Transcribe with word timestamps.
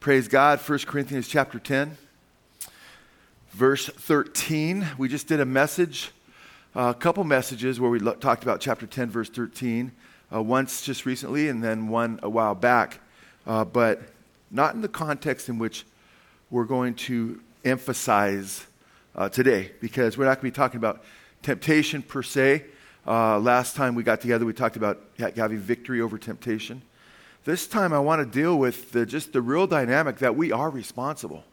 Praise 0.00 0.28
God. 0.28 0.60
1 0.60 0.78
Corinthians 0.86 1.26
chapter 1.26 1.58
10, 1.58 1.98
verse 3.50 3.88
13. 3.88 4.86
We 4.96 5.08
just 5.08 5.26
did 5.26 5.40
a 5.40 5.44
message, 5.44 6.12
a 6.76 6.94
couple 6.94 7.24
messages 7.24 7.80
where 7.80 7.90
we 7.90 7.98
talked 7.98 8.44
about 8.44 8.60
chapter 8.60 8.86
10, 8.86 9.10
verse 9.10 9.28
13, 9.28 9.90
uh, 10.32 10.40
once 10.40 10.82
just 10.82 11.04
recently 11.04 11.48
and 11.48 11.64
then 11.64 11.88
one 11.88 12.20
a 12.22 12.30
while 12.30 12.54
back, 12.54 13.00
uh, 13.44 13.64
but 13.64 14.02
not 14.52 14.76
in 14.76 14.82
the 14.82 14.88
context 14.88 15.48
in 15.48 15.58
which 15.58 15.84
we're 16.48 16.62
going 16.62 16.94
to 16.94 17.40
emphasize 17.64 18.68
uh, 19.16 19.28
today, 19.28 19.72
because 19.80 20.16
we're 20.16 20.26
not 20.26 20.40
going 20.40 20.52
to 20.52 20.54
be 20.54 20.62
talking 20.62 20.78
about 20.78 21.02
temptation 21.42 22.02
per 22.02 22.22
se. 22.22 22.64
Uh, 23.04 23.40
last 23.40 23.74
time 23.74 23.96
we 23.96 24.04
got 24.04 24.20
together, 24.20 24.46
we 24.46 24.52
talked 24.52 24.76
about 24.76 25.00
having 25.18 25.58
victory 25.58 26.00
over 26.00 26.18
temptation. 26.18 26.82
This 27.48 27.66
time, 27.66 27.94
I 27.94 27.98
want 27.98 28.20
to 28.20 28.26
deal 28.26 28.58
with 28.58 28.92
the, 28.92 29.06
just 29.06 29.32
the 29.32 29.40
real 29.40 29.66
dynamic 29.66 30.18
that 30.18 30.36
we 30.36 30.52
are 30.52 30.68
responsible 30.68 31.44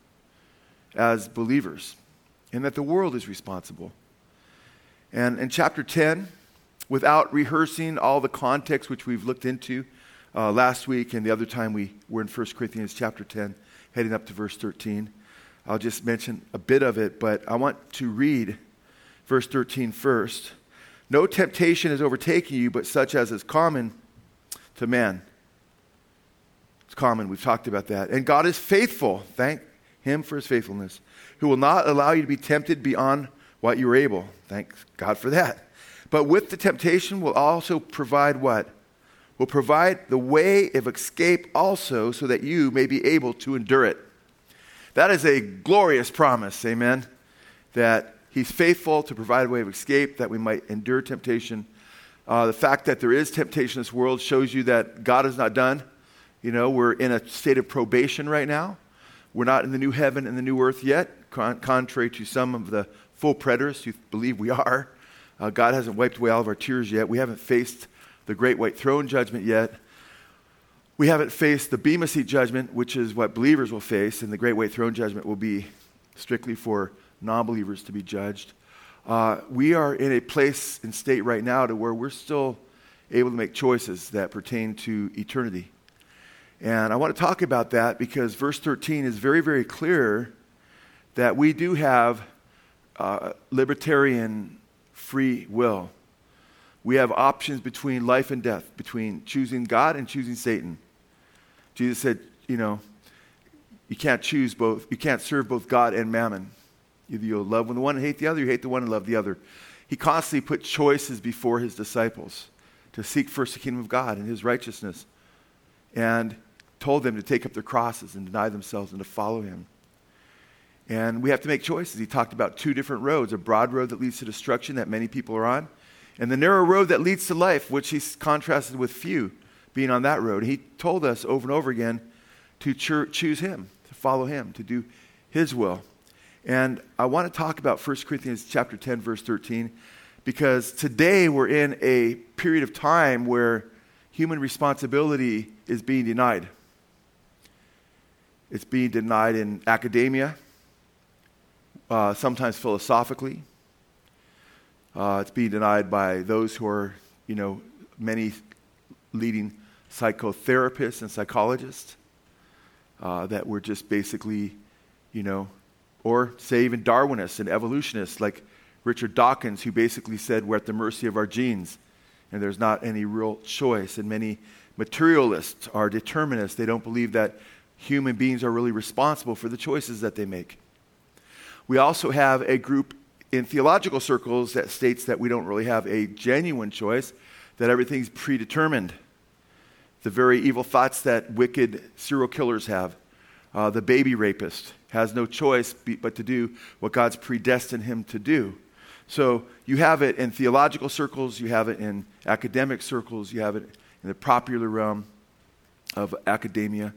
as 0.94 1.30
believers 1.30 1.96
and 2.52 2.66
that 2.66 2.76
the 2.76 2.84
world 2.84 3.16
is 3.16 3.30
responsible. 3.30 3.94
And 5.14 5.40
in 5.40 5.48
chapter 5.48 5.84
10, 5.84 6.28
without 6.90 7.34
rehearsing 7.34 7.98
all 7.98 8.20
the 8.20 8.28
context 8.28 8.90
which 8.90 9.08
we've 9.08 9.24
looked 9.24 9.46
into 9.46 9.86
uh, 10.36 10.52
last 10.52 10.86
week 10.86 11.14
and 11.14 11.26
the 11.26 11.32
other 11.32 11.46
time 11.46 11.72
we 11.72 11.94
were 12.10 12.20
in 12.20 12.28
1 12.28 12.48
Corinthians 12.58 12.94
chapter 12.94 13.24
10, 13.24 13.56
heading 13.94 14.12
up 14.12 14.26
to 14.26 14.34
verse 14.34 14.58
13, 14.58 15.10
I'll 15.66 15.80
just 15.80 16.06
mention 16.06 16.42
a 16.52 16.60
bit 16.60 16.84
of 16.84 16.98
it, 16.98 17.22
but 17.22 17.42
I 17.50 17.56
want 17.56 17.78
to 17.94 18.10
read 18.10 18.58
verse 19.28 19.48
13 19.48 19.94
first. 19.94 20.52
No 21.10 21.26
temptation 21.26 21.90
is 21.90 22.02
overtaking 22.02 22.60
you, 22.60 22.70
but 22.70 22.86
such 22.86 23.16
as 23.16 23.32
is 23.32 23.44
common 23.44 23.94
to 24.76 24.88
man. 24.88 25.22
It's 26.96 27.02
common. 27.02 27.28
We've 27.28 27.44
talked 27.44 27.68
about 27.68 27.88
that. 27.88 28.10
And 28.10 28.26
God 28.26 28.46
is 28.46 28.58
faithful. 28.58 29.26
Thank 29.36 29.60
Him 30.00 30.24
for 30.24 30.38
His 30.38 30.48
faithfulness, 30.48 31.02
who 31.40 31.50
will 31.50 31.58
not 31.58 31.90
allow 31.90 32.14
you 32.14 32.22
to 32.22 32.28
be 32.28 32.38
tempted 32.38 32.82
beyond 32.82 33.28
what 33.60 33.78
you 33.78 33.90
are 33.90 33.98
able. 33.98 34.30
Thank 34.48 34.74
God 34.96 35.18
for 35.18 35.30
that. 35.30 35.68
But 36.10 36.24
with 36.24 36.52
the 36.52 36.56
temptation, 36.56 37.20
will 37.20 37.34
also 37.34 37.82
provide 37.82 38.38
what? 38.38 38.70
Will 39.38 39.46
provide 39.46 40.08
the 40.08 40.18
way 40.18 40.70
of 40.72 40.88
escape 40.88 41.48
also, 41.54 42.14
so 42.14 42.28
that 42.28 42.44
you 42.44 42.72
may 42.72 42.88
be 42.88 43.06
able 43.06 43.34
to 43.34 43.58
endure 43.58 43.84
it. 43.84 43.98
That 44.94 45.12
is 45.12 45.26
a 45.26 45.42
glorious 45.42 46.10
promise. 46.10 46.64
Amen. 46.64 47.06
That 47.74 48.16
He's 48.30 48.54
faithful 48.54 49.04
to 49.04 49.14
provide 49.14 49.48
a 49.48 49.50
way 49.50 49.60
of 49.60 49.68
escape 49.68 50.16
that 50.20 50.30
we 50.30 50.38
might 50.38 50.64
endure 50.70 51.02
temptation. 51.02 51.66
Uh, 52.26 52.46
the 52.46 52.54
fact 52.54 52.86
that 52.86 53.02
there 53.02 53.12
is 53.12 53.32
temptation 53.32 53.80
in 53.80 53.82
this 53.82 53.92
world 53.92 54.22
shows 54.22 54.54
you 54.54 54.64
that 54.64 55.04
God 55.04 55.26
is 55.26 55.38
not 55.38 55.54
done. 55.54 55.84
You 56.46 56.52
know, 56.52 56.70
we're 56.70 56.94
in 56.94 57.12
a 57.12 57.28
state 57.28 57.58
of 57.58 57.68
probation 57.68 58.30
right 58.30 58.48
now. 58.48 58.78
We're 59.34 59.46
not 59.46 59.64
in 59.64 59.72
the 59.72 59.80
new 59.80 59.90
heaven 59.90 60.28
and 60.28 60.38
the 60.38 60.44
new 60.44 60.62
earth 60.62 60.84
yet, 60.84 61.32
con- 61.32 61.60
contrary 61.60 62.12
to 62.12 62.24
some 62.24 62.54
of 62.54 62.70
the 62.70 62.88
full 63.16 63.34
preterists 63.34 63.82
who 63.82 63.94
believe 64.12 64.40
we 64.40 64.52
are. 64.52 64.90
Uh, 65.40 65.50
God 65.50 65.74
hasn't 65.74 65.96
wiped 65.96 66.20
away 66.20 66.30
all 66.30 66.42
of 66.42 66.48
our 66.48 66.54
tears 66.54 66.92
yet. 66.92 67.10
We 67.10 67.18
haven't 67.18 67.40
faced 67.40 67.88
the 68.28 68.36
great 68.36 68.60
white 68.60 68.78
throne 68.78 69.08
judgment 69.08 69.44
yet. 69.44 69.74
We 71.00 71.08
haven't 71.08 71.32
faced 71.32 71.72
the 71.72 71.80
Bema 71.80 72.06
Seat 72.06 72.28
judgment, 72.28 72.76
which 72.76 72.96
is 72.96 73.16
what 73.16 73.34
believers 73.34 73.72
will 73.72 73.80
face, 73.80 74.22
and 74.22 74.32
the 74.32 74.38
great 74.38 74.54
white 74.54 74.72
throne 74.72 74.94
judgment 74.94 75.26
will 75.26 75.36
be 75.36 75.66
strictly 76.14 76.54
for 76.54 76.92
non 77.22 77.48
believers 77.48 77.82
to 77.86 77.92
be 77.92 78.04
judged. 78.04 78.54
Uh, 79.08 79.40
we 79.50 79.74
are 79.74 79.96
in 79.96 80.12
a 80.12 80.20
place 80.20 80.80
and 80.84 80.94
state 80.94 81.22
right 81.22 81.44
now 81.44 81.66
to 81.66 81.76
where 81.76 81.96
we're 81.96 82.12
still 82.12 82.56
able 83.10 83.32
to 83.32 83.36
make 83.36 83.56
choices 83.56 84.12
that 84.12 84.30
pertain 84.30 84.76
to 84.76 85.10
eternity. 85.16 85.72
And 86.62 86.94
I 86.94 86.96
want 86.96 87.16
to 87.16 87.20
talk 87.20 87.42
about 87.42 87.72
that 87.72 88.00
because 88.00 88.36
verse 88.36 88.60
13 88.60 89.06
is 89.06 89.18
very, 89.18 89.42
very 89.42 89.64
clear 89.64 90.34
that 91.16 91.36
we 91.36 91.54
do 91.54 91.74
have 91.74 92.22
uh, 92.98 93.34
libertarian 93.52 94.58
free 94.94 95.48
will. 95.50 95.90
We 96.84 96.96
have 96.96 97.12
options 97.12 97.62
between 97.62 98.06
life 98.06 98.32
and 98.32 98.42
death, 98.42 98.76
between 98.78 99.24
choosing 99.26 99.64
God 99.64 99.96
and 99.96 100.08
choosing 100.08 100.36
Satan. 100.36 100.78
Jesus 101.74 101.98
said, 101.98 102.20
you 102.48 102.58
know, 102.58 102.80
you 103.88 103.96
can't 103.96 104.22
choose 104.22 104.54
both, 104.54 104.88
you 104.90 104.98
can't 104.98 105.22
serve 105.22 105.48
both 105.48 105.68
God 105.68 105.94
and 105.94 106.12
mammon. 106.12 106.52
Either 107.10 107.26
you'll 107.26 107.44
love 107.44 107.68
the 107.68 107.74
one 107.74 107.96
and 107.96 108.06
hate 108.06 108.18
the 108.18 108.28
other, 108.28 108.40
you 108.40 108.48
hate 108.48 108.62
the 108.62 108.70
one 108.70 108.82
and 108.82 108.92
love 108.92 109.06
the 109.06 109.16
other. 109.16 109.38
He 109.88 109.96
constantly 109.96 110.46
put 110.46 110.64
choices 110.64 111.20
before 111.20 111.60
his 111.60 111.76
disciples 111.76 112.50
to 112.94 113.04
seek 113.04 113.30
first 113.30 113.54
the 113.54 113.60
kingdom 113.60 113.82
of 113.82 113.90
God 113.90 114.18
and 114.18 114.28
his 114.28 114.44
righteousness, 114.44 115.06
and 115.96 116.36
told 116.86 117.02
them 117.02 117.16
to 117.16 117.24
take 117.24 117.48
up 117.48 117.54
their 117.54 117.64
crosses 117.64 118.14
and 118.14 118.28
deny 118.28 118.48
themselves 118.48 118.92
and 118.92 119.00
to 119.00 119.04
follow 119.04 119.42
him. 119.42 119.66
And 120.88 121.24
we 121.24 121.32
have 121.32 121.42
to 121.42 121.48
make 121.48 121.64
choices. 121.64 122.00
He 122.00 122.06
talked 122.06 122.32
about 122.32 122.58
two 122.58 122.76
different 122.76 123.02
roads 123.02 123.34
a 123.34 123.40
broad 123.40 123.74
road 123.74 123.90
that 123.90 124.00
leads 124.00 124.20
to 124.20 124.26
destruction 124.26 124.76
that 124.76 124.88
many 124.88 125.08
people 125.08 125.36
are 125.36 125.48
on, 125.48 125.68
and 126.20 126.32
the 126.32 126.38
narrow 126.38 126.64
road 126.64 126.90
that 126.90 127.02
leads 127.02 127.26
to 127.26 127.34
life, 127.34 127.72
which 127.72 127.90
he's 127.90 128.16
contrasted 128.16 128.76
with 128.76 128.92
few 128.92 129.32
being 129.74 129.90
on 129.90 130.04
that 130.04 130.22
road. 130.22 130.44
He 130.44 130.58
told 130.78 131.04
us 131.04 131.26
over 131.26 131.48
and 131.48 131.52
over 131.52 131.72
again 131.72 132.02
to 132.60 132.76
choose 132.76 133.40
him, 133.40 133.68
to 133.88 133.96
follow 133.96 134.26
him, 134.26 134.54
to 134.54 134.62
do 134.62 134.86
his 135.32 135.56
will. 135.56 135.82
And 136.46 136.80
I 137.00 137.08
want 137.08 137.34
to 137.34 137.36
talk 137.36 137.58
about 137.58 137.80
1 137.86 137.96
Corinthians 138.06 138.46
chapter 138.46 138.78
10 138.78 139.02
verse 139.02 139.24
13 139.24 139.72
because 140.24 140.72
today 140.72 141.30
we're 141.30 141.48
in 141.48 141.80
a 141.82 142.14
period 142.38 142.62
of 142.62 142.74
time 142.74 143.26
where 143.26 143.66
human 144.12 144.38
responsibility 144.38 145.48
is 145.66 145.82
being 145.82 146.06
denied. 146.06 146.48
It's 148.52 148.64
being 148.64 148.92
denied 148.92 149.36
in 149.36 149.62
academia, 149.66 150.36
uh, 151.90 152.14
sometimes 152.14 152.58
philosophically. 152.58 153.42
Uh, 154.96 155.20
it's 155.22 155.32
being 155.32 155.50
denied 155.50 155.90
by 155.90 156.18
those 156.22 156.56
who 156.56 156.68
are, 156.68 156.96
you 157.28 157.36
know, 157.36 157.62
many 157.98 158.32
leading 159.14 159.54
psychotherapists 159.92 161.02
and 161.02 161.10
psychologists 161.10 161.98
uh, 163.02 163.26
that 163.28 163.46
were 163.46 163.60
just 163.60 163.90
basically, 163.90 164.56
you 165.12 165.24
know, 165.24 165.48
or 166.04 166.34
say 166.38 166.66
even 166.66 166.84
Darwinists 166.84 167.40
and 167.40 167.50
evolutionists 167.50 168.22
like 168.22 168.44
Richard 168.84 169.16
Dawkins, 169.16 169.64
who 169.64 169.72
basically 169.72 170.18
said 170.18 170.46
we're 170.46 170.58
at 170.58 170.66
the 170.66 170.74
mercy 170.74 171.08
of 171.08 171.18
our 171.18 171.26
genes 171.26 171.78
and 172.32 172.42
there's 172.42 172.60
not 172.60 172.84
any 172.84 173.06
real 173.06 173.38
choice. 173.38 173.98
And 173.98 174.08
many 174.08 174.38
materialists 174.78 175.68
are 175.74 175.90
determinists. 175.90 176.56
They 176.56 176.66
don't 176.66 176.84
believe 176.84 177.14
that 177.14 177.36
human 177.78 178.16
beings 178.16 178.44
are 178.44 178.52
really 178.52 178.72
responsible 178.72 179.36
for 179.36 179.50
the 179.50 179.58
choices 179.58 180.02
that 180.02 180.16
they 180.16 180.26
make. 180.26 180.60
We 181.68 181.78
also 181.78 182.12
have 182.12 182.42
a 182.44 182.58
group 182.58 182.94
in 183.32 183.46
theological 183.46 184.00
circles 184.00 184.54
that 184.54 184.70
states 184.70 185.06
that 185.06 185.20
we 185.20 185.30
don't 185.30 185.46
really 185.46 185.66
have 185.66 185.86
a 185.88 186.08
genuine 186.08 186.72
choice, 186.72 187.14
that 187.58 187.70
everything's 187.70 188.10
predetermined. 188.10 188.94
The 190.04 190.10
very 190.10 190.40
evil 190.40 190.64
thoughts 190.64 191.02
that 191.02 191.34
wicked 191.34 191.84
serial 191.96 192.28
killers 192.28 192.68
have. 192.68 192.96
Uh, 193.54 193.70
the 193.70 193.82
baby 193.82 194.16
rapist 194.16 194.74
has 194.90 195.14
no 195.14 195.26
choice 195.26 195.74
but 196.02 196.16
to 196.16 196.24
do 196.24 196.52
what 196.80 196.92
God's 196.92 197.16
predestined 197.16 197.84
him 197.84 198.04
to 198.06 198.20
do. 198.20 198.58
So 199.08 199.46
you 199.66 199.78
have 199.78 200.02
it 200.02 200.18
in 200.18 200.32
theological 200.32 200.90
circles, 200.90 201.40
you 201.40 201.50
have 201.50 201.70
it 201.70 201.80
in 201.80 202.06
academic 202.26 202.82
circles, 202.82 203.32
you 203.32 203.42
have 203.42 203.56
it 203.56 203.64
in 204.04 204.10
the 204.10 204.16
popular 204.16 204.68
realm 204.68 205.06
of 205.96 206.16
academia. 206.28 206.94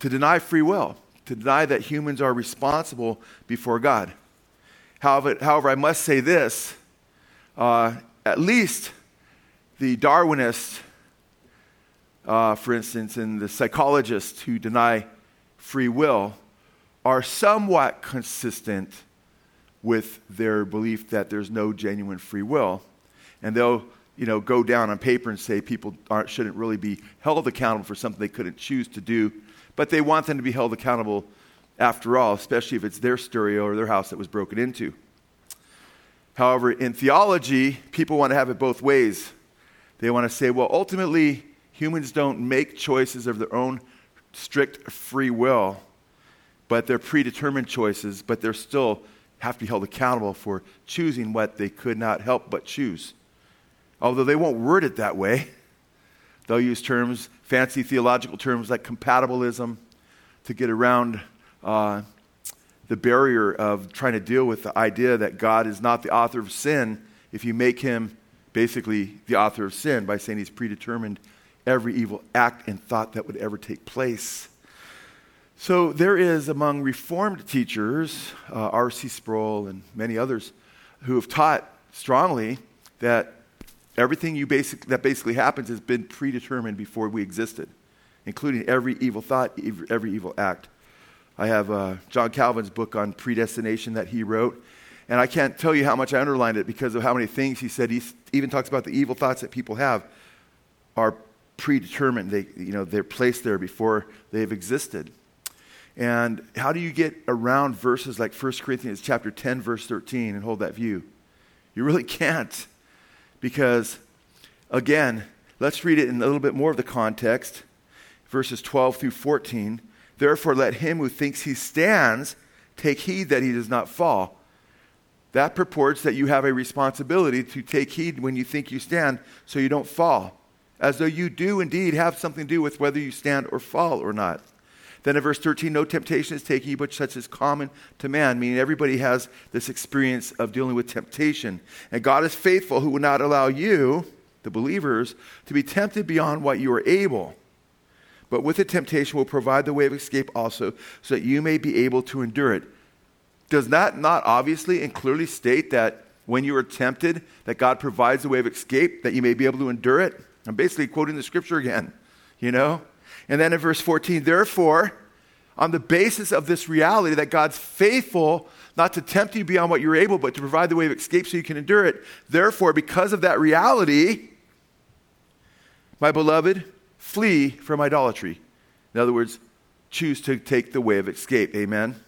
To 0.00 0.08
deny 0.08 0.38
free 0.38 0.62
will, 0.62 0.96
to 1.26 1.34
deny 1.34 1.66
that 1.66 1.82
humans 1.82 2.20
are 2.20 2.34
responsible 2.34 3.20
before 3.46 3.78
God. 3.78 4.12
However, 5.00 5.36
however 5.40 5.68
I 5.70 5.74
must 5.74 6.02
say 6.02 6.20
this 6.20 6.74
uh, 7.56 7.94
at 8.26 8.38
least 8.38 8.90
the 9.78 9.96
Darwinists, 9.96 10.80
uh, 12.26 12.54
for 12.54 12.74
instance, 12.74 13.16
and 13.16 13.40
the 13.40 13.48
psychologists 13.48 14.42
who 14.42 14.58
deny 14.58 15.06
free 15.56 15.88
will 15.88 16.34
are 17.04 17.22
somewhat 17.22 18.02
consistent 18.02 18.92
with 19.82 20.20
their 20.30 20.64
belief 20.64 21.10
that 21.10 21.28
there's 21.28 21.50
no 21.50 21.72
genuine 21.72 22.18
free 22.18 22.42
will. 22.42 22.82
And 23.42 23.54
they'll 23.54 23.84
you 24.16 24.26
know, 24.26 24.40
go 24.40 24.62
down 24.62 24.90
on 24.90 24.98
paper 24.98 25.28
and 25.28 25.38
say 25.38 25.60
people 25.60 25.94
shouldn't 26.26 26.54
really 26.54 26.76
be 26.76 27.00
held 27.20 27.46
accountable 27.46 27.84
for 27.84 27.94
something 27.94 28.20
they 28.20 28.28
couldn't 28.28 28.56
choose 28.56 28.88
to 28.88 29.00
do, 29.00 29.32
but 29.76 29.90
they 29.90 30.00
want 30.00 30.26
them 30.26 30.36
to 30.36 30.42
be 30.42 30.52
held 30.52 30.72
accountable 30.72 31.24
after 31.78 32.16
all, 32.16 32.34
especially 32.34 32.76
if 32.76 32.84
it's 32.84 32.98
their 32.98 33.16
stereo 33.16 33.64
or 33.64 33.76
their 33.76 33.86
house 33.86 34.10
that 34.10 34.18
was 34.18 34.28
broken 34.28 34.58
into. 34.58 34.94
However, 36.34 36.72
in 36.72 36.92
theology, 36.92 37.78
people 37.90 38.18
want 38.18 38.30
to 38.30 38.36
have 38.36 38.50
it 38.50 38.58
both 38.58 38.82
ways. 38.82 39.32
They 39.98 40.10
want 40.10 40.28
to 40.28 40.34
say, 40.34 40.50
well, 40.50 40.68
ultimately, 40.70 41.44
humans 41.72 42.12
don't 42.12 42.40
make 42.40 42.76
choices 42.76 43.26
of 43.26 43.38
their 43.38 43.52
own 43.54 43.80
strict 44.32 44.90
free 44.90 45.30
will 45.30 45.80
but 46.68 46.86
they're 46.86 46.98
predetermined 46.98 47.68
choices, 47.68 48.22
but 48.22 48.40
they're 48.40 48.52
still 48.52 49.02
have 49.38 49.56
to 49.56 49.60
be 49.60 49.66
held 49.66 49.84
accountable 49.84 50.32
for 50.32 50.62
choosing 50.86 51.32
what 51.32 51.56
they 51.56 51.68
could 51.68 51.98
not 51.98 52.20
help 52.20 52.50
but 52.50 52.64
choose. 52.64 53.14
Although 54.00 54.24
they 54.24 54.36
won't 54.36 54.58
word 54.58 54.84
it 54.84 54.96
that 54.96 55.16
way, 55.16 55.50
they'll 56.46 56.60
use 56.60 56.82
terms, 56.82 57.28
fancy 57.42 57.82
theological 57.82 58.38
terms 58.38 58.70
like 58.70 58.82
compatibilism. 58.82 59.76
to 60.44 60.54
get 60.54 60.68
around 60.68 61.20
uh, 61.62 62.02
the 62.88 62.96
barrier 62.96 63.52
of 63.54 63.92
trying 63.92 64.12
to 64.12 64.20
deal 64.20 64.44
with 64.44 64.62
the 64.62 64.78
idea 64.78 65.16
that 65.16 65.38
God 65.38 65.66
is 65.66 65.80
not 65.80 66.02
the 66.02 66.10
author 66.10 66.38
of 66.38 66.52
sin 66.52 67.02
if 67.32 67.44
you 67.44 67.54
make 67.54 67.80
him 67.80 68.16
basically 68.52 69.14
the 69.26 69.36
author 69.36 69.64
of 69.64 69.74
sin 69.74 70.04
by 70.04 70.16
saying 70.16 70.38
he's 70.38 70.50
predetermined 70.50 71.18
every 71.66 71.94
evil 71.94 72.22
act 72.34 72.68
and 72.68 72.82
thought 72.82 73.14
that 73.14 73.26
would 73.26 73.36
ever 73.36 73.56
take 73.56 73.84
place. 73.84 74.48
So 75.56 75.92
there 75.92 76.16
is 76.16 76.48
among 76.48 76.82
Reformed 76.82 77.46
teachers, 77.46 78.32
uh, 78.50 78.68
R.C. 78.68 79.08
Sproul 79.08 79.66
and 79.66 79.82
many 79.94 80.18
others, 80.18 80.52
who 81.02 81.14
have 81.14 81.28
taught 81.28 81.68
strongly 81.92 82.58
that 82.98 83.32
everything 83.96 84.36
you 84.36 84.46
basic, 84.46 84.86
that 84.86 85.02
basically 85.02 85.34
happens 85.34 85.68
has 85.68 85.80
been 85.80 86.04
predetermined 86.04 86.76
before 86.76 87.08
we 87.08 87.22
existed, 87.22 87.68
including 88.26 88.68
every 88.68 88.96
evil 89.00 89.22
thought, 89.22 89.58
every 89.90 90.12
evil 90.12 90.34
act. 90.38 90.68
I 91.36 91.48
have 91.48 91.70
uh, 91.70 91.96
John 92.10 92.30
Calvin's 92.30 92.70
book 92.70 92.94
on 92.94 93.12
predestination 93.12 93.94
that 93.94 94.08
he 94.08 94.22
wrote, 94.22 94.62
and 95.08 95.20
I 95.20 95.26
can't 95.26 95.58
tell 95.58 95.74
you 95.74 95.84
how 95.84 95.96
much 95.96 96.14
I 96.14 96.20
underlined 96.20 96.56
it 96.56 96.66
because 96.66 96.94
of 96.94 97.02
how 97.02 97.12
many 97.12 97.26
things 97.26 97.58
he 97.58 97.68
said. 97.68 97.90
He 97.90 98.02
even 98.32 98.50
talks 98.50 98.68
about 98.68 98.84
the 98.84 98.90
evil 98.90 99.14
thoughts 99.14 99.40
that 99.40 99.50
people 99.50 99.74
have 99.74 100.04
are 100.96 101.16
predetermined. 101.56 102.30
They, 102.30 102.46
you 102.56 102.72
know, 102.72 102.84
they're 102.84 103.04
placed 103.04 103.44
there 103.44 103.58
before 103.58 104.06
they've 104.32 104.50
existed. 104.50 105.10
And 105.96 106.46
how 106.56 106.72
do 106.72 106.80
you 106.80 106.92
get 106.92 107.14
around 107.28 107.76
verses 107.76 108.18
like 108.18 108.34
1 108.34 108.52
Corinthians 108.60 109.00
chapter 109.00 109.30
10 109.30 109.60
verse 109.60 109.86
13 109.86 110.34
and 110.34 110.42
hold 110.42 110.58
that 110.60 110.74
view? 110.74 111.04
You 111.74 111.84
really 111.84 112.04
can't. 112.04 112.66
Because 113.44 113.98
again, 114.70 115.24
let's 115.60 115.84
read 115.84 115.98
it 115.98 116.08
in 116.08 116.16
a 116.16 116.24
little 116.24 116.40
bit 116.40 116.54
more 116.54 116.70
of 116.70 116.78
the 116.78 116.82
context. 116.82 117.62
Verses 118.30 118.62
12 118.62 118.96
through 118.96 119.10
14. 119.10 119.82
Therefore 120.16 120.54
let 120.54 120.76
him 120.76 120.96
who 120.96 121.10
thinks 121.10 121.42
he 121.42 121.52
stands 121.52 122.36
take 122.78 123.00
heed 123.00 123.28
that 123.28 123.42
he 123.42 123.52
does 123.52 123.68
not 123.68 123.86
fall. 123.86 124.38
That 125.32 125.54
purports 125.54 126.00
that 126.04 126.14
you 126.14 126.24
have 126.28 126.46
a 126.46 126.54
responsibility 126.54 127.44
to 127.44 127.60
take 127.60 127.90
heed 127.90 128.18
when 128.18 128.34
you 128.34 128.44
think 128.44 128.72
you 128.72 128.78
stand 128.78 129.18
so 129.44 129.58
you 129.58 129.68
don't 129.68 129.86
fall, 129.86 130.40
as 130.80 130.96
though 130.96 131.04
you 131.04 131.28
do 131.28 131.60
indeed 131.60 131.92
have 131.92 132.18
something 132.18 132.46
to 132.46 132.54
do 132.54 132.62
with 132.62 132.80
whether 132.80 132.98
you 132.98 133.10
stand 133.10 133.48
or 133.52 133.58
fall 133.60 134.00
or 134.00 134.14
not. 134.14 134.40
Then 135.04 135.16
in 135.16 135.22
verse 135.22 135.38
13, 135.38 135.72
no 135.72 135.84
temptation 135.84 136.34
is 136.34 136.42
taking 136.42 136.70
you, 136.70 136.76
but 136.78 136.92
such 136.92 137.16
as 137.16 137.26
common 137.26 137.70
to 137.98 138.08
man, 138.08 138.40
meaning 138.40 138.58
everybody 138.58 138.96
has 138.98 139.28
this 139.52 139.68
experience 139.68 140.32
of 140.32 140.50
dealing 140.50 140.74
with 140.74 140.88
temptation. 140.88 141.60
And 141.92 142.02
God 142.02 142.24
is 142.24 142.34
faithful, 142.34 142.80
who 142.80 142.88
will 142.88 143.00
not 143.00 143.20
allow 143.20 143.46
you, 143.46 144.06
the 144.44 144.50
believers, 144.50 145.14
to 145.44 145.54
be 145.54 145.62
tempted 145.62 146.06
beyond 146.06 146.42
what 146.42 146.58
you 146.58 146.72
are 146.72 146.82
able. 146.88 147.34
But 148.30 148.42
with 148.42 148.56
the 148.56 148.64
temptation 148.64 149.18
will 149.18 149.26
provide 149.26 149.66
the 149.66 149.74
way 149.74 149.84
of 149.84 149.92
escape 149.92 150.30
also, 150.34 150.72
so 151.02 151.14
that 151.14 151.22
you 151.22 151.42
may 151.42 151.58
be 151.58 151.84
able 151.84 152.02
to 152.04 152.22
endure 152.22 152.54
it. 152.54 152.62
Does 153.50 153.68
that 153.68 153.98
not 153.98 154.22
obviously 154.24 154.82
and 154.82 154.94
clearly 154.94 155.26
state 155.26 155.70
that 155.70 156.06
when 156.24 156.44
you 156.44 156.56
are 156.56 156.62
tempted, 156.62 157.22
that 157.44 157.58
God 157.58 157.78
provides 157.78 158.24
a 158.24 158.30
way 158.30 158.38
of 158.38 158.46
escape, 158.46 159.02
that 159.02 159.12
you 159.12 159.20
may 159.20 159.34
be 159.34 159.44
able 159.44 159.58
to 159.58 159.68
endure 159.68 160.00
it? 160.00 160.18
I'm 160.46 160.54
basically 160.54 160.86
quoting 160.86 161.16
the 161.16 161.22
scripture 161.22 161.58
again, 161.58 161.92
you 162.38 162.50
know? 162.50 162.80
And 163.28 163.40
then 163.40 163.52
in 163.52 163.58
verse 163.58 163.80
14, 163.80 164.24
therefore, 164.24 164.92
on 165.56 165.70
the 165.70 165.80
basis 165.80 166.32
of 166.32 166.46
this 166.46 166.68
reality 166.68 167.14
that 167.14 167.30
God's 167.30 167.56
faithful 167.56 168.48
not 168.76 168.92
to 168.94 169.02
tempt 169.02 169.36
you 169.36 169.44
beyond 169.44 169.70
what 169.70 169.80
you're 169.80 169.96
able, 169.96 170.18
but 170.18 170.34
to 170.34 170.40
provide 170.40 170.68
the 170.68 170.76
way 170.76 170.86
of 170.86 170.92
escape 170.92 171.26
so 171.26 171.36
you 171.36 171.42
can 171.42 171.56
endure 171.56 171.84
it. 171.84 172.02
Therefore, 172.28 172.72
because 172.72 173.12
of 173.12 173.20
that 173.20 173.38
reality, 173.38 174.30
my 176.00 176.10
beloved, 176.10 176.64
flee 176.98 177.50
from 177.50 177.80
idolatry. 177.80 178.40
In 178.92 179.00
other 179.00 179.12
words, 179.12 179.38
choose 179.90 180.20
to 180.22 180.36
take 180.36 180.72
the 180.72 180.80
way 180.80 180.98
of 180.98 181.08
escape. 181.08 181.54
Amen. 181.54 182.00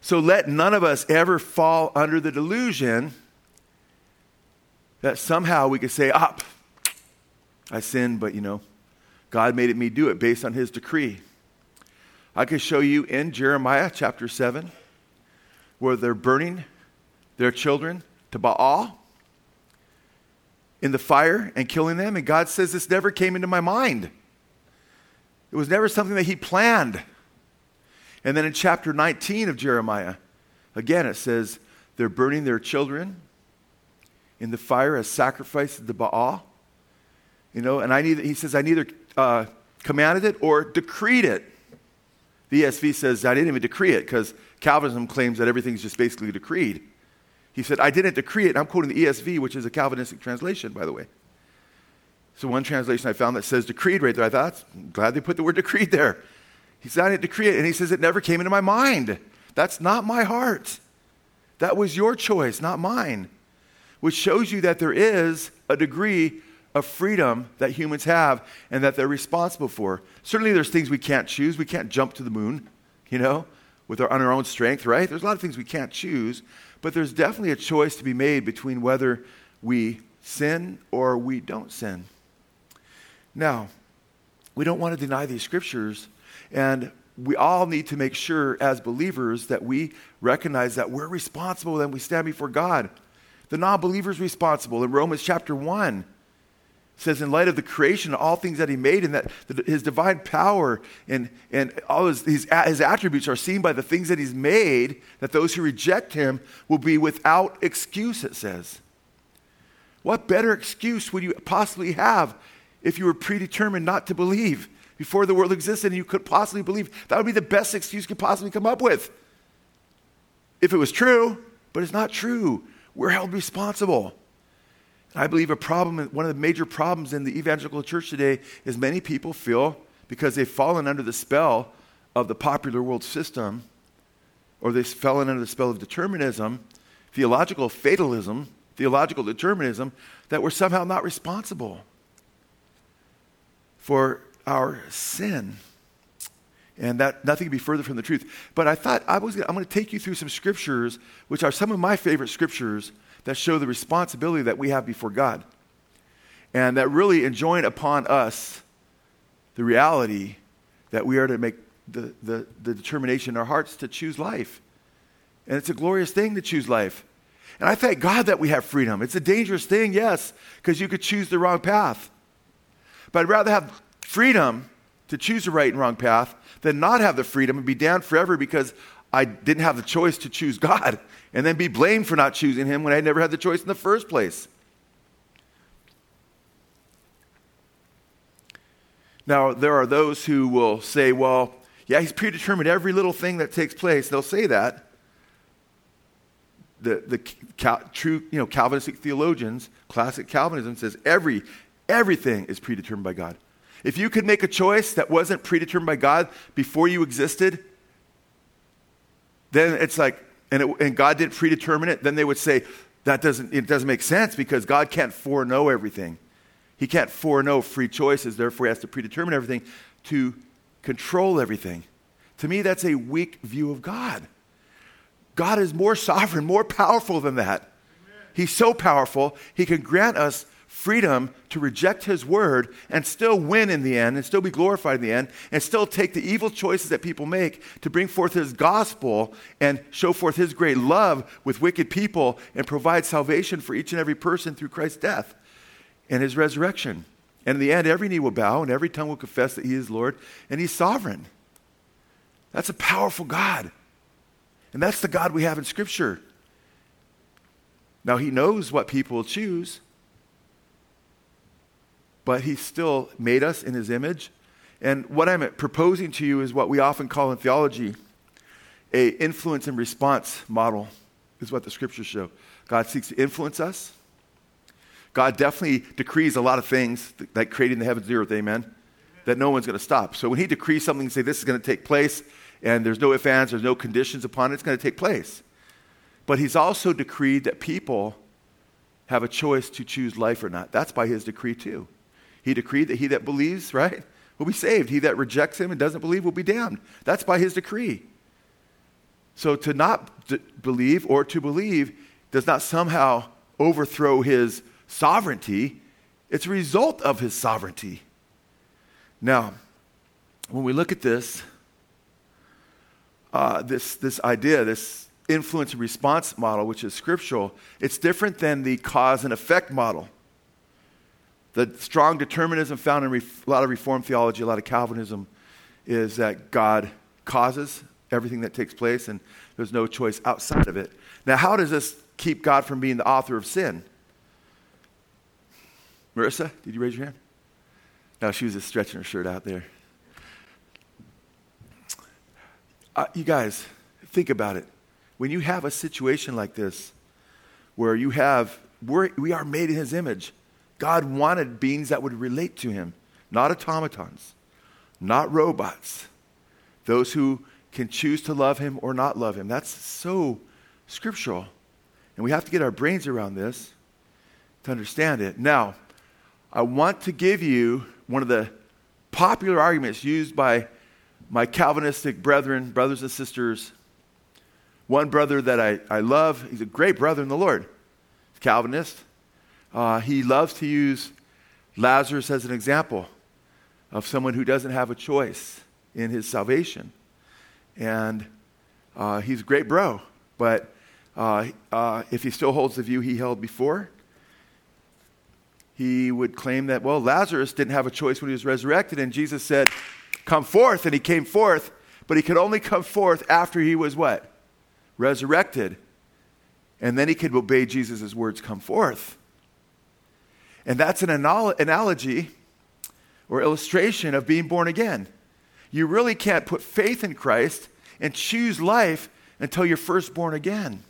So 0.00 0.18
let 0.18 0.48
none 0.48 0.74
of 0.74 0.82
us 0.82 1.06
ever 1.08 1.38
fall 1.38 1.92
under 1.94 2.20
the 2.20 2.32
delusion 2.32 3.12
that 5.00 5.18
somehow 5.18 5.68
we 5.68 5.78
could 5.78 5.90
say, 5.90 6.10
ah, 6.12 6.36
I 7.70 7.80
sinned, 7.80 8.18
but 8.18 8.34
you 8.34 8.40
know, 8.40 8.60
God 9.30 9.54
made 9.54 9.74
me 9.76 9.90
do 9.90 10.08
it 10.08 10.18
based 10.18 10.44
on 10.44 10.52
his 10.52 10.70
decree. 10.70 11.20
I 12.34 12.44
could 12.44 12.60
show 12.60 12.80
you 12.80 13.04
in 13.04 13.32
Jeremiah 13.32 13.90
chapter 13.92 14.28
7 14.28 14.70
where 15.78 15.96
they're 15.96 16.14
burning 16.14 16.64
their 17.36 17.52
children 17.52 18.02
to 18.30 18.38
Baal 18.38 18.98
in 20.80 20.92
the 20.92 20.98
fire 20.98 21.52
and 21.56 21.68
killing 21.68 21.96
them. 21.96 22.16
And 22.16 22.24
God 22.24 22.48
says, 22.48 22.72
This 22.72 22.88
never 22.88 23.10
came 23.10 23.34
into 23.34 23.48
my 23.48 23.60
mind. 23.60 24.10
It 25.50 25.56
was 25.56 25.68
never 25.68 25.88
something 25.88 26.16
that 26.16 26.26
He 26.26 26.36
planned. 26.36 27.02
And 28.24 28.36
then 28.36 28.44
in 28.44 28.52
chapter 28.52 28.92
19 28.92 29.48
of 29.48 29.56
Jeremiah, 29.56 30.16
again 30.74 31.06
it 31.06 31.14
says, 31.14 31.58
They're 31.96 32.08
burning 32.08 32.44
their 32.44 32.58
children 32.58 33.20
in 34.40 34.50
the 34.50 34.58
fire 34.58 34.96
as 34.96 35.08
sacrifice 35.08 35.76
to 35.76 35.94
Baal. 35.94 36.44
You 37.54 37.62
know, 37.62 37.80
and 37.80 37.92
I 37.92 38.02
neither, 38.02 38.22
he 38.22 38.34
says, 38.34 38.54
I 38.54 38.62
neither 38.62 38.86
uh, 39.18 39.46
commanded 39.82 40.24
it 40.24 40.36
or 40.40 40.64
decreed 40.64 41.24
it. 41.24 41.44
The 42.50 42.62
ESV 42.62 42.94
says, 42.94 43.24
I 43.24 43.34
didn't 43.34 43.48
even 43.48 43.60
decree 43.60 43.92
it 43.92 44.06
because 44.06 44.32
Calvinism 44.60 45.06
claims 45.06 45.38
that 45.38 45.48
everything's 45.48 45.82
just 45.82 45.98
basically 45.98 46.32
decreed. 46.32 46.82
He 47.52 47.62
said, 47.62 47.80
I 47.80 47.90
didn't 47.90 48.14
decree 48.14 48.46
it. 48.46 48.56
I'm 48.56 48.66
quoting 48.66 48.94
the 48.94 49.04
ESV, 49.04 49.40
which 49.40 49.56
is 49.56 49.66
a 49.66 49.70
Calvinistic 49.70 50.20
translation, 50.20 50.72
by 50.72 50.86
the 50.86 50.92
way. 50.92 51.06
So, 52.36 52.46
one 52.46 52.62
translation 52.62 53.10
I 53.10 53.12
found 53.12 53.36
that 53.36 53.42
says 53.42 53.66
decreed 53.66 54.00
right 54.00 54.14
there. 54.14 54.24
I 54.24 54.28
thought, 54.28 54.64
I'm 54.72 54.90
glad 54.92 55.14
they 55.14 55.20
put 55.20 55.36
the 55.36 55.42
word 55.42 55.56
decreed 55.62 55.90
there. 55.90 56.22
He 56.78 56.88
said, 56.88 57.04
I 57.04 57.08
didn't 57.10 57.22
decree 57.22 57.48
it. 57.48 57.56
And 57.56 57.66
he 57.66 57.72
says, 57.72 57.90
it 57.90 57.98
never 57.98 58.20
came 58.20 58.40
into 58.40 58.50
my 58.50 58.60
mind. 58.60 59.18
That's 59.56 59.80
not 59.80 60.04
my 60.04 60.22
heart. 60.22 60.78
That 61.58 61.76
was 61.76 61.96
your 61.96 62.14
choice, 62.14 62.60
not 62.60 62.78
mine. 62.78 63.28
Which 63.98 64.14
shows 64.14 64.52
you 64.52 64.60
that 64.60 64.78
there 64.78 64.92
is 64.92 65.50
a 65.68 65.76
degree 65.76 66.40
of 66.78 66.86
freedom 66.86 67.50
that 67.58 67.72
humans 67.72 68.04
have 68.04 68.46
and 68.70 68.82
that 68.82 68.96
they're 68.96 69.08
responsible 69.08 69.68
for. 69.68 70.02
Certainly, 70.22 70.52
there's 70.52 70.70
things 70.70 70.90
we 70.90 70.98
can't 70.98 71.28
choose. 71.28 71.58
We 71.58 71.64
can't 71.64 71.88
jump 71.88 72.14
to 72.14 72.22
the 72.22 72.30
moon, 72.30 72.68
you 73.10 73.18
know, 73.18 73.44
with 73.86 74.00
our, 74.00 74.10
on 74.10 74.22
our 74.22 74.32
own 74.32 74.44
strength, 74.44 74.86
right? 74.86 75.08
There's 75.08 75.22
a 75.22 75.26
lot 75.26 75.34
of 75.34 75.40
things 75.40 75.58
we 75.58 75.64
can't 75.64 75.90
choose, 75.90 76.42
but 76.80 76.94
there's 76.94 77.12
definitely 77.12 77.50
a 77.50 77.56
choice 77.56 77.96
to 77.96 78.04
be 78.04 78.14
made 78.14 78.44
between 78.44 78.80
whether 78.80 79.24
we 79.62 80.00
sin 80.22 80.78
or 80.90 81.18
we 81.18 81.40
don't 81.40 81.72
sin. 81.72 82.04
Now, 83.34 83.68
we 84.54 84.64
don't 84.64 84.80
want 84.80 84.98
to 84.98 85.00
deny 85.00 85.26
these 85.26 85.42
scriptures, 85.42 86.08
and 86.50 86.90
we 87.16 87.34
all 87.36 87.66
need 87.66 87.86
to 87.88 87.96
make 87.96 88.14
sure 88.14 88.56
as 88.60 88.80
believers 88.80 89.46
that 89.46 89.62
we 89.62 89.92
recognize 90.20 90.76
that 90.76 90.90
we're 90.90 91.08
responsible 91.08 91.80
and 91.80 91.92
we 91.92 91.98
stand 91.98 92.24
before 92.24 92.48
God. 92.48 92.90
The 93.48 93.58
non 93.58 93.80
believer 93.80 94.10
is 94.10 94.20
responsible. 94.20 94.84
In 94.84 94.90
Romans 94.90 95.22
chapter 95.22 95.54
1, 95.54 96.04
says, 96.98 97.22
in 97.22 97.30
light 97.30 97.46
of 97.46 97.54
the 97.54 97.62
creation, 97.62 98.12
all 98.12 98.34
things 98.34 98.58
that 98.58 98.68
he 98.68 98.76
made, 98.76 99.04
and 99.04 99.14
that 99.14 99.30
his 99.66 99.84
divine 99.84 100.18
power 100.18 100.80
and, 101.06 101.30
and 101.52 101.72
all 101.88 102.06
his, 102.06 102.24
his, 102.24 102.48
his 102.66 102.80
attributes 102.80 103.28
are 103.28 103.36
seen 103.36 103.62
by 103.62 103.72
the 103.72 103.84
things 103.84 104.08
that 104.08 104.18
he's 104.18 104.34
made, 104.34 105.00
that 105.20 105.30
those 105.30 105.54
who 105.54 105.62
reject 105.62 106.14
him 106.14 106.40
will 106.66 106.78
be 106.78 106.98
without 106.98 107.56
excuse, 107.62 108.24
it 108.24 108.34
says. 108.34 108.80
What 110.02 110.26
better 110.26 110.52
excuse 110.52 111.12
would 111.12 111.22
you 111.22 111.32
possibly 111.44 111.92
have 111.92 112.34
if 112.82 112.98
you 112.98 113.04
were 113.04 113.14
predetermined 113.14 113.86
not 113.86 114.08
to 114.08 114.14
believe 114.14 114.68
before 114.96 115.24
the 115.24 115.34
world 115.34 115.52
existed 115.52 115.92
and 115.92 115.96
you 115.96 116.04
could 116.04 116.24
possibly 116.24 116.62
believe? 116.62 117.06
That 117.06 117.16
would 117.16 117.26
be 117.26 117.32
the 117.32 117.40
best 117.40 117.76
excuse 117.76 118.04
you 118.04 118.08
could 118.08 118.18
possibly 118.18 118.50
come 118.50 118.66
up 118.66 118.82
with. 118.82 119.12
If 120.60 120.72
it 120.72 120.78
was 120.78 120.90
true, 120.90 121.44
but 121.72 121.84
it's 121.84 121.92
not 121.92 122.10
true. 122.10 122.64
We're 122.96 123.10
held 123.10 123.32
responsible. 123.32 124.17
I 125.18 125.26
believe 125.26 125.50
a 125.50 125.56
problem, 125.56 125.98
one 126.12 126.26
of 126.26 126.34
the 126.34 126.40
major 126.40 126.64
problems 126.64 127.12
in 127.12 127.24
the 127.24 127.36
evangelical 127.36 127.82
church 127.82 128.08
today 128.08 128.38
is 128.64 128.78
many 128.78 129.00
people 129.00 129.32
feel 129.32 129.76
because 130.06 130.36
they've 130.36 130.48
fallen 130.48 130.86
under 130.86 131.02
the 131.02 131.12
spell 131.12 131.72
of 132.14 132.28
the 132.28 132.36
popular 132.36 132.80
world 132.80 133.02
system, 133.02 133.64
or 134.60 134.70
they've 134.70 134.86
fallen 134.86 135.28
under 135.28 135.40
the 135.40 135.46
spell 135.48 135.70
of 135.70 135.80
determinism, 135.80 136.60
theological 137.12 137.68
fatalism, 137.68 138.46
theological 138.76 139.24
determinism, 139.24 139.90
that 140.28 140.40
we're 140.40 140.50
somehow 140.50 140.84
not 140.84 141.02
responsible 141.02 141.80
for 143.76 144.20
our 144.46 144.84
sin. 144.88 145.56
And 146.78 147.00
that 147.00 147.24
nothing 147.24 147.46
could 147.46 147.52
be 147.52 147.58
further 147.58 147.82
from 147.82 147.96
the 147.96 148.02
truth. 148.02 148.50
But 148.54 148.68
I 148.68 148.76
thought 148.76 149.02
I 149.08 149.18
was 149.18 149.34
I'm 149.34 149.54
going 149.54 149.64
to 149.64 149.68
take 149.68 149.92
you 149.92 149.98
through 149.98 150.14
some 150.14 150.28
scriptures, 150.28 151.00
which 151.26 151.42
are 151.42 151.50
some 151.50 151.72
of 151.72 151.80
my 151.80 151.96
favorite 151.96 152.28
scriptures 152.28 152.92
that 153.24 153.36
show 153.36 153.58
the 153.58 153.66
responsibility 153.66 154.42
that 154.42 154.58
we 154.58 154.70
have 154.70 154.86
before 154.86 155.10
God. 155.10 155.44
And 156.54 156.76
that 156.76 156.90
really 156.90 157.24
enjoin 157.24 157.64
upon 157.64 158.06
us 158.06 158.62
the 159.54 159.64
reality 159.64 160.36
that 160.90 161.04
we 161.04 161.18
are 161.18 161.26
to 161.26 161.36
make 161.36 161.56
the, 161.86 162.14
the, 162.22 162.46
the 162.62 162.74
determination 162.74 163.34
in 163.34 163.36
our 163.36 163.44
hearts 163.44 163.76
to 163.76 163.88
choose 163.88 164.18
life. 164.18 164.60
And 165.46 165.56
it's 165.56 165.70
a 165.70 165.74
glorious 165.74 166.10
thing 166.10 166.34
to 166.34 166.42
choose 166.42 166.68
life. 166.68 167.04
And 167.60 167.68
I 167.68 167.74
thank 167.74 167.98
God 167.98 168.26
that 168.26 168.38
we 168.38 168.50
have 168.50 168.64
freedom. 168.64 169.02
It's 169.02 169.14
a 169.14 169.20
dangerous 169.20 169.66
thing, 169.66 169.92
yes, 169.92 170.32
because 170.56 170.80
you 170.80 170.88
could 170.88 171.02
choose 171.02 171.28
the 171.28 171.38
wrong 171.38 171.60
path. 171.60 172.10
But 173.10 173.20
I'd 173.20 173.28
rather 173.28 173.50
have 173.50 173.82
freedom 174.00 174.70
to 175.08 175.18
choose 175.18 175.46
the 175.46 175.50
right 175.50 175.72
and 175.72 175.80
wrong 175.80 175.96
path 175.96 176.34
than 176.60 176.78
not 176.78 177.00
have 177.00 177.16
the 177.16 177.24
freedom 177.24 177.56
and 177.56 177.66
be 177.66 177.74
damned 177.74 178.04
forever 178.04 178.36
because 178.36 178.74
I 179.12 179.24
didn't 179.24 179.62
have 179.62 179.76
the 179.76 179.82
choice 179.82 180.18
to 180.18 180.28
choose 180.28 180.58
God 180.58 180.98
and 181.32 181.44
then 181.44 181.56
be 181.56 181.68
blamed 181.68 182.06
for 182.06 182.16
not 182.16 182.34
choosing 182.34 182.66
Him 182.66 182.82
when 182.82 182.92
I 182.92 183.00
never 183.00 183.20
had 183.20 183.30
the 183.30 183.38
choice 183.38 183.62
in 183.62 183.68
the 183.68 183.74
first 183.74 184.08
place. 184.08 184.48
Now, 189.26 189.52
there 189.52 189.74
are 189.74 189.86
those 189.86 190.24
who 190.24 190.48
will 190.48 190.80
say, 190.80 191.12
well, 191.12 191.54
yeah, 191.86 192.00
He's 192.00 192.12
predetermined 192.12 192.68
every 192.68 192.92
little 192.92 193.12
thing 193.12 193.38
that 193.38 193.52
takes 193.52 193.74
place. 193.74 194.08
They'll 194.08 194.22
say 194.22 194.46
that. 194.46 194.84
The, 196.80 197.02
the 197.06 197.18
cal- 197.56 197.82
true 197.92 198.22
you 198.30 198.38
know, 198.38 198.46
Calvinistic 198.46 198.98
theologians, 198.98 199.68
classic 199.88 200.28
Calvinism 200.28 200.76
says 200.76 200.96
every, 201.04 201.42
everything 201.88 202.44
is 202.44 202.60
predetermined 202.60 203.04
by 203.04 203.14
God. 203.14 203.36
If 203.84 203.98
you 203.98 204.10
could 204.10 204.24
make 204.24 204.42
a 204.42 204.48
choice 204.48 204.94
that 204.94 205.10
wasn't 205.10 205.42
predetermined 205.42 205.86
by 205.86 205.96
God 205.96 206.28
before 206.54 206.88
you 206.88 207.02
existed, 207.02 207.64
then 209.52 209.80
it's 209.80 209.98
like, 209.98 210.22
and, 210.50 210.62
it, 210.62 210.80
and 210.80 210.96
God 210.96 211.18
didn't 211.18 211.34
predetermine 211.34 211.88
it, 211.88 212.02
then 212.02 212.14
they 212.14 212.24
would 212.24 212.38
say, 212.38 212.64
that 213.04 213.22
doesn't, 213.22 213.54
it 213.54 213.66
doesn't 213.66 213.86
make 213.86 214.02
sense 214.02 214.36
because 214.36 214.66
God 214.66 214.90
can't 214.90 215.12
foreknow 215.12 215.68
everything. 215.68 216.18
He 216.76 216.86
can't 216.86 217.10
foreknow 217.10 217.60
free 217.62 217.88
choices, 217.88 218.36
therefore, 218.36 218.66
he 218.66 218.68
has 218.68 218.78
to 218.80 218.88
predetermine 218.88 219.34
everything 219.34 219.62
to 220.04 220.34
control 220.82 221.40
everything. 221.40 221.84
To 222.38 222.48
me, 222.48 222.62
that's 222.62 222.84
a 222.84 222.94
weak 222.94 223.40
view 223.42 223.70
of 223.70 223.82
God. 223.82 224.26
God 225.34 225.58
is 225.58 225.74
more 225.74 225.96
sovereign, 226.10 226.44
more 226.44 226.64
powerful 226.64 227.20
than 227.20 227.36
that. 227.36 227.72
He's 228.34 228.54
so 228.54 228.72
powerful, 228.72 229.36
he 229.54 229.66
can 229.66 229.80
grant 229.80 230.16
us 230.16 230.46
freedom 230.68 231.34
to 231.48 231.58
reject 231.58 232.04
his 232.04 232.26
word 232.26 232.74
and 232.90 233.04
still 233.04 233.40
win 233.40 233.70
in 233.70 233.82
the 233.82 233.98
end 233.98 234.16
and 234.16 234.24
still 234.24 234.42
be 234.42 234.50
glorified 234.50 234.96
in 234.96 235.00
the 235.00 235.12
end 235.12 235.28
and 235.50 235.62
still 235.62 235.86
take 235.86 236.12
the 236.12 236.22
evil 236.22 236.50
choices 236.50 236.90
that 236.90 237.00
people 237.00 237.24
make 237.24 237.62
to 237.80 237.88
bring 237.88 238.06
forth 238.06 238.34
his 238.34 238.52
gospel 238.52 239.32
and 239.60 239.82
show 239.90 240.12
forth 240.12 240.36
his 240.36 240.52
great 240.52 240.76
love 240.76 241.40
with 241.42 241.62
wicked 241.62 241.88
people 241.88 242.38
and 242.54 242.66
provide 242.66 243.06
salvation 243.06 243.60
for 243.60 243.74
each 243.74 243.92
and 243.92 243.98
every 243.98 244.14
person 244.14 244.54
through 244.54 244.68
Christ's 244.68 244.98
death 244.98 245.34
and 246.10 246.22
his 246.22 246.36
resurrection. 246.36 247.06
And 247.46 247.56
in 247.56 247.60
the 247.60 247.72
end, 247.72 247.86
every 247.86 248.08
knee 248.10 248.20
will 248.20 248.30
bow 248.30 248.60
and 248.60 248.70
every 248.70 248.90
tongue 248.90 249.08
will 249.08 249.16
confess 249.16 249.54
that 249.54 249.64
he 249.64 249.74
is 249.74 249.88
Lord 249.88 250.18
and 250.50 250.60
he's 250.60 250.72
sovereign. 250.72 251.26
That's 252.52 252.68
a 252.68 252.74
powerful 252.74 253.24
God. 253.24 253.72
And 254.74 254.82
that's 254.82 255.00
the 255.00 255.08
God 255.08 255.32
we 255.32 255.44
have 255.44 255.56
in 255.56 255.64
Scripture. 255.64 256.20
Now, 258.04 258.18
he 258.18 258.30
knows 258.30 258.70
what 258.70 258.86
people 258.86 259.16
will 259.16 259.24
choose 259.24 259.80
but 262.28 262.42
he 262.42 262.56
still 262.56 263.08
made 263.18 263.42
us 263.42 263.62
in 263.62 263.72
his 263.72 263.88
image. 263.88 264.30
And 264.82 265.06
what 265.06 265.30
I'm 265.30 265.50
proposing 265.54 266.10
to 266.12 266.26
you 266.26 266.42
is 266.42 266.52
what 266.52 266.68
we 266.68 266.78
often 266.78 267.08
call 267.08 267.32
in 267.32 267.38
theology 267.38 267.94
a 268.92 269.08
influence 269.08 269.66
and 269.66 269.78
response 269.78 270.42
model 270.46 270.88
is 271.40 271.50
what 271.50 271.62
the 271.62 271.70
scriptures 271.70 272.04
show. 272.04 272.30
God 272.66 272.86
seeks 272.86 273.08
to 273.08 273.14
influence 273.14 273.60
us. 273.60 273.94
God 275.14 275.38
definitely 275.38 275.90
decrees 275.96 276.36
a 276.36 276.42
lot 276.42 276.58
of 276.58 276.66
things, 276.66 277.14
like 277.34 277.50
creating 277.50 277.78
the 277.78 277.86
heavens 277.86 278.06
and 278.06 278.14
the 278.14 278.20
earth, 278.20 278.30
amen, 278.30 278.74
that 279.24 279.38
no 279.38 279.48
one's 279.48 279.64
going 279.64 279.78
to 279.78 279.82
stop. 279.82 280.14
So 280.14 280.28
when 280.28 280.38
he 280.38 280.46
decrees 280.46 280.84
something 280.84 281.06
and 281.06 281.12
say 281.12 281.22
this 281.22 281.38
is 281.38 281.44
going 281.44 281.58
to 281.58 281.64
take 281.64 281.86
place, 281.86 282.22
and 282.62 282.84
there's 282.84 283.00
no 283.00 283.14
ifs, 283.14 283.24
ands, 283.24 283.52
there's 283.52 283.62
no 283.62 283.74
conditions 283.74 284.26
upon 284.26 284.50
it, 284.50 284.54
it's 284.54 284.62
going 284.62 284.76
to 284.76 284.82
take 284.82 284.98
place. 284.98 285.42
But 286.26 286.38
he's 286.38 286.56
also 286.56 286.92
decreed 286.92 287.44
that 287.44 287.58
people 287.58 288.16
have 289.06 289.22
a 289.22 289.28
choice 289.28 289.70
to 289.70 289.82
choose 289.82 290.18
life 290.18 290.44
or 290.44 290.50
not. 290.50 290.72
That's 290.72 290.92
by 290.92 291.06
his 291.06 291.24
decree 291.24 291.54
too. 291.54 291.88
He 292.42 292.54
decreed 292.54 292.88
that 292.88 292.98
he 292.98 293.06
that 293.08 293.24
believes, 293.24 293.74
right, 293.74 294.02
will 294.38 294.46
be 294.46 294.52
saved. 294.52 294.90
He 294.90 294.98
that 295.00 295.16
rejects 295.16 295.60
him 295.60 295.70
and 295.70 295.78
doesn't 295.78 296.00
believe 296.00 296.24
will 296.24 296.32
be 296.32 296.42
damned. 296.42 296.78
That's 297.04 297.24
by 297.24 297.38
his 297.38 297.54
decree. 297.54 298.02
So 299.34 299.56
to 299.56 299.74
not 299.74 300.26
d- 300.28 300.40
believe 300.62 301.06
or 301.06 301.24
to 301.24 301.40
believe 301.40 301.92
does 302.30 302.46
not 302.46 302.62
somehow 302.62 303.24
overthrow 303.58 304.22
his 304.22 304.62
sovereignty, 304.86 305.80
it's 306.30 306.46
a 306.46 306.50
result 306.50 307.00
of 307.02 307.20
his 307.20 307.34
sovereignty. 307.34 308.02
Now, 309.20 309.54
when 310.50 310.64
we 310.64 310.72
look 310.72 310.92
at 310.92 311.02
this, 311.02 311.42
uh, 313.32 313.62
this, 313.62 313.96
this 313.96 314.20
idea, 314.24 314.64
this 314.64 315.08
influence 315.28 315.72
and 315.72 315.80
response 315.80 316.38
model, 316.38 316.66
which 316.66 316.84
is 316.84 316.94
scriptural, 316.94 317.54
it's 317.80 317.98
different 317.98 318.38
than 318.38 318.62
the 318.62 318.76
cause 318.78 319.24
and 319.24 319.32
effect 319.32 319.70
model. 319.70 320.08
The 321.58 321.74
strong 321.76 322.18
determinism 322.18 322.76
found 322.76 323.04
in 323.04 323.12
a 323.12 323.50
lot 323.50 323.64
of 323.64 323.70
Reformed 323.70 324.06
theology, 324.06 324.44
a 324.44 324.46
lot 324.46 324.58
of 324.58 324.64
Calvinism, 324.64 325.26
is 325.88 326.14
that 326.14 326.52
God 326.52 326.88
causes 327.24 327.82
everything 328.12 328.42
that 328.42 328.54
takes 328.54 328.72
place 328.72 329.08
and 329.08 329.18
there's 329.56 329.72
no 329.72 329.88
choice 329.88 330.20
outside 330.24 330.68
of 330.68 330.76
it. 330.76 330.92
Now, 331.26 331.36
how 331.36 331.56
does 331.56 331.68
this 331.68 331.96
keep 332.16 332.44
God 332.44 332.64
from 332.64 332.78
being 332.78 332.96
the 332.96 333.08
author 333.08 333.36
of 333.36 333.44
sin? 333.44 333.82
Marissa, 336.14 336.52
did 336.62 336.74
you 336.74 336.80
raise 336.80 336.94
your 336.94 337.06
hand? 337.06 337.16
No, 338.22 338.30
she 338.30 338.44
was 338.44 338.54
just 338.54 338.68
stretching 338.68 338.98
her 339.00 339.04
shirt 339.04 339.26
out 339.26 339.42
there. 339.42 339.64
Uh, 342.94 343.06
you 343.14 343.24
guys, 343.24 343.66
think 344.06 344.30
about 344.30 344.54
it. 344.56 344.64
When 345.16 345.32
you 345.32 345.40
have 345.40 345.64
a 345.64 345.72
situation 345.72 346.36
like 346.36 346.54
this, 346.54 346.92
where 347.74 347.96
you 347.96 348.10
have, 348.10 348.60
we're, 348.80 349.10
we 349.18 349.32
are 349.32 349.44
made 349.44 349.70
in 349.70 349.76
his 349.76 349.92
image, 349.92 350.32
God 350.78 351.04
wanted 351.04 351.60
beings 351.60 351.88
that 351.88 352.02
would 352.02 352.14
relate 352.14 352.56
to 352.56 352.70
him, 352.70 352.94
not 353.30 353.50
automatons, 353.50 354.34
not 355.00 355.32
robots, 355.32 356.06
those 356.84 357.12
who 357.12 357.44
can 357.72 357.88
choose 357.88 358.22
to 358.22 358.34
love 358.34 358.58
him 358.58 358.78
or 358.82 358.94
not 358.94 359.18
love 359.18 359.36
him. 359.36 359.48
That's 359.48 359.68
so 359.68 360.40
scriptural. 360.86 361.46
And 362.16 362.24
we 362.24 362.30
have 362.30 362.44
to 362.44 362.50
get 362.50 362.62
our 362.62 362.70
brains 362.70 363.06
around 363.06 363.34
this 363.34 363.72
to 364.64 364.70
understand 364.70 365.20
it. 365.20 365.38
Now, 365.38 365.74
I 366.52 366.62
want 366.62 367.02
to 367.02 367.12
give 367.12 367.42
you 367.42 367.86
one 368.06 368.22
of 368.22 368.28
the 368.28 368.50
popular 369.10 369.60
arguments 369.60 370.02
used 370.02 370.34
by 370.34 370.66
my 371.30 371.44
Calvinistic 371.44 372.22
brethren, 372.22 372.70
brothers 372.70 373.02
and 373.02 373.10
sisters. 373.10 373.72
One 374.86 375.10
brother 375.10 375.42
that 375.42 375.60
I, 375.60 375.80
I 375.90 376.00
love, 376.00 376.48
he's 376.50 376.62
a 376.62 376.66
great 376.66 376.96
brother 376.96 377.22
in 377.22 377.28
the 377.28 377.36
Lord, 377.36 377.66
He's 378.32 378.40
Calvinist. 378.40 379.04
Uh, 379.72 380.00
he 380.00 380.22
loves 380.22 380.54
to 380.54 380.66
use 380.66 381.12
Lazarus 381.76 382.30
as 382.30 382.44
an 382.44 382.52
example 382.52 383.06
of 383.92 384.06
someone 384.06 384.34
who 384.34 384.44
doesn't 384.44 384.70
have 384.70 384.90
a 384.90 384.94
choice 384.94 385.60
in 385.94 386.10
his 386.10 386.28
salvation. 386.28 386.92
And 387.76 388.26
uh, 388.96 389.20
he's 389.20 389.40
a 389.40 389.44
great 389.44 389.68
bro, 389.68 390.00
but 390.36 390.72
uh, 391.16 391.48
uh, 391.72 392.04
if 392.10 392.22
he 392.22 392.30
still 392.30 392.52
holds 392.52 392.76
the 392.76 392.82
view 392.82 393.00
he 393.00 393.16
held 393.16 393.40
before, 393.40 393.90
he 395.74 396.10
would 396.10 396.34
claim 396.34 396.66
that, 396.66 396.82
well, 396.82 397.00
Lazarus 397.00 397.52
didn't 397.52 397.72
have 397.72 397.86
a 397.86 397.90
choice 397.90 398.20
when 398.20 398.30
he 398.30 398.32
was 398.32 398.44
resurrected, 398.44 398.98
and 398.98 399.12
Jesus 399.12 399.42
said, 399.44 399.68
Come 400.24 400.44
forth, 400.44 400.86
and 400.86 400.92
he 400.92 401.00
came 401.00 401.24
forth, 401.24 401.70
but 402.06 402.16
he 402.16 402.22
could 402.22 402.36
only 402.36 402.60
come 402.60 402.82
forth 402.82 403.22
after 403.30 403.60
he 403.60 403.76
was 403.76 403.94
what? 403.94 404.30
Resurrected. 404.96 405.76
And 406.80 406.98
then 406.98 407.08
he 407.08 407.14
could 407.14 407.34
obey 407.34 407.66
Jesus' 407.66 408.14
words, 408.14 408.40
Come 408.40 408.60
forth. 408.60 409.17
And 410.68 410.78
that's 410.78 411.02
an 411.02 411.08
analogy 411.08 412.30
or 413.30 413.40
illustration 413.40 414.14
of 414.14 414.26
being 414.26 414.46
born 414.48 414.68
again. 414.68 415.08
You 415.70 415.86
really 415.86 416.14
can't 416.14 416.44
put 416.44 416.62
faith 416.62 417.02
in 417.02 417.14
Christ 417.14 417.68
and 417.98 418.14
choose 418.14 418.60
life 418.60 419.08
until 419.40 419.64
you're 419.64 419.78
first 419.78 420.12
born 420.12 420.34
again. 420.34 420.82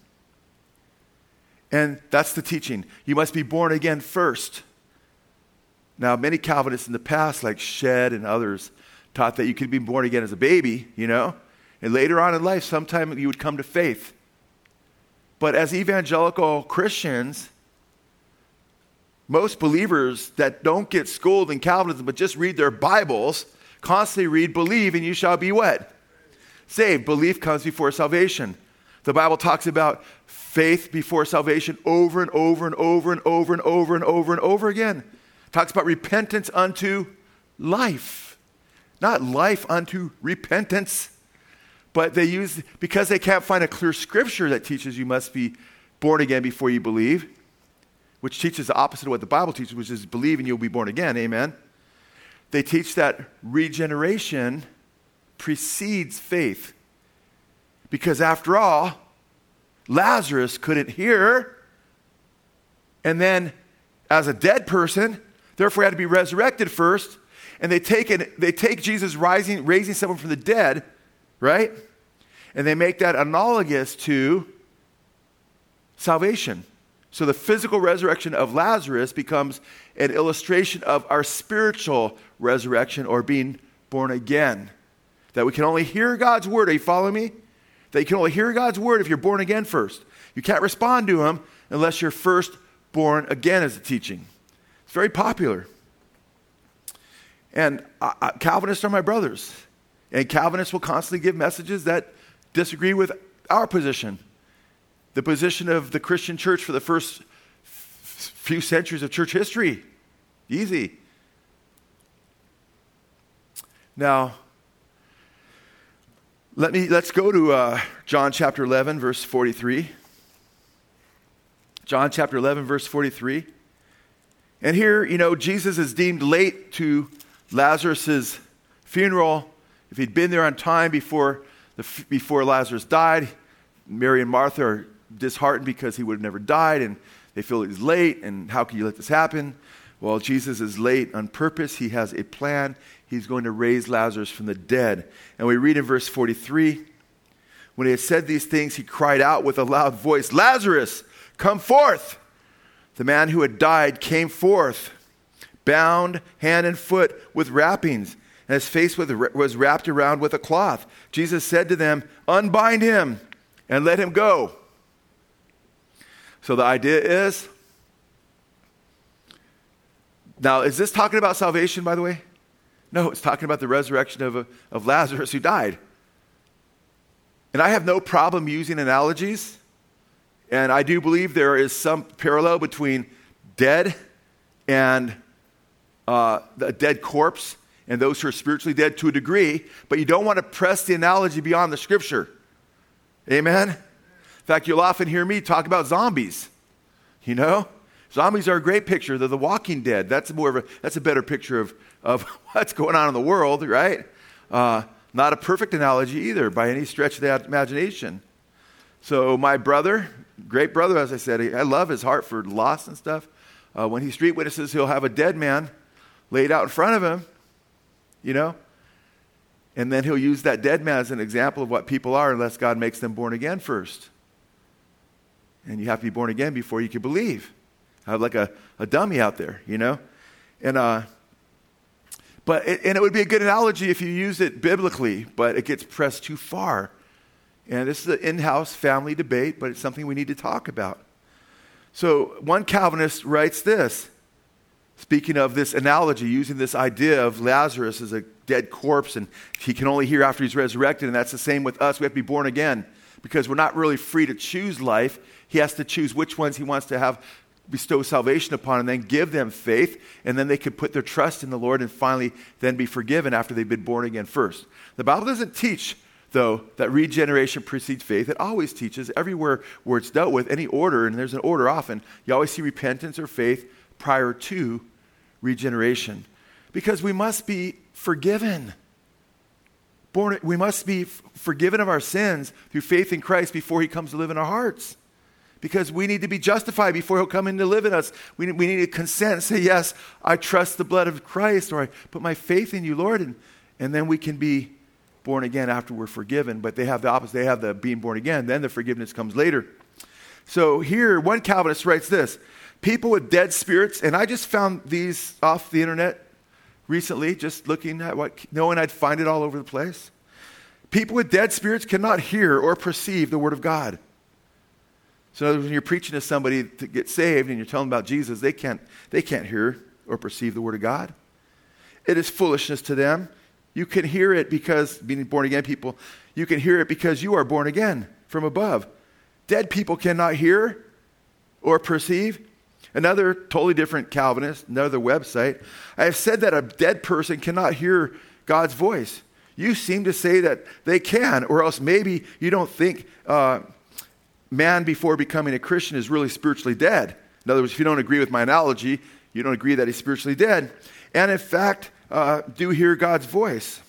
And 1.70 2.00
that's 2.11 2.32
the 2.32 2.42
teaching. 2.42 2.87
You 3.04 3.14
must 3.14 3.32
be 3.32 3.44
born 3.44 3.70
again 3.70 4.00
first. 4.00 4.62
Now, 5.97 6.16
many 6.16 6.38
Calvinists 6.38 6.88
in 6.88 6.92
the 6.92 6.99
past, 6.99 7.44
like 7.44 7.61
Shedd 7.61 8.12
and 8.12 8.26
others, 8.26 8.73
taught 9.14 9.37
that 9.37 9.47
you 9.47 9.54
could 9.54 9.70
be 9.70 9.78
born 9.78 10.04
again 10.04 10.25
as 10.25 10.32
a 10.32 10.37
baby, 10.37 10.88
you 10.97 11.06
know, 11.06 11.37
and 11.80 11.92
later 11.92 12.20
on 12.20 12.35
in 12.35 12.42
life, 12.42 12.64
sometime 12.64 13.16
you 13.16 13.28
would 13.28 13.38
come 13.38 13.56
to 13.56 13.62
faith. 13.62 14.12
But 15.38 15.54
as 15.54 15.73
evangelical 15.73 16.64
Christians, 16.64 17.50
most 19.28 19.61
believers 19.61 20.30
that 20.30 20.64
don't 20.64 20.88
get 20.90 21.06
schooled 21.06 21.50
in 21.50 21.61
Calvinism 21.61 22.06
but 22.06 22.16
just 22.16 22.37
read 22.37 22.56
their 22.56 22.70
Bibles 22.70 23.44
constantly 23.80 24.26
read, 24.26 24.52
believe, 24.52 24.94
and 24.94 25.04
you 25.04 25.14
shall 25.14 25.37
be 25.37 25.52
what? 25.52 25.92
Saved. 26.66 27.04
Belief 27.04 27.40
comes 27.40 27.62
before 27.62 27.92
salvation. 27.92 28.56
The 29.04 29.12
Bible 29.12 29.37
talks 29.37 29.66
about 29.66 30.04
faith 30.26 30.90
before 30.92 31.25
salvation 31.25 31.78
over 31.85 32.20
and 32.20 32.30
over 32.32 32.66
and 32.66 32.75
over 32.75 33.12
and 33.12 33.23
over 33.25 33.54
and 33.54 33.62
over 33.62 33.94
and 33.94 34.04
over 34.04 34.32
and 34.32 34.40
over 34.40 34.68
again. 34.68 34.99
It 35.47 35.52
talks 35.52 35.70
about 35.70 35.87
repentance 35.87 36.50
unto 36.52 37.06
life. 37.58 38.38
Not 39.00 39.23
life 39.23 39.64
unto 39.70 40.11
repentance. 40.20 41.11
But 41.92 42.14
they 42.14 42.25
use, 42.25 42.62
because 42.80 43.08
they 43.08 43.18
can't 43.18 43.42
find 43.42 43.64
a 43.64 43.68
clear 43.68 43.92
scripture 43.92 44.50
that 44.50 44.64
teaches 44.64 44.99
you 44.99 45.06
must 45.06 45.32
be 45.32 45.54
born 46.00 46.20
again 46.20 46.42
before 46.42 46.68
you 46.68 46.80
believe, 46.80 47.38
which 48.20 48.40
teaches 48.40 48.66
the 48.66 48.75
opposite 48.75 49.06
of 49.06 49.10
what 49.10 49.20
the 49.20 49.26
Bible 49.26 49.52
teaches, 49.52 49.75
which 49.75 49.90
is 49.90 50.04
believe 50.06 50.38
and 50.38 50.48
you'll 50.48 50.58
be 50.58 50.68
born 50.68 50.88
again. 50.88 51.16
Amen. 51.16 51.54
they 52.50 52.62
teach 52.62 52.94
that 52.94 53.20
regeneration 53.42 54.64
precedes 55.37 56.18
faith. 56.18 56.72
Because 57.90 58.20
after 58.20 58.56
all, 58.56 58.98
Lazarus 59.87 60.58
couldn't 60.58 60.90
hear. 60.90 61.56
And 63.04 63.20
then, 63.20 63.52
as 64.10 64.26
a 64.26 64.34
dead 64.34 64.66
person, 64.66 65.20
therefore 65.56 65.84
had 65.84 65.90
to 65.90 65.96
be 65.96 66.06
resurrected 66.06 66.70
first. 66.70 67.18
And 67.60 67.72
they 67.72 67.80
take, 67.80 68.10
an, 68.10 68.30
they 68.38 68.52
take 68.52 68.82
Jesus 68.82 69.16
rising, 69.16 69.64
raising 69.64 69.94
someone 69.94 70.18
from 70.18 70.30
the 70.30 70.37
dead, 70.37 70.84
right? 71.40 71.72
And 72.54 72.66
they 72.66 72.75
make 72.75 72.98
that 72.98 73.16
analogous 73.16 73.96
to 73.96 74.46
salvation. 75.96 76.64
So 77.10 77.24
the 77.24 77.34
physical 77.34 77.80
resurrection 77.80 78.34
of 78.34 78.54
Lazarus 78.54 79.12
becomes 79.12 79.60
an 79.96 80.10
illustration 80.10 80.82
of 80.82 81.06
our 81.08 81.24
spiritual 81.24 82.18
resurrection 82.38 83.06
or 83.06 83.22
being 83.22 83.58
born 83.90 84.10
again. 84.10 84.70
That 85.32 85.46
we 85.46 85.52
can 85.52 85.64
only 85.64 85.84
hear 85.84 86.16
God's 86.16 86.46
word. 86.46 86.68
Are 86.68 86.72
you 86.72 86.78
following 86.78 87.14
me? 87.14 87.32
That 87.92 88.00
you 88.00 88.06
can 88.06 88.16
only 88.16 88.30
hear 88.30 88.52
God's 88.52 88.78
word 88.78 89.00
if 89.00 89.08
you're 89.08 89.16
born 89.16 89.40
again 89.40 89.64
first. 89.64 90.04
You 90.34 90.42
can't 90.42 90.62
respond 90.62 91.06
to 91.06 91.24
him 91.24 91.40
unless 91.70 92.02
you're 92.02 92.10
first 92.10 92.52
born 92.92 93.26
again, 93.30 93.62
as 93.62 93.76
a 93.76 93.80
teaching. 93.80 94.26
It's 94.84 94.92
very 94.92 95.08
popular. 95.08 95.66
And 97.52 97.82
Calvinists 98.40 98.84
are 98.84 98.90
my 98.90 99.00
brothers. 99.00 99.54
And 100.12 100.28
Calvinists 100.28 100.72
will 100.72 100.80
constantly 100.80 101.22
give 101.22 101.34
messages 101.34 101.84
that 101.84 102.12
disagree 102.52 102.94
with 102.94 103.12
our 103.50 103.66
position 103.66 104.18
the 105.14 105.22
position 105.22 105.68
of 105.68 105.90
the 105.90 106.00
Christian 106.00 106.36
church 106.36 106.64
for 106.64 106.72
the 106.72 106.80
first 106.80 107.22
few 107.62 108.60
centuries 108.60 109.02
of 109.02 109.10
church 109.10 109.32
history. 109.32 109.82
Easy. 110.48 110.98
Now, 113.96 114.34
let 116.56 116.72
me 116.72 116.88
let's 116.88 117.10
go 117.10 117.30
to 117.30 117.52
uh, 117.52 117.80
John 118.06 118.32
chapter 118.32 118.64
11 118.64 118.98
verse 118.98 119.22
43. 119.22 119.90
John 121.84 122.10
chapter 122.10 122.36
11 122.36 122.64
verse 122.64 122.86
43. 122.86 123.46
And 124.60 124.74
here, 124.74 125.04
you 125.04 125.18
know, 125.18 125.34
Jesus 125.34 125.78
is 125.78 125.94
deemed 125.94 126.22
late 126.22 126.72
to 126.72 127.08
Lazarus's 127.52 128.40
funeral. 128.84 129.48
If 129.90 129.98
he'd 129.98 130.14
been 130.14 130.30
there 130.30 130.44
on 130.44 130.56
time 130.56 130.90
before 130.90 131.42
the, 131.76 131.86
before 132.08 132.44
Lazarus 132.44 132.84
died, 132.84 133.28
Mary 133.86 134.20
and 134.20 134.30
Martha 134.30 134.62
are 134.62 134.86
disheartened 135.16 135.66
because 135.66 135.96
he 135.96 136.02
would 136.02 136.14
have 136.14 136.22
never 136.22 136.38
died, 136.38 136.82
and 136.82 136.96
they 137.34 137.42
feel 137.42 137.62
he's 137.62 137.80
late, 137.80 138.22
and 138.22 138.50
how 138.50 138.64
can 138.64 138.78
you 138.78 138.84
let 138.84 138.96
this 138.96 139.08
happen? 139.08 139.56
Well, 140.00 140.18
Jesus 140.18 140.60
is 140.60 140.78
late 140.78 141.14
on 141.14 141.28
purpose. 141.28 141.76
He 141.76 141.88
has 141.90 142.12
a 142.12 142.22
plan. 142.22 142.76
He's 143.06 143.26
going 143.26 143.44
to 143.44 143.50
raise 143.50 143.88
Lazarus 143.88 144.30
from 144.30 144.46
the 144.46 144.54
dead. 144.54 145.08
And 145.38 145.48
we 145.48 145.56
read 145.56 145.76
in 145.76 145.84
verse 145.84 146.08
43 146.08 146.84
when 147.78 147.86
he 147.86 147.92
had 147.92 148.00
said 148.00 148.26
these 148.26 148.44
things, 148.44 148.74
he 148.74 148.82
cried 148.82 149.20
out 149.20 149.44
with 149.44 149.56
a 149.56 149.62
loud 149.62 149.94
voice, 149.94 150.32
Lazarus, 150.32 151.04
come 151.36 151.60
forth. 151.60 152.18
The 152.96 153.04
man 153.04 153.28
who 153.28 153.42
had 153.42 153.56
died 153.56 154.00
came 154.00 154.28
forth, 154.28 154.90
bound 155.64 156.20
hand 156.38 156.66
and 156.66 156.76
foot 156.76 157.14
with 157.34 157.50
wrappings, 157.50 158.16
and 158.48 158.54
his 158.54 158.68
face 158.68 158.98
was 158.98 159.54
wrapped 159.54 159.88
around 159.88 160.20
with 160.20 160.34
a 160.34 160.40
cloth. 160.40 160.88
Jesus 161.12 161.44
said 161.44 161.68
to 161.68 161.76
them, 161.76 162.02
Unbind 162.26 162.82
him 162.82 163.20
and 163.68 163.84
let 163.84 164.00
him 164.00 164.10
go. 164.10 164.57
So 166.49 166.57
the 166.57 166.64
idea 166.64 166.99
is 166.99 167.47
now, 170.40 170.62
is 170.62 170.78
this 170.78 170.90
talking 170.90 171.19
about 171.19 171.37
salvation, 171.37 171.85
by 171.85 171.95
the 171.95 172.00
way? 172.00 172.23
No, 172.90 173.11
it's 173.11 173.21
talking 173.21 173.45
about 173.45 173.61
the 173.61 173.69
resurrection 173.69 174.23
of, 174.23 174.47
of 174.71 174.87
Lazarus 174.87 175.31
who 175.31 175.40
died. 175.40 175.76
And 177.52 177.61
I 177.61 177.69
have 177.69 177.85
no 177.85 178.00
problem 178.00 178.49
using 178.49 178.78
analogies. 178.78 179.59
And 180.50 180.73
I 180.73 180.82
do 180.82 181.02
believe 181.02 181.34
there 181.34 181.54
is 181.54 181.76
some 181.76 182.02
parallel 182.02 182.58
between 182.58 183.04
dead 183.58 183.95
and 184.67 185.15
uh, 186.06 186.39
a 186.63 186.73
dead 186.73 187.02
corpse 187.02 187.58
and 187.89 188.00
those 188.00 188.23
who 188.23 188.28
are 188.28 188.32
spiritually 188.32 188.73
dead 188.73 188.97
to 188.97 189.08
a 189.08 189.13
degree, 189.13 189.67
but 189.91 189.99
you 189.99 190.06
don't 190.06 190.25
want 190.25 190.39
to 190.39 190.43
press 190.43 190.82
the 190.87 190.95
analogy 190.95 191.43
beyond 191.43 191.75
the 191.75 191.76
scripture. 191.76 192.26
Amen? 193.30 193.76
Fact, 194.49 194.67
you'll 194.67 194.80
often 194.80 195.06
hear 195.08 195.25
me 195.25 195.41
talk 195.41 195.67
about 195.67 195.87
zombies. 195.87 196.49
You 197.23 197.34
know? 197.34 197.69
Zombies 198.13 198.49
are 198.49 198.56
a 198.56 198.63
great 198.63 198.87
picture. 198.87 199.19
They're 199.19 199.28
the 199.28 199.37
walking 199.37 199.82
dead. 199.82 200.08
That's 200.08 200.32
more 200.32 200.49
of 200.49 200.56
a 200.56 200.65
that's 200.80 200.97
a 200.97 201.00
better 201.00 201.23
picture 201.23 201.61
of, 201.61 201.75
of 202.02 202.23
what's 202.52 202.73
going 202.73 202.97
on 202.97 203.08
in 203.08 203.15
the 203.15 203.21
world, 203.21 203.63
right? 203.63 204.06
Uh, 204.50 204.84
not 205.13 205.32
a 205.32 205.37
perfect 205.37 205.75
analogy 205.75 206.21
either 206.21 206.49
by 206.49 206.71
any 206.71 206.87
stretch 206.87 207.17
of 207.17 207.21
the 207.21 207.45
imagination. 207.45 208.23
So 209.02 209.37
my 209.37 209.58
brother, 209.58 210.08
great 210.49 210.73
brother, 210.73 210.97
as 210.97 211.13
I 211.13 211.19
said, 211.19 211.41
I 211.54 211.63
love 211.63 211.91
his 211.91 212.02
heart 212.02 212.25
for 212.25 212.43
loss 212.43 212.89
and 212.89 212.97
stuff. 212.97 213.28
Uh, 213.78 213.87
when 213.87 214.02
he 214.02 214.11
street 214.11 214.32
witnesses, 214.32 214.73
he'll 214.73 214.87
have 214.87 215.04
a 215.04 215.08
dead 215.08 215.37
man 215.37 215.71
laid 216.30 216.50
out 216.50 216.63
in 216.63 216.69
front 216.71 216.97
of 216.97 217.02
him, 217.02 217.26
you 218.23 218.32
know, 218.32 218.54
and 219.76 219.93
then 219.93 220.04
he'll 220.04 220.19
use 220.19 220.43
that 220.43 220.63
dead 220.63 220.82
man 220.82 220.99
as 220.99 221.11
an 221.11 221.21
example 221.21 221.63
of 221.63 221.71
what 221.71 221.87
people 221.87 222.15
are 222.15 222.32
unless 222.32 222.56
God 222.56 222.78
makes 222.78 222.99
them 222.99 223.13
born 223.13 223.34
again 223.34 223.58
first. 223.58 224.08
And 225.69 225.78
you 225.78 225.87
have 225.87 226.00
to 226.00 226.04
be 226.04 226.11
born 226.11 226.31
again 226.31 226.54
before 226.54 226.81
you 226.81 226.89
can 226.89 227.02
believe. 227.02 227.52
I 228.07 228.13
have 228.13 228.23
like 228.23 228.35
a, 228.35 228.50
a 228.78 228.87
dummy 228.87 229.21
out 229.21 229.37
there, 229.37 229.61
you 229.67 229.76
know? 229.76 229.99
And, 230.63 230.78
uh, 230.78 231.02
but 232.47 232.67
it, 232.67 232.81
and 232.85 232.97
it 232.97 233.02
would 233.02 233.13
be 233.13 233.21
a 233.21 233.26
good 233.26 233.43
analogy 233.43 233.91
if 233.91 234.00
you 234.00 234.09
use 234.09 234.41
it 234.41 234.63
biblically, 234.63 235.25
but 235.37 235.57
it 235.57 235.67
gets 235.67 235.85
pressed 235.85 236.25
too 236.25 236.39
far. 236.39 236.91
And 237.69 237.87
this 237.87 238.00
is 238.00 238.09
an 238.09 238.21
in 238.21 238.39
house 238.39 238.75
family 238.75 239.15
debate, 239.15 239.61
but 239.61 239.71
it's 239.71 239.78
something 239.78 240.07
we 240.07 240.15
need 240.15 240.28
to 240.28 240.35
talk 240.35 240.69
about. 240.69 241.04
So, 241.93 242.37
one 242.41 242.65
Calvinist 242.65 243.25
writes 243.25 243.61
this, 243.61 244.09
speaking 244.97 245.37
of 245.37 245.54
this 245.54 245.75
analogy, 245.75 246.28
using 246.28 246.57
this 246.57 246.75
idea 246.75 247.25
of 247.25 247.43
Lazarus 247.43 248.00
as 248.00 248.15
a 248.15 248.23
dead 248.47 248.71
corpse 248.71 249.17
and 249.17 249.28
he 249.59 249.75
can 249.75 249.87
only 249.87 250.07
hear 250.07 250.23
after 250.23 250.43
he's 250.43 250.57
resurrected, 250.57 251.09
and 251.09 251.15
that's 251.15 251.33
the 251.33 251.39
same 251.39 251.63
with 251.63 251.81
us. 251.83 252.00
We 252.00 252.04
have 252.04 252.13
to 252.13 252.15
be 252.15 252.23
born 252.23 252.47
again 252.47 252.87
because 253.21 253.49
we're 253.49 253.54
not 253.54 253.76
really 253.76 253.97
free 253.97 254.26
to 254.26 254.35
choose 254.35 254.81
life. 254.81 255.19
He 255.49 255.58
has 255.58 255.75
to 255.75 255.84
choose 255.84 256.15
which 256.15 256.39
ones 256.39 256.56
he 256.56 256.63
wants 256.63 256.87
to 256.87 256.99
have 256.99 257.23
bestow 257.71 258.02
salvation 258.02 258.54
upon 258.54 258.80
and 258.80 258.89
then 258.89 259.02
give 259.02 259.32
them 259.32 259.50
faith, 259.50 260.00
and 260.25 260.39
then 260.39 260.49
they 260.49 260.56
could 260.56 260.78
put 260.78 260.93
their 260.93 261.02
trust 261.02 261.43
in 261.43 261.50
the 261.50 261.58
Lord 261.58 261.82
and 261.82 261.91
finally 261.91 262.32
then 262.61 262.76
be 262.76 262.87
forgiven 262.87 263.34
after 263.34 263.54
they've 263.54 263.69
been 263.69 263.84
born 263.84 264.04
again 264.04 264.25
first. 264.25 264.67
The 264.97 265.04
Bible 265.04 265.26
doesn't 265.26 265.54
teach, 265.54 265.97
though, 266.32 266.63
that 266.76 266.91
regeneration 266.91 267.63
precedes 267.63 268.02
faith. 268.02 268.28
It 268.28 268.41
always 268.41 268.73
teaches 268.73 269.11
everywhere 269.17 269.63
where 269.84 269.99
it's 269.99 270.11
dealt 270.11 270.32
with, 270.32 270.50
any 270.50 270.67
order, 270.67 271.06
and 271.06 271.17
there's 271.17 271.34
an 271.34 271.41
order 271.41 271.69
often, 271.69 272.02
you 272.26 272.34
always 272.34 272.50
see 272.50 272.63
repentance 272.63 273.19
or 273.19 273.26
faith 273.26 273.71
prior 273.99 274.32
to 274.32 274.80
regeneration. 275.43 276.25
Because 276.73 277.02
we 277.02 277.13
must 277.13 277.47
be 277.47 277.76
forgiven. 277.93 278.75
Born, 280.13 280.39
we 280.43 280.56
must 280.56 280.87
be 280.87 281.04
forgiven 281.04 281.80
of 281.80 281.89
our 281.89 282.00
sins 282.00 282.52
through 282.71 282.80
faith 282.82 283.13
in 283.13 283.21
Christ 283.21 283.52
before 283.52 283.82
he 283.82 283.89
comes 283.89 284.11
to 284.11 284.17
live 284.17 284.30
in 284.30 284.39
our 284.39 284.45
hearts. 284.45 284.97
Because 285.60 285.90
we 285.90 286.06
need 286.06 286.21
to 286.23 286.28
be 286.28 286.38
justified 286.38 286.94
before 286.94 287.16
he'll 287.18 287.26
come 287.26 287.49
in 287.49 287.58
to 287.58 287.66
live 287.66 287.84
in 287.84 287.92
us. 287.92 288.12
We 288.36 288.50
we 288.52 288.66
need 288.66 288.76
to 288.76 288.86
consent, 288.86 289.42
say, 289.42 289.60
Yes, 289.60 289.94
I 290.23 290.36
trust 290.36 290.78
the 290.78 290.84
blood 290.84 291.08
of 291.08 291.25
Christ, 291.25 291.73
or 291.73 291.82
I 291.82 291.86
put 292.10 292.23
my 292.23 292.34
faith 292.34 292.75
in 292.75 292.84
you, 292.84 292.94
Lord. 292.94 293.21
And, 293.21 293.34
and 293.80 293.94
then 293.94 294.06
we 294.06 294.18
can 294.18 294.36
be 294.36 294.73
born 295.25 295.44
again 295.44 295.68
after 295.68 295.94
we're 295.94 296.06
forgiven. 296.06 296.60
But 296.60 296.76
they 296.76 296.84
have 296.84 297.02
the 297.02 297.08
opposite. 297.08 297.34
They 297.34 297.44
have 297.44 297.60
the 297.60 297.75
being 297.75 297.99
born 297.99 298.16
again. 298.16 298.47
Then 298.47 298.62
the 298.62 298.68
forgiveness 298.68 299.12
comes 299.12 299.34
later. 299.34 299.66
So 300.44 300.80
here, 300.80 301.21
one 301.21 301.40
Calvinist 301.42 301.84
writes 301.84 302.08
this 302.08 302.38
People 302.80 303.10
with 303.10 303.30
dead 303.30 303.52
spirits, 303.52 304.02
and 304.02 304.16
I 304.16 304.26
just 304.26 304.47
found 304.47 304.82
these 304.84 305.34
off 305.42 305.71
the 305.71 305.82
internet 305.82 306.25
recently, 306.86 307.34
just 307.34 307.68
looking 307.68 308.00
at 308.00 308.16
what, 308.16 308.38
knowing 308.52 308.78
I'd 308.78 308.90
find 308.90 309.21
it 309.21 309.28
all 309.28 309.42
over 309.42 309.58
the 309.58 309.64
place. 309.64 310.10
People 310.90 311.16
with 311.16 311.30
dead 311.30 311.52
spirits 311.52 311.84
cannot 311.84 312.21
hear 312.21 312.58
or 312.58 312.75
perceive 312.75 313.30
the 313.30 313.38
Word 313.38 313.52
of 313.52 313.60
God. 313.60 313.99
So, 315.38 315.56
when 315.56 315.70
you're 315.70 315.80
preaching 315.80 316.14
to 316.14 316.20
somebody 316.20 316.64
to 316.64 316.88
get 316.88 317.08
saved 317.08 317.48
and 317.48 317.56
you're 317.56 317.64
telling 317.64 317.88
them 317.88 317.96
about 317.96 318.06
Jesus, 318.06 318.40
they 318.40 318.52
can't, 318.52 318.80
they 319.10 319.22
can't 319.22 319.46
hear 319.46 319.78
or 320.08 320.18
perceive 320.18 320.52
the 320.52 320.60
Word 320.60 320.74
of 320.74 320.80
God. 320.80 321.14
It 322.06 322.18
is 322.18 322.28
foolishness 322.28 322.82
to 322.82 322.96
them. 322.96 323.28
You 323.72 323.86
can 323.86 324.04
hear 324.04 324.34
it 324.34 324.50
because, 324.50 324.98
being 324.98 325.22
born 325.22 325.46
again 325.46 325.62
people, 325.62 325.96
you 326.34 326.44
can 326.44 326.58
hear 326.58 326.80
it 326.80 326.88
because 326.88 327.22
you 327.22 327.34
are 327.34 327.44
born 327.44 327.68
again 327.68 328.08
from 328.26 328.42
above. 328.42 328.88
Dead 329.46 329.70
people 329.70 329.96
cannot 329.96 330.34
hear 330.34 330.84
or 331.62 331.78
perceive. 331.78 332.44
Another 332.92 333.32
totally 333.32 333.74
different 333.74 334.10
Calvinist, 334.10 334.66
another 334.66 334.98
website. 334.98 335.62
I 335.96 336.06
have 336.06 336.16
said 336.16 336.40
that 336.40 336.52
a 336.52 336.62
dead 336.62 337.04
person 337.04 337.38
cannot 337.38 337.74
hear 337.74 338.12
God's 338.44 338.74
voice. 338.74 339.22
You 339.54 339.76
seem 339.76 340.02
to 340.02 340.12
say 340.12 340.40
that 340.40 340.64
they 340.84 340.98
can, 340.98 341.44
or 341.44 341.62
else 341.62 341.78
maybe 341.78 342.24
you 342.40 342.50
don't 342.50 342.68
think 342.68 343.06
uh, 343.24 343.60
man 344.50 344.84
before 344.84 345.17
becoming 345.17 345.54
a 345.54 345.58
Christian 345.58 345.97
is 345.97 346.11
really 346.11 346.28
spiritually 346.28 346.75
dead. 346.75 347.17
In 347.45 347.50
other 347.50 347.61
words, 347.61 347.73
if 347.73 347.78
you 347.78 347.84
don't 347.84 347.99
agree 347.99 348.19
with 348.19 348.30
my 348.30 348.43
analogy, 348.43 349.00
you 349.32 349.43
don't 349.43 349.54
agree 349.54 349.75
that 349.75 349.87
he's 349.87 349.97
spiritually 349.97 350.34
dead. 350.34 350.73
And 351.15 351.30
in 351.30 351.39
fact, 351.39 351.91
uh, 352.11 352.43
do 352.56 352.71
hear 352.71 352.97
God's 352.97 353.26
voice. 353.26 353.80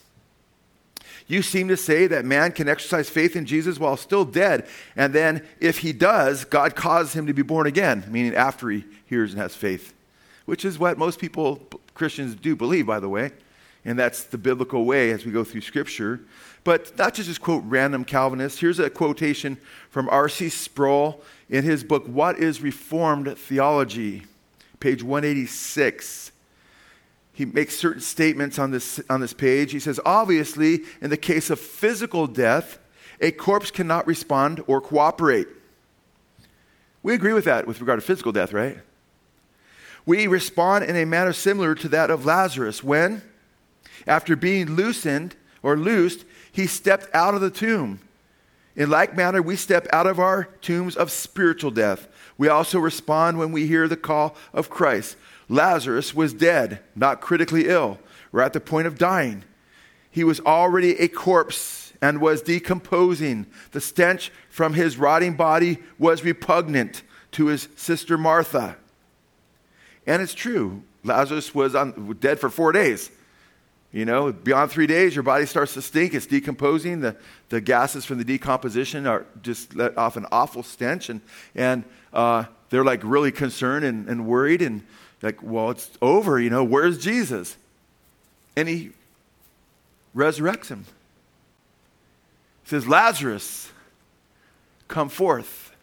You 1.28 1.44
seem 1.44 1.68
to 1.68 1.78
say 1.78 2.08
that 2.08 2.26
man 2.26 2.52
can 2.52 2.68
exercise 2.68 3.08
faith 3.08 3.36
in 3.36 3.46
Jesus 3.46 3.80
while 3.80 3.96
still 3.98 4.26
dead, 4.26 4.68
and 4.96 5.14
then 5.14 5.46
if 5.60 5.78
he 5.80 5.94
does, 5.94 6.44
God 6.44 6.76
causes 6.76 7.14
him 7.14 7.28
to 7.28 7.34
be 7.34 7.44
born 7.44 7.68
again, 7.68 8.04
meaning 8.10 8.34
after 8.34 8.70
he 8.70 8.84
hears 9.06 9.32
and 9.32 9.42
has 9.42 9.54
faith, 9.56 9.94
which 10.46 10.66
is 10.66 10.80
what 10.80 10.98
most 10.98 11.20
people, 11.20 11.62
Christians, 11.94 12.34
do 12.34 12.56
believe, 12.56 12.88
by 12.88 13.00
the 13.00 13.10
way. 13.10 13.32
And 13.86 13.98
that's 13.98 14.24
the 14.24 14.40
biblical 14.40 14.86
way 14.86 15.12
as 15.12 15.24
we 15.24 15.32
go 15.32 15.44
through 15.44 15.62
Scripture. 15.62 16.20
But 16.70 16.96
not 17.00 17.16
to 17.16 17.24
just 17.24 17.42
quote 17.42 17.64
random 17.66 18.06
Calvinists. 18.06 18.60
Here's 18.60 18.78
a 18.78 18.92
quotation 18.92 19.58
from 19.90 20.08
R.C. 20.08 20.50
Sproul 20.50 21.20
in 21.50 21.64
his 21.64 21.84
book, 21.84 22.06
What 22.06 22.38
is 22.38 22.62
Reformed 22.62 23.36
Theology? 23.40 24.28
Page 24.80 25.02
186 25.02 26.32
he 27.34 27.46
makes 27.46 27.76
certain 27.76 28.02
statements 28.02 28.60
on 28.60 28.70
this, 28.70 29.02
on 29.10 29.20
this 29.20 29.34
page. 29.34 29.72
He 29.72 29.80
says, 29.80 30.00
obviously, 30.06 30.82
in 31.02 31.10
the 31.10 31.18
case 31.18 31.50
of 31.50 31.60
physical 31.60 32.28
death, 32.28 32.78
a 33.20 33.32
corpse 33.32 33.72
cannot 33.72 34.06
respond 34.06 34.64
or 34.68 34.80
cooperate. 34.80 35.48
We 37.02 37.16
agree 37.16 37.34
with 37.34 37.46
that 37.46 37.66
with 37.66 37.80
regard 37.80 38.00
to 38.00 38.06
physical 38.06 38.32
death, 38.32 38.54
right? 38.54 38.78
We 40.06 40.28
respond 40.28 40.86
in 40.86 40.96
a 40.96 41.06
manner 41.06 41.34
similar 41.34 41.74
to 41.74 41.90
that 41.90 42.12
of 42.12 42.28
Lazarus 42.28 42.84
when, 42.84 43.24
after 44.06 44.36
being 44.36 44.76
loosened 44.76 45.36
or 45.64 45.76
loosed, 45.76 46.26
he 46.52 46.68
stepped 46.68 47.08
out 47.14 47.36
of 47.36 47.42
the 47.42 47.50
tomb. 47.50 48.00
In 48.76 48.90
like 48.90 49.16
manner, 49.16 49.42
we 49.42 49.56
step 49.56 49.88
out 49.92 50.08
of 50.08 50.20
our 50.20 50.46
tombs 50.62 50.96
of 50.96 51.12
spiritual 51.12 51.72
death. 51.72 52.08
We 52.38 52.48
also 52.48 52.80
respond 52.80 53.38
when 53.38 53.52
we 53.52 53.68
hear 53.68 53.88
the 53.88 53.98
call 53.98 54.36
of 54.54 54.70
Christ. 54.70 55.18
Lazarus 55.50 56.14
was 56.14 56.34
dead, 56.34 56.80
not 56.96 57.22
critically 57.22 57.68
ill, 57.68 58.00
or 58.32 58.42
at 58.42 58.54
the 58.54 58.60
point 58.60 58.88
of 58.88 58.98
dying. 58.98 59.44
He 60.10 60.24
was 60.24 60.40
already 60.40 60.98
a 61.00 61.08
corpse 61.08 61.92
and 62.02 62.22
was 62.22 62.42
decomposing. 62.42 63.46
The 63.72 63.82
stench 63.82 64.32
from 64.50 64.74
his 64.74 64.98
rotting 64.98 65.34
body 65.34 65.80
was 65.98 66.24
repugnant 66.24 67.04
to 67.32 67.48
his 67.48 67.68
sister 67.76 68.18
Martha. 68.18 68.78
And 70.08 70.22
it's 70.22 70.34
true, 70.34 70.84
Lazarus 71.04 71.54
was 71.54 71.76
on, 71.76 72.18
dead 72.20 72.40
for 72.40 72.50
four 72.50 72.72
days. 72.72 73.12
You 73.92 74.06
know, 74.06 74.32
beyond 74.32 74.72
three 74.72 74.86
days, 74.86 75.16
your 75.16 75.24
body 75.24 75.48
starts 75.48 75.74
to 75.74 75.82
stink. 75.82 76.14
It's 76.14 76.28
decomposing. 76.28 77.00
The, 77.00 77.16
the 77.50 77.60
gases 77.60 78.06
from 78.06 78.20
the 78.20 78.24
decomposition 78.24 79.08
are 79.08 79.26
just 79.42 79.76
let 79.76 79.98
off 79.98 80.16
an 80.16 80.28
awful 80.32 80.62
stench. 80.62 81.10
And, 81.10 81.22
and 81.56 81.84
uh, 82.14 82.46
they're 82.70 82.84
like 82.84 83.02
really 83.04 83.32
concerned 83.32 83.84
and, 83.86 84.08
and 84.08 84.28
worried. 84.28 84.62
And 84.62 84.84
like, 85.22 85.42
well, 85.42 85.72
it's 85.72 85.90
over, 86.02 86.40
you 86.40 86.50
know, 86.50 86.64
where's 86.64 86.98
Jesus? 87.00 87.58
And 88.56 88.68
he 88.68 88.92
resurrects 90.16 90.68
him. 90.68 90.86
He 92.64 92.70
says, 92.70 92.88
Lazarus, 92.88 93.72
come 94.88 95.10
forth. 95.10 95.76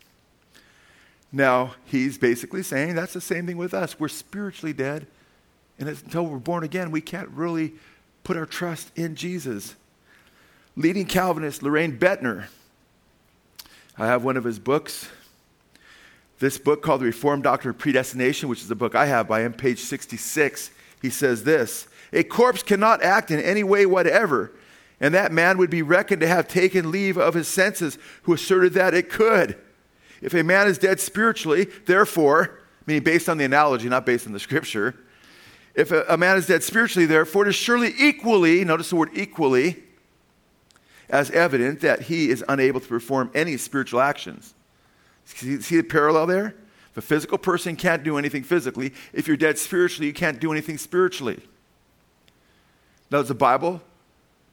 Now, 1.32 1.74
he's 1.84 2.18
basically 2.18 2.62
saying 2.62 2.94
that's 2.94 3.12
the 3.12 3.20
same 3.20 3.46
thing 3.46 3.56
with 3.56 3.74
us. 3.74 3.98
We're 3.98 4.08
spiritually 4.08 4.72
dead, 4.72 5.06
and 5.78 5.88
until 5.88 6.24
we're 6.26 6.38
born 6.38 6.64
again, 6.64 6.90
we 6.90 7.00
can't 7.00 7.28
really 7.30 7.74
put 8.26 8.36
our 8.36 8.44
trust 8.44 8.90
in 8.96 9.14
Jesus. 9.14 9.76
Leading 10.74 11.06
Calvinist 11.06 11.62
Loraine 11.62 11.96
Boettner, 11.96 12.46
I 13.96 14.06
have 14.06 14.24
one 14.24 14.36
of 14.36 14.42
his 14.42 14.58
books 14.58 15.08
this 16.40 16.58
book 16.58 16.82
called 16.82 17.02
The 17.02 17.06
Reformed 17.06 17.44
Doctrine 17.44 17.70
of 17.70 17.78
Predestination, 17.78 18.48
which 18.48 18.62
is 18.62 18.68
the 18.68 18.74
book 18.74 18.96
I 18.96 19.06
have 19.06 19.28
by 19.28 19.42
him, 19.42 19.52
page 19.52 19.78
66, 19.78 20.72
he 21.00 21.08
says 21.08 21.44
this 21.44 21.86
A 22.12 22.24
corpse 22.24 22.64
cannot 22.64 23.00
act 23.00 23.30
in 23.30 23.38
any 23.38 23.62
way 23.62 23.86
whatever, 23.86 24.50
and 24.98 25.14
that 25.14 25.30
man 25.30 25.56
would 25.58 25.70
be 25.70 25.82
reckoned 25.82 26.20
to 26.22 26.26
have 26.26 26.48
taken 26.48 26.90
leave 26.90 27.16
of 27.16 27.34
his 27.34 27.46
senses 27.46 27.96
who 28.22 28.32
asserted 28.32 28.72
that 28.72 28.92
it 28.92 29.08
could. 29.08 29.56
If 30.20 30.34
a 30.34 30.42
man 30.42 30.66
is 30.66 30.78
dead 30.78 30.98
spiritually, 30.98 31.68
therefore, 31.84 32.58
meaning 32.86 33.04
based 33.04 33.28
on 33.28 33.38
the 33.38 33.44
analogy, 33.44 33.88
not 33.88 34.04
based 34.04 34.26
on 34.26 34.32
the 34.32 34.40
scripture, 34.40 34.96
if 35.76 35.92
a, 35.92 36.16
man 36.16 36.38
is 36.38 36.46
dead 36.46 36.64
spiritually, 36.64 37.04
therefore, 37.04 37.46
it 37.46 37.50
is 37.50 37.54
surely 37.54 37.92
equally, 37.98 38.64
notice 38.64 38.90
the 38.90 38.96
word 38.96 39.10
equally, 39.12 39.76
as 41.10 41.30
evident 41.30 41.80
that 41.80 42.02
he 42.02 42.30
is 42.30 42.42
unable 42.48 42.80
to 42.80 42.88
perform 42.88 43.30
any 43.34 43.58
spiritual 43.58 44.00
actions. 44.00 44.54
See, 45.26 45.60
see 45.60 45.76
the 45.76 45.82
parallel 45.82 46.26
there? 46.26 46.54
If 46.90 46.96
a 46.96 47.02
physical 47.02 47.36
person 47.36 47.76
can't 47.76 48.02
do 48.02 48.16
anything 48.16 48.42
physically, 48.42 48.94
if 49.12 49.28
you're 49.28 49.36
dead 49.36 49.58
spiritually, 49.58 50.06
you 50.06 50.14
can't 50.14 50.40
do 50.40 50.50
anything 50.50 50.78
spiritually. 50.78 51.40
Now, 53.10 53.18
does 53.18 53.28
the 53.28 53.34
Bible 53.34 53.82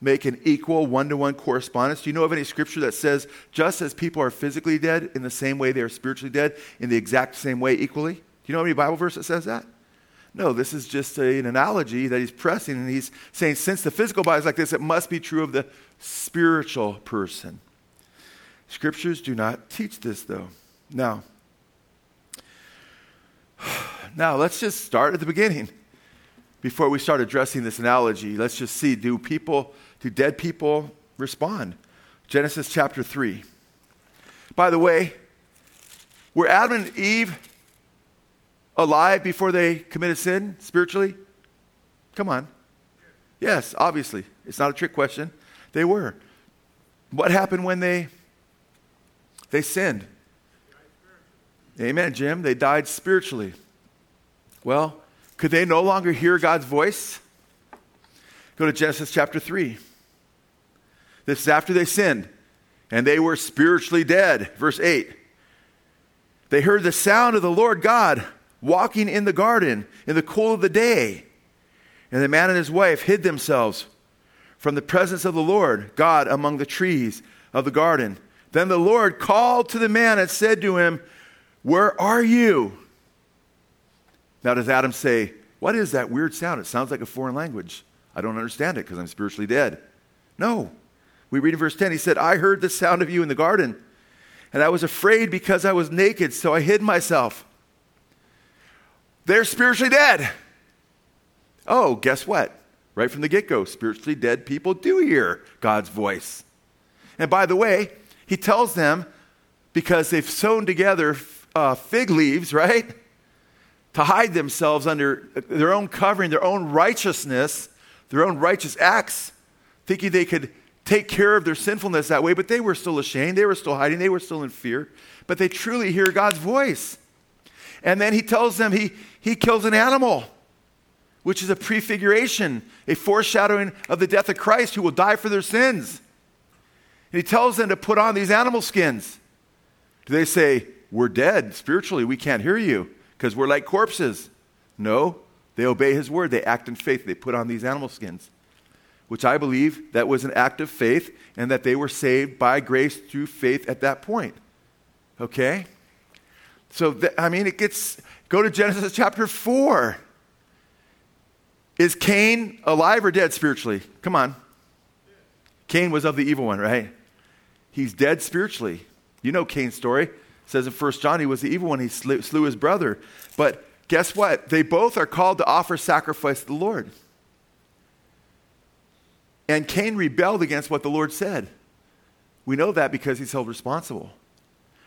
make 0.01 0.25
an 0.25 0.39
equal 0.43 0.85
one 0.85 1.07
to 1.07 1.15
one 1.15 1.35
correspondence? 1.35 2.01
Do 2.01 2.09
you 2.09 2.13
know 2.13 2.25
of 2.25 2.33
any 2.33 2.43
scripture 2.43 2.81
that 2.81 2.93
says 2.93 3.27
just 3.53 3.81
as 3.81 3.93
people 3.93 4.21
are 4.21 4.29
physically 4.29 4.77
dead, 4.77 5.11
in 5.15 5.23
the 5.23 5.29
same 5.29 5.57
way 5.57 5.71
they 5.71 5.81
are 5.81 5.89
spiritually 5.89 6.31
dead, 6.31 6.57
in 6.81 6.89
the 6.89 6.97
exact 6.97 7.35
same 7.35 7.61
way 7.61 7.75
equally? 7.75 8.15
Do 8.15 8.21
you 8.47 8.55
know 8.55 8.61
any 8.61 8.73
Bible 8.73 8.97
verse 8.97 9.15
that 9.15 9.23
says 9.23 9.45
that? 9.45 9.65
No, 10.33 10.51
this 10.51 10.73
is 10.73 10.87
just 10.87 11.17
a, 11.19 11.39
an 11.39 11.45
analogy 11.45 12.07
that 12.07 12.19
he's 12.19 12.31
pressing, 12.31 12.75
and 12.75 12.89
he's 12.89 13.11
saying 13.31 13.55
since 13.55 13.83
the 13.83 13.91
physical 13.91 14.23
body 14.23 14.39
is 14.39 14.45
like 14.45 14.55
this, 14.55 14.73
it 14.73 14.81
must 14.81 15.09
be 15.09 15.19
true 15.19 15.43
of 15.43 15.51
the 15.51 15.65
spiritual 15.99 16.95
person. 17.05 17.59
Scriptures 18.67 19.21
do 19.21 19.35
not 19.35 19.69
teach 19.69 19.99
this, 19.99 20.23
though. 20.23 20.47
Now, 20.91 21.23
now 24.15 24.35
let's 24.35 24.59
just 24.59 24.83
start 24.83 25.13
at 25.13 25.19
the 25.19 25.25
beginning. 25.25 25.69
Before 26.61 26.89
we 26.89 26.97
start 26.97 27.19
addressing 27.21 27.63
this 27.63 27.77
analogy, 27.77 28.37
let's 28.37 28.55
just 28.55 28.77
see 28.77 28.95
do 28.95 29.17
people, 29.17 29.73
do 29.99 30.09
dead 30.09 30.37
people 30.37 30.91
respond? 31.17 31.75
Genesis 32.27 32.69
chapter 32.69 33.03
3. 33.03 33.43
By 34.55 34.69
the 34.69 34.79
way, 34.79 35.13
were 36.33 36.47
Adam 36.47 36.83
and 36.83 36.97
Eve 36.97 37.37
alive 38.77 39.23
before 39.23 39.51
they 39.51 39.75
committed 39.75 40.17
sin 40.17 40.55
spiritually? 40.59 41.15
Come 42.15 42.29
on. 42.29 42.47
Yes, 43.39 43.75
obviously. 43.77 44.23
It's 44.45 44.59
not 44.59 44.69
a 44.69 44.73
trick 44.73 44.93
question. 44.93 45.31
They 45.73 45.85
were. 45.85 46.15
What 47.11 47.31
happened 47.31 47.63
when 47.63 47.79
they 47.79 48.07
they 49.51 49.61
sinned? 49.61 50.07
Amen, 51.79 52.13
Jim. 52.13 52.41
They 52.41 52.53
died 52.53 52.87
spiritually. 52.87 53.53
Well, 54.63 54.97
could 55.37 55.51
they 55.51 55.65
no 55.65 55.81
longer 55.81 56.11
hear 56.11 56.37
God's 56.37 56.65
voice? 56.65 57.19
Go 58.55 58.65
to 58.65 58.73
Genesis 58.73 59.11
chapter 59.11 59.39
3. 59.39 59.77
This 61.25 61.41
is 61.41 61.47
after 61.47 61.73
they 61.73 61.85
sinned 61.85 62.29
and 62.91 63.07
they 63.07 63.19
were 63.19 63.35
spiritually 63.35 64.03
dead. 64.03 64.51
Verse 64.57 64.79
8. 64.79 65.11
They 66.49 66.61
heard 66.61 66.83
the 66.83 66.91
sound 66.91 67.35
of 67.35 67.41
the 67.41 67.49
Lord 67.49 67.81
God 67.81 68.23
walking 68.63 69.07
in 69.07 69.25
the 69.25 69.33
garden 69.33 69.85
in 70.07 70.15
the 70.15 70.23
cool 70.23 70.53
of 70.53 70.61
the 70.61 70.69
day. 70.69 71.25
And 72.11 72.23
the 72.23 72.27
man 72.27 72.49
and 72.49 72.57
his 72.57 72.71
wife 72.71 73.03
hid 73.03 73.21
themselves 73.21 73.85
from 74.57 74.73
the 74.73 74.81
presence 74.81 75.25
of 75.25 75.35
the 75.35 75.41
Lord 75.41 75.91
God 75.95 76.27
among 76.27 76.57
the 76.57 76.65
trees 76.65 77.21
of 77.53 77.65
the 77.65 77.71
garden. 77.71 78.17
Then 78.53 78.69
the 78.69 78.79
Lord 78.79 79.19
called 79.19 79.69
to 79.69 79.79
the 79.79 79.89
man 79.89 80.17
and 80.17 80.29
said 80.29 80.61
to 80.61 80.77
him, 80.77 81.01
where 81.63 81.99
are 81.99 82.21
you? 82.21 82.77
Now, 84.43 84.53
does 84.53 84.69
Adam 84.69 84.91
say, 84.91 85.33
What 85.59 85.75
is 85.75 85.91
that 85.93 86.11
weird 86.11 86.35
sound? 86.35 86.59
It 86.59 86.67
sounds 86.67 86.91
like 86.91 87.01
a 87.01 87.05
foreign 87.05 87.33
language. 87.33 87.83
I 88.15 88.21
don't 88.21 88.37
understand 88.37 88.77
it 88.77 88.85
because 88.85 88.99
I'm 88.99 89.07
spiritually 89.07 89.47
dead. 89.47 89.79
No. 90.37 90.71
We 91.31 91.39
read 91.39 91.53
in 91.53 91.59
verse 91.59 91.75
10, 91.75 91.91
he 91.91 91.97
said, 91.97 92.17
I 92.17 92.37
heard 92.37 92.61
the 92.61 92.69
sound 92.69 93.01
of 93.01 93.09
you 93.09 93.23
in 93.23 93.29
the 93.29 93.33
garden, 93.33 93.75
and 94.51 94.61
I 94.61 94.69
was 94.69 94.83
afraid 94.83 95.31
because 95.31 95.65
I 95.65 95.71
was 95.71 95.89
naked, 95.89 96.31
so 96.31 96.53
I 96.53 96.61
hid 96.61 96.81
myself. 96.81 97.43
They're 99.25 99.45
spiritually 99.45 99.89
dead. 99.89 100.29
Oh, 101.67 101.95
guess 101.95 102.27
what? 102.27 102.59
Right 102.95 103.09
from 103.09 103.21
the 103.21 103.29
get 103.29 103.47
go, 103.47 103.65
spiritually 103.65 104.15
dead 104.15 104.45
people 104.45 104.73
do 104.73 104.99
hear 104.99 105.43
God's 105.61 105.89
voice. 105.89 106.43
And 107.17 107.29
by 107.29 107.45
the 107.45 107.55
way, 107.55 107.91
he 108.25 108.37
tells 108.37 108.75
them 108.75 109.05
because 109.71 110.09
they've 110.09 110.29
sewn 110.29 110.65
together 110.65 111.17
uh, 111.55 111.75
fig 111.75 112.09
leaves, 112.09 112.53
right? 112.53 112.93
To 113.93 114.03
hide 114.03 114.33
themselves 114.33 114.87
under 114.87 115.27
their 115.49 115.73
own 115.73 115.87
covering, 115.87 116.29
their 116.29 116.43
own 116.43 116.69
righteousness, 116.69 117.69
their 118.09 118.25
own 118.25 118.37
righteous 118.37 118.77
acts, 118.79 119.31
thinking 119.85 120.11
they 120.11 120.25
could 120.25 120.51
take 120.85 121.07
care 121.07 121.35
of 121.35 121.45
their 121.45 121.55
sinfulness 121.55 122.09
that 122.09 122.23
way, 122.23 122.33
but 122.33 122.47
they 122.47 122.59
were 122.59 122.75
still 122.75 122.99
ashamed. 122.99 123.37
They 123.37 123.45
were 123.45 123.55
still 123.55 123.75
hiding. 123.75 123.99
They 123.99 124.09
were 124.09 124.19
still 124.19 124.43
in 124.43 124.49
fear. 124.49 124.89
But 125.27 125.37
they 125.37 125.47
truly 125.47 125.91
hear 125.91 126.11
God's 126.11 126.37
voice. 126.37 126.97
And 127.83 127.99
then 127.99 128.13
he 128.13 128.21
tells 128.21 128.57
them 128.57 128.71
he, 128.71 128.91
he 129.23 129.37
kills 129.37 129.63
an 129.63 129.73
animal, 129.73 130.25
which 131.23 131.41
is 131.41 131.49
a 131.49 131.55
prefiguration, 131.55 132.61
a 132.89 132.93
foreshadowing 132.93 133.71
of 133.87 133.99
the 133.99 134.05
death 134.05 134.27
of 134.27 134.37
Christ 134.37 134.75
who 134.75 134.81
will 134.81 134.91
die 134.91 135.15
for 135.15 135.29
their 135.29 135.41
sins. 135.41 136.01
And 137.13 137.19
he 137.19 137.23
tells 137.23 137.55
them 137.55 137.69
to 137.69 137.77
put 137.77 137.97
on 137.97 138.15
these 138.15 138.29
animal 138.29 138.61
skins. 138.61 139.17
Do 140.05 140.13
they 140.13 140.25
say, 140.25 140.67
we're 140.91 141.07
dead 141.07 141.55
spiritually. 141.55 142.03
We 142.03 142.17
can't 142.17 142.43
hear 142.43 142.57
you 142.57 142.89
because 143.17 143.33
we're 143.33 143.47
like 143.47 143.63
corpses. 143.63 144.29
No, 144.77 145.19
They 145.55 145.65
obey 145.65 145.93
his 145.93 146.09
word. 146.11 146.31
They 146.31 146.43
act 146.43 146.67
in 146.67 146.75
faith. 146.75 147.05
They 147.05 147.15
put 147.15 147.33
on 147.35 147.47
these 147.47 147.63
animal 147.63 147.87
skins, 147.89 148.29
which 149.07 149.23
I 149.23 149.37
believe 149.37 149.93
that 149.93 150.07
was 150.07 150.25
an 150.25 150.31
act 150.33 150.59
of 150.61 150.69
faith 150.69 151.15
and 151.37 151.49
that 151.51 151.63
they 151.63 151.75
were 151.75 151.87
saved 151.87 152.37
by 152.37 152.59
grace 152.59 152.97
through 152.97 153.27
faith 153.27 153.69
at 153.69 153.81
that 153.81 154.01
point. 154.01 154.35
Okay? 155.21 155.65
So, 156.71 156.93
th- 156.93 157.13
I 157.17 157.29
mean, 157.29 157.45
it 157.45 157.57
gets, 157.57 158.01
go 158.33 158.41
to 158.41 158.49
Genesis 158.49 158.91
chapter 158.91 159.27
4. 159.27 159.95
Is 161.77 161.93
Cain 161.93 162.59
alive 162.63 163.05
or 163.05 163.11
dead 163.11 163.31
spiritually? 163.31 163.81
Come 164.01 164.15
on. 164.15 164.35
Cain 165.67 165.91
was 165.91 166.03
of 166.03 166.15
the 166.15 166.23
evil 166.23 166.45
one, 166.45 166.57
right? 166.57 166.91
He's 167.69 167.93
dead 167.93 168.23
spiritually. 168.23 168.87
You 169.21 169.31
know 169.31 169.45
Cain's 169.45 169.75
story. 169.75 170.05
It 170.05 170.13
says 170.47 170.65
in 170.65 170.73
1 170.73 170.91
John 170.93 171.19
he 171.19 171.27
was 171.27 171.41
the 171.41 171.49
evil 171.49 171.69
one. 171.69 171.79
He 171.79 171.87
slew, 171.87 172.23
slew 172.23 172.41
his 172.41 172.55
brother. 172.55 172.97
But 173.37 173.63
guess 173.87 174.15
what? 174.15 174.49
They 174.49 174.63
both 174.63 174.97
are 174.97 175.05
called 175.05 175.37
to 175.37 175.45
offer 175.45 175.77
sacrifice 175.77 176.39
to 176.39 176.47
the 176.47 176.53
Lord. 176.53 176.89
And 179.47 179.67
Cain 179.67 179.95
rebelled 179.95 180.41
against 180.41 180.71
what 180.71 180.81
the 180.81 180.89
Lord 180.89 181.13
said. 181.13 181.49
We 182.47 182.55
know 182.55 182.71
that 182.71 182.91
because 182.91 183.19
he's 183.19 183.31
held 183.31 183.47
responsible. 183.47 184.09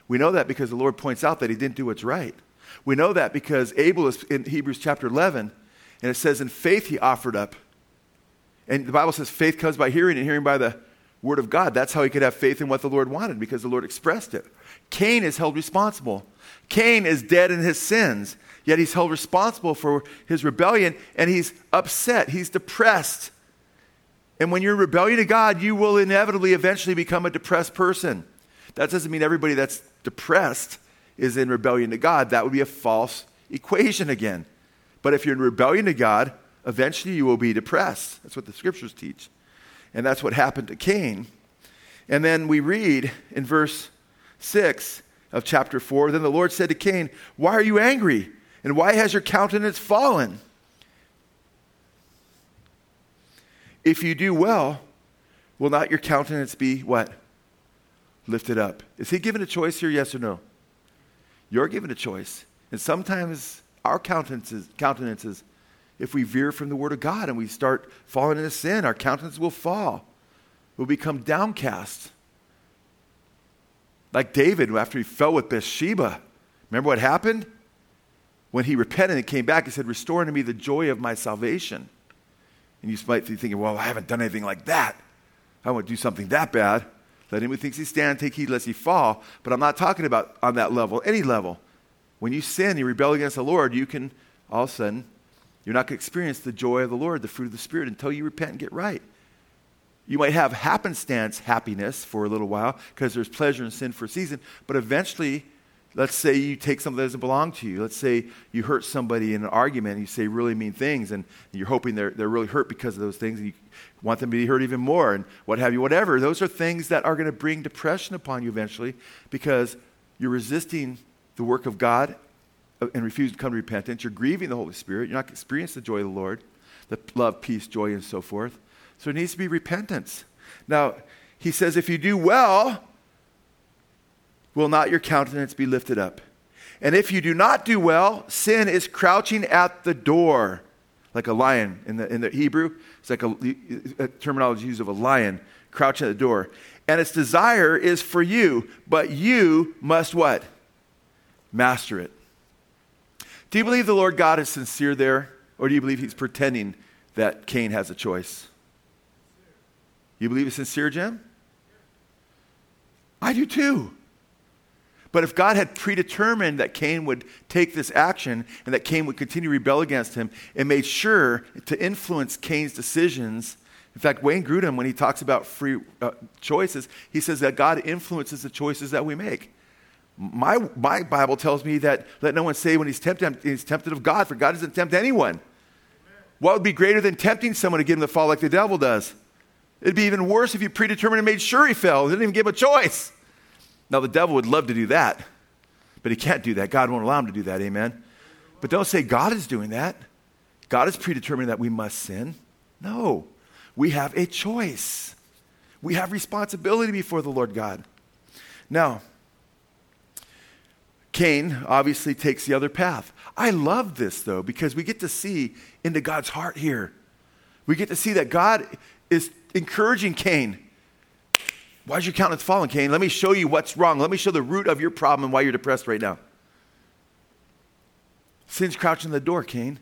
We 0.09 0.19
know 0.19 0.33
that 0.33 0.49
because 0.49 0.71
the 0.71 0.77
Lord 0.77 0.97
points 0.97 1.23
out 1.23 1.39
that 1.39 1.49
he 1.49 1.55
didn't 1.55 1.77
do 1.77 1.87
what's 1.87 2.03
right. 2.03 2.35
We 2.85 2.95
know 2.95 3.13
that 3.13 3.33
because 3.33 3.73
Abel 3.77 4.07
is 4.07 4.23
in 4.25 4.45
Hebrews 4.45 4.79
chapter 4.79 5.07
11, 5.07 5.51
and 6.03 6.11
it 6.11 6.15
says, 6.15 6.41
In 6.41 6.49
faith 6.49 6.89
he 6.89 6.99
offered 6.99 7.37
up. 7.37 7.57
And 8.69 8.87
the 8.87 8.93
Bible 8.93 9.13
says 9.13 9.31
faith 9.31 9.59
comes 9.59 9.77
by 9.77 9.91
hearing, 9.91 10.17
and 10.17 10.27
hearing 10.27 10.43
by 10.43 10.59
the 10.59 10.77
word 11.23 11.39
of 11.39 11.51
God. 11.51 11.75
That's 11.75 11.93
how 11.93 12.03
he 12.03 12.11
could 12.11 12.23
have 12.23 12.35
faith 12.35 12.61
in 12.61 12.69
what 12.69 12.83
the 12.83 12.89
Lord 12.89 13.09
wanted 13.09 13.39
because 13.39 13.63
the 13.63 13.69
Lord 13.69 13.85
expressed 13.85 14.35
it. 14.35 14.45
Cain 14.91 15.25
is 15.25 15.37
held 15.37 15.57
responsible. 15.57 16.27
Cain 16.69 17.07
is 17.07 17.23
dead 17.23 17.51
in 17.51 17.61
his 17.61 17.81
sins, 17.81 18.37
yet 18.65 18.79
he's 18.79 18.93
held 18.93 19.11
responsible 19.11 19.75
for 19.75 20.05
his 20.27 20.45
rebellion, 20.45 20.95
and 21.17 21.31
he's 21.31 21.53
upset. 21.73 22.31
He's 22.31 22.49
depressed. 22.49 23.31
And 24.39 24.53
when 24.53 24.63
you're 24.63 24.75
in 24.75 24.79
rebellion 24.79 25.19
to 25.19 25.25
God, 25.25 25.63
you 25.63 25.75
will 25.75 25.97
inevitably 25.97 26.53
eventually 26.53 26.95
become 26.95 27.25
a 27.25 27.31
depressed 27.31 27.75
person. 27.75 28.25
That 28.75 28.91
doesn't 28.91 29.11
mean 29.11 29.23
everybody 29.23 29.55
that's 29.55 29.81
depressed 30.03 30.79
is 31.19 31.37
in 31.37 31.49
rebellion 31.49 31.91
to 31.91 31.99
God. 31.99 32.31
That 32.31 32.45
would 32.45 32.53
be 32.53 32.61
a 32.61 32.67
false 32.67 33.25
equation 33.51 34.11
again. 34.11 34.47
But 35.03 35.15
if 35.15 35.25
you're 35.25 35.35
in 35.35 35.41
rebellion 35.41 35.87
to 35.87 35.95
God, 35.95 36.33
eventually 36.67 37.15
you 37.15 37.25
will 37.25 37.37
be 37.37 37.53
depressed. 37.53 38.23
That's 38.23 38.37
what 38.37 38.47
the 38.47 38.53
scriptures 38.53 38.93
teach. 38.93 39.29
And 39.95 40.05
that's 40.05 40.23
what 40.23 40.33
happened 40.33 40.69
to 40.69 40.77
Cain. 40.77 41.27
And 42.09 42.25
then 42.25 42.49
we 42.49 42.61
read 42.61 43.11
in 43.31 43.45
verse 43.45 43.91
6 44.39 45.03
of 45.33 45.45
chapter 45.45 45.81
4 45.81 46.11
Then 46.11 46.23
the 46.23 46.31
Lord 46.31 46.53
said 46.53 46.69
to 46.69 46.75
Cain, 46.75 47.11
Why 47.37 47.53
are 47.53 47.63
you 47.63 47.79
angry? 47.79 48.31
And 48.63 48.77
why 48.77 48.95
has 48.95 49.13
your 49.13 49.23
countenance 49.23 49.79
fallen? 49.79 50.41
If 53.85 54.03
you 54.03 54.17
do 54.17 54.35
well, 54.35 54.81
will 55.59 55.71
not 55.71 55.91
your 55.91 56.01
countenance 56.01 56.57
be 56.57 56.81
what? 56.81 57.13
Lifted 58.27 58.59
up. 58.59 58.83
Is 58.99 59.11
he 59.11 59.21
given 59.21 59.41
a 59.41 59.47
choice 59.47 59.79
here, 59.79 59.91
yes 59.91 60.13
or 60.15 60.19
no? 60.19 60.41
You're 61.51 61.69
given 61.69 61.91
a 61.91 61.95
choice. 61.95 62.45
And 62.71 62.81
sometimes 62.81 63.63
our 63.85 63.99
countenances, 63.99 64.69
countenances 64.77 65.45
if 65.99 66.15
we 66.15 66.25
veer 66.25 66.53
from 66.53 66.69
the 66.69 66.77
Word 66.77 66.93
of 66.93 67.01
God 67.01 67.29
and 67.29 67.39
we 67.39 67.47
start 67.47 67.91
falling 68.07 68.39
into 68.39 68.51
sin, 68.51 68.85
our 68.85 68.95
countenance 68.95 69.39
will 69.39 69.51
fall. 69.51 70.05
We'll 70.77 70.87
become 70.87 71.19
downcast. 71.19 72.11
Like 74.13 74.33
David, 74.33 74.75
after 74.75 74.99
he 74.99 75.05
fell 75.05 75.33
with 75.33 75.49
Bathsheba. 75.49 76.21
Remember 76.71 76.89
what 76.89 76.99
happened? 76.99 77.47
When 78.51 78.65
he 78.65 78.77
repented 78.77 79.17
and 79.17 79.27
came 79.27 79.47
back, 79.47 79.65
he 79.65 79.71
said, 79.71 79.87
Restore 79.87 80.21
unto 80.21 80.33
me 80.33 80.43
the 80.43 80.55
joy 80.55 80.91
of 80.91 80.99
my 80.99 81.15
salvation. 81.15 81.89
And 82.83 82.91
you 82.91 82.99
might 83.07 83.27
be 83.27 83.37
thinking, 83.37 83.59
Well, 83.59 83.79
I 83.79 83.85
haven't 83.85 84.07
done 84.07 84.21
anything 84.21 84.45
like 84.45 84.67
that. 84.67 84.97
I 85.65 85.71
won't 85.71 85.87
do 85.87 85.97
something 85.97 86.29
that 86.29 86.53
bad. 86.53 86.85
Let 87.31 87.43
him 87.43 87.51
who 87.51 87.57
thinks 87.57 87.77
he 87.77 87.85
stand 87.85 88.19
take 88.19 88.35
heed 88.35 88.51
lest 88.51 88.67
he 88.67 88.73
fall. 88.73 89.23
But 89.43 89.53
I'm 89.53 89.61
not 89.61 89.77
talking 89.77 90.07
about 90.07 90.37
on 90.43 90.55
that 90.55 90.73
level, 90.73 91.03
any 91.05 91.23
level. 91.23 91.59
When 92.19 92.33
you 92.33 92.41
sin, 92.41 92.79
you 92.79 92.87
rebel 92.87 93.13
against 93.13 93.37
the 93.37 93.45
Lord, 93.45 93.75
you 93.75 93.87
can 93.87 94.13
all 94.51 94.65
of 94.65 94.71
a 94.71 94.73
sudden 94.73 95.05
you're 95.65 95.75
not 95.75 95.89
going 95.89 95.99
to 95.99 96.01
experience 96.03 96.39
the 96.39 96.53
joy 96.53 96.83
of 96.83 96.91
the 96.91 96.97
Lord, 96.97 97.23
the 97.23 97.29
fruit 97.29 97.47
of 97.47 97.53
the 97.53 97.59
Spirit, 97.59 97.89
until 97.89 98.13
you 98.13 98.23
repent 98.25 98.51
and 98.53 98.59
get 98.61 98.73
right. 98.73 99.03
You 100.07 100.19
might 100.19 100.33
have 100.33 100.53
happenstance 100.53 101.41
happiness 101.41 102.05
for 102.05 102.25
a 102.25 102.29
little 102.29 102.47
while 102.47 102.79
because 102.95 103.13
there's 103.13 103.29
pleasure 103.29 103.65
in 103.65 103.73
sin 103.73 103.91
for 103.91 104.05
a 104.05 104.09
season, 104.09 104.39
but 104.69 104.77
eventually, 104.77 105.45
let's 105.97 106.15
say 106.15 106.35
you 106.35 106.57
take 106.57 106.81
something 106.81 106.99
that 106.99 107.05
doesn't 107.05 107.21
belong 107.21 107.51
to 107.51 107.67
you. 107.67 107.83
Let's 107.83 107.97
say 107.97 108.27
you 108.53 108.63
hurt 108.63 108.85
somebody 108.85 109.35
in 109.35 109.43
an 109.43 109.49
argument 109.49 109.95
and 109.95 110.03
you 110.03 110.07
say 110.07 110.29
really 110.29 110.55
mean 110.55 110.73
things, 110.73 111.11
and 111.11 111.25
you're 111.53 111.67
hoping 111.67 111.95
they're, 111.95 112.11
they're 112.11 112.29
really 112.29 112.47
hurt 112.47 112.69
because 112.69 112.95
of 112.95 113.01
those 113.01 113.17
things, 113.17 113.41
and 113.41 113.49
you 113.49 113.55
want 114.03 114.21
them 114.21 114.31
to 114.31 114.37
be 114.37 114.47
hurt 114.47 114.63
even 114.63 114.81
more, 114.81 115.15
and 115.15 115.25
what 115.47 115.59
have 115.59 115.73
you, 115.73 115.81
whatever. 115.81 116.21
Those 116.21 116.41
are 116.43 116.47
things 116.47 116.89
that 116.89 117.05
are 117.05 117.17
going 117.17 117.27
to 117.27 117.33
bring 117.33 117.63
depression 117.63 118.15
upon 118.15 118.43
you 118.43 118.51
eventually 118.51 118.95
because 119.31 119.77
you're 120.19 120.31
resisting 120.31 120.99
the 121.37 121.45
work 121.45 121.67
of 121.67 121.79
God 121.79 122.15
uh, 122.81 122.89
and 122.95 123.03
refuse 123.03 123.33
to 123.33 123.39
come 123.39 123.53
to 123.53 123.57
repentance, 123.57 124.05
you're 124.05 124.11
grieving 124.11 124.51
the 124.51 124.57
Holy 124.57 124.75
Spirit. 124.75 125.09
You're 125.09 125.17
not 125.17 125.31
experiencing 125.31 125.81
the 125.81 125.87
joy 125.87 125.99
of 125.99 126.05
the 126.05 126.11
Lord, 126.11 126.45
the 126.89 126.99
love, 127.15 127.41
peace, 127.41 127.67
joy, 127.67 127.93
and 127.93 128.05
so 128.05 128.21
forth. 128.21 128.59
So 128.99 129.11
it 129.11 129.15
needs 129.15 129.33
to 129.33 129.39
be 129.39 129.49
repentance. 129.49 130.25
Now, 130.69 130.95
he 131.39 131.51
says, 131.51 131.77
if 131.77 131.89
you 131.89 131.99
do 131.99 132.17
well, 132.17 132.83
will 134.57 134.69
not 134.69 134.91
your 134.91 134.99
countenance 134.99 135.55
be 135.55 135.67
lifted 135.67 135.99
up? 135.99 136.21
And 136.81 136.95
if 136.97 137.13
you 137.13 137.21
do 137.21 137.33
not 137.33 137.65
do 137.65 137.79
well, 137.79 138.29
sin 138.29 138.69
is 138.69 138.89
crouching 138.89 139.45
at 139.45 139.85
the 139.85 139.95
door, 139.95 140.63
like 141.15 141.29
a 141.29 141.33
lion. 141.33 141.81
In 141.87 141.97
the, 141.97 142.13
in 142.13 142.21
the 142.21 142.31
Hebrew, 142.31 142.75
it's 142.99 143.09
like 143.09 143.23
a, 143.23 143.37
a 143.99 144.09
terminology 144.09 144.67
used 144.67 144.81
of 144.81 144.89
a 144.89 144.93
lion 144.93 145.41
crouching 145.71 146.07
at 146.07 146.11
the 146.11 146.19
door. 146.19 146.51
And 146.89 147.01
its 147.01 147.13
desire 147.13 147.77
is 147.77 148.03
for 148.03 148.23
you, 148.23 148.69
but 148.87 149.11
you 149.11 149.75
must 149.81 150.15
what? 150.15 150.43
Master 151.53 152.01
it. 152.01 152.11
Do 153.51 153.59
you 153.59 153.65
believe 153.65 153.87
the 153.87 153.95
Lord 153.95 154.17
God 154.17 154.39
is 154.39 154.49
sincere 154.49 154.95
there, 154.95 155.31
or 155.59 155.69
do 155.69 155.75
you 155.75 155.81
believe 155.81 155.99
he's 155.99 156.15
pretending 156.15 156.75
that 157.15 157.47
Cain 157.47 157.71
has 157.71 157.91
a 157.91 157.95
choice? 157.95 158.49
You 160.19 160.29
believe 160.29 160.47
he's 160.47 160.55
sincere, 160.55 160.91
Jim? 160.91 161.21
I 163.23 163.33
do 163.33 163.47
too. 163.47 163.96
But 165.17 165.25
if 165.25 165.35
God 165.35 165.57
had 165.57 165.75
predetermined 165.75 166.61
that 166.61 166.75
Cain 166.75 167.07
would 167.07 167.25
take 167.49 167.73
this 167.73 167.91
action 167.95 168.45
and 168.67 168.75
that 168.75 168.85
Cain 168.85 169.07
would 169.07 169.17
continue 169.17 169.49
to 169.49 169.53
rebel 169.53 169.81
against 169.81 170.15
him 170.15 170.31
and 170.55 170.69
made 170.69 170.85
sure 170.85 171.47
to 171.65 171.83
influence 171.83 172.37
Cain's 172.37 172.75
decisions, 172.75 173.57
in 173.95 174.01
fact, 174.03 174.23
Wayne 174.23 174.45
Grudem, 174.45 174.77
when 174.77 174.85
he 174.85 174.93
talks 174.93 175.23
about 175.23 175.47
free 175.47 175.81
uh, 176.03 176.11
choices, 176.43 176.91
he 177.11 177.23
says 177.23 177.41
that 177.41 177.57
God 177.57 177.81
influences 177.87 178.43
the 178.43 178.51
choices 178.51 178.91
that 178.91 179.07
we 179.07 179.15
make. 179.15 179.55
My, 180.19 180.59
my 180.77 181.03
Bible 181.03 181.39
tells 181.39 181.65
me 181.65 181.79
that 181.79 182.07
let 182.21 182.35
no 182.35 182.43
one 182.43 182.53
say 182.53 182.77
when 182.77 182.87
he's 182.87 183.01
tempted, 183.01 183.39
he's 183.43 183.65
tempted 183.65 183.95
of 183.95 184.03
God, 184.03 184.29
for 184.29 184.35
God 184.35 184.53
doesn't 184.53 184.75
tempt 184.75 184.93
anyone. 184.93 185.41
What 186.41 186.53
would 186.53 186.63
be 186.63 186.75
greater 186.75 187.01
than 187.01 187.15
tempting 187.15 187.55
someone 187.55 187.79
to 187.79 187.85
give 187.85 187.97
him 187.97 188.03
to 188.03 188.09
fall 188.09 188.29
like 188.29 188.41
the 188.41 188.51
devil 188.51 188.77
does? 188.77 189.15
It'd 189.81 189.95
be 189.95 190.03
even 190.03 190.29
worse 190.29 190.55
if 190.55 190.61
you 190.61 190.69
predetermined 190.69 191.21
and 191.21 191.25
made 191.25 191.41
sure 191.41 191.67
he 191.67 191.73
fell, 191.73 192.07
didn't 192.07 192.21
even 192.21 192.35
give 192.35 192.45
him 192.47 192.53
a 192.53 192.55
choice. 192.55 193.13
Now, 193.91 194.01
the 194.01 194.09
devil 194.09 194.35
would 194.35 194.47
love 194.47 194.67
to 194.67 194.75
do 194.75 194.87
that, 194.89 195.25
but 196.03 196.11
he 196.11 196.17
can't 196.17 196.43
do 196.43 196.55
that. 196.55 196.71
God 196.71 196.91
won't 196.91 197.05
allow 197.05 197.19
him 197.21 197.27
to 197.27 197.33
do 197.33 197.45
that, 197.45 197.61
amen? 197.61 198.03
But 198.61 198.71
don't 198.71 198.87
say 198.87 199.03
God 199.03 199.33
is 199.33 199.47
doing 199.47 199.71
that. 199.71 199.97
God 200.69 200.89
is 200.89 200.97
predetermining 200.97 201.49
that 201.49 201.59
we 201.59 201.69
must 201.69 201.99
sin. 202.01 202.35
No, 202.81 203.27
we 203.77 203.91
have 203.91 204.17
a 204.17 204.27
choice. 204.27 205.15
We 205.83 205.95
have 205.95 206.11
responsibility 206.11 206.93
before 206.93 207.23
the 207.23 207.31
Lord 207.31 207.55
God. 207.55 207.85
Now, 208.69 209.03
Cain 211.13 211.65
obviously 211.67 212.15
takes 212.15 212.45
the 212.45 212.55
other 212.55 212.69
path. 212.69 213.13
I 213.37 213.51
love 213.51 213.95
this 213.95 214.23
though 214.23 214.43
because 214.43 214.75
we 214.75 214.83
get 214.83 215.01
to 215.01 215.09
see 215.09 215.55
into 215.85 216.01
God's 216.01 216.31
heart 216.31 216.59
here. 216.59 216.93
We 217.67 217.77
get 217.77 217.89
to 217.89 217.97
see 217.97 218.13
that 218.15 218.29
God 218.29 218.67
is 219.09 219.31
encouraging 219.55 220.15
Cain. 220.15 220.66
Why 221.87 221.99
is 221.99 222.07
your 222.07 222.13
countenance 222.13 222.43
falling, 222.43 222.69
Cain? 222.69 222.91
Let 222.91 223.01
me 223.01 223.09
show 223.09 223.33
you 223.33 223.47
what's 223.47 223.77
wrong. 223.77 223.99
Let 223.99 224.11
me 224.11 224.17
show 224.17 224.33
the 224.33 224.43
root 224.43 224.67
of 224.67 224.81
your 224.81 224.91
problem 224.91 225.25
and 225.25 225.33
why 225.33 225.43
you're 225.43 225.53
depressed 225.53 225.87
right 225.87 226.01
now. 226.01 226.19
Sin's 228.49 228.77
crouching 228.77 229.13
the 229.13 229.21
door, 229.21 229.45
Cain. 229.45 229.79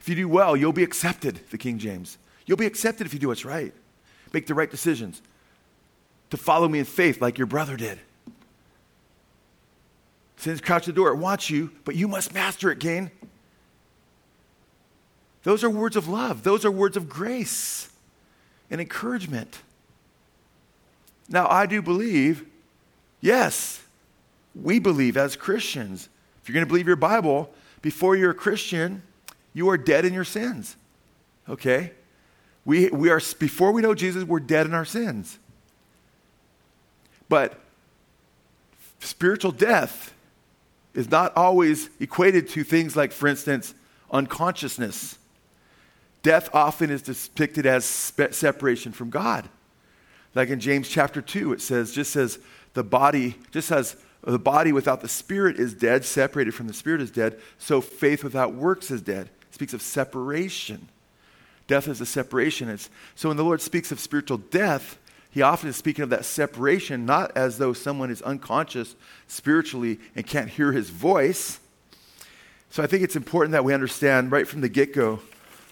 If 0.00 0.08
you 0.08 0.14
do 0.14 0.28
well, 0.28 0.56
you'll 0.56 0.72
be 0.72 0.82
accepted, 0.82 1.40
the 1.50 1.58
King 1.58 1.78
James. 1.78 2.18
You'll 2.44 2.58
be 2.58 2.66
accepted 2.66 3.06
if 3.06 3.14
you 3.14 3.20
do 3.20 3.28
what's 3.28 3.44
right. 3.44 3.72
Make 4.32 4.46
the 4.46 4.54
right 4.54 4.70
decisions. 4.70 5.22
To 6.30 6.36
follow 6.36 6.68
me 6.68 6.78
in 6.78 6.84
faith 6.84 7.22
like 7.22 7.38
your 7.38 7.46
brother 7.46 7.76
did. 7.76 7.98
Sin's 10.36 10.60
crouch 10.60 10.82
at 10.82 10.86
the 10.86 10.92
door. 10.92 11.08
It 11.08 11.16
wants 11.16 11.48
you, 11.50 11.70
but 11.84 11.94
you 11.94 12.08
must 12.08 12.34
master 12.34 12.70
it, 12.70 12.80
Cain. 12.80 13.10
Those 15.44 15.64
are 15.64 15.70
words 15.70 15.96
of 15.96 16.08
love. 16.08 16.42
Those 16.42 16.64
are 16.64 16.70
words 16.70 16.96
of 16.96 17.08
grace 17.08 17.90
and 18.70 18.80
encouragement. 18.80 19.60
Now, 21.28 21.48
I 21.48 21.66
do 21.66 21.80
believe, 21.80 22.44
yes, 23.20 23.82
we 24.54 24.78
believe 24.78 25.16
as 25.16 25.36
Christians. 25.36 26.08
If 26.42 26.48
you're 26.48 26.54
going 26.54 26.66
to 26.66 26.68
believe 26.68 26.86
your 26.86 26.96
Bible, 26.96 27.52
before 27.80 28.16
you're 28.16 28.32
a 28.32 28.34
Christian, 28.34 29.02
You 29.54 29.68
are 29.70 29.76
dead 29.76 30.04
in 30.04 30.12
your 30.12 30.24
sins. 30.24 30.76
Okay? 31.48 31.92
We, 32.64 32.88
we 32.90 33.10
are, 33.10 33.20
before 33.38 33.72
we 33.72 33.82
know 33.82 33.94
Jesus, 33.94 34.24
we're 34.24 34.40
dead 34.40 34.66
in 34.66 34.74
our 34.74 34.84
sins. 34.84 35.38
But 37.28 37.58
spiritual 39.00 39.52
death 39.52 40.14
is 40.94 41.10
not 41.10 41.36
always 41.36 41.90
equated 42.00 42.48
to 42.50 42.64
things 42.64 42.96
like, 42.96 43.12
for 43.12 43.26
instance, 43.26 43.74
unconsciousness. 44.10 45.18
Death 46.22 46.48
often 46.54 46.90
is 46.90 47.02
depicted 47.02 47.66
as 47.66 47.84
separation 47.84 48.92
from 48.92 49.10
God. 49.10 49.48
Like 50.34 50.48
in 50.48 50.60
James 50.60 50.88
chapter 50.88 51.20
2, 51.20 51.52
it 51.52 51.60
says, 51.60 51.92
just 51.92 52.16
as 52.16 52.38
the 52.74 52.82
body, 52.82 53.36
just 53.50 53.70
as 53.70 53.96
the 54.22 54.38
body 54.38 54.72
without 54.72 55.00
the 55.00 55.08
spirit 55.08 55.58
is 55.58 55.74
dead, 55.74 56.04
separated 56.04 56.54
from 56.54 56.68
the 56.68 56.72
spirit 56.72 57.00
is 57.00 57.10
dead, 57.10 57.38
so 57.58 57.80
faith 57.80 58.24
without 58.24 58.54
works 58.54 58.90
is 58.90 59.02
dead. 59.02 59.28
It 59.48 59.54
speaks 59.54 59.74
of 59.74 59.82
separation. 59.82 60.88
Death 61.66 61.88
is 61.88 62.00
a 62.00 62.06
separation. 62.06 62.68
It's, 62.68 62.88
so 63.14 63.28
when 63.28 63.36
the 63.36 63.44
Lord 63.44 63.60
speaks 63.60 63.92
of 63.92 64.00
spiritual 64.00 64.38
death, 64.38 64.98
he 65.30 65.42
often 65.42 65.68
is 65.68 65.76
speaking 65.76 66.02
of 66.02 66.10
that 66.10 66.24
separation, 66.24 67.06
not 67.06 67.34
as 67.36 67.58
though 67.58 67.72
someone 67.72 68.10
is 68.10 68.20
unconscious 68.22 68.94
spiritually 69.28 69.98
and 70.14 70.26
can't 70.26 70.50
hear 70.50 70.72
his 70.72 70.90
voice. 70.90 71.58
So 72.70 72.82
I 72.82 72.86
think 72.86 73.02
it's 73.02 73.16
important 73.16 73.52
that 73.52 73.64
we 73.64 73.74
understand 73.74 74.30
right 74.30 74.46
from 74.46 74.60
the 74.60 74.68
get 74.68 74.94
go, 74.94 75.20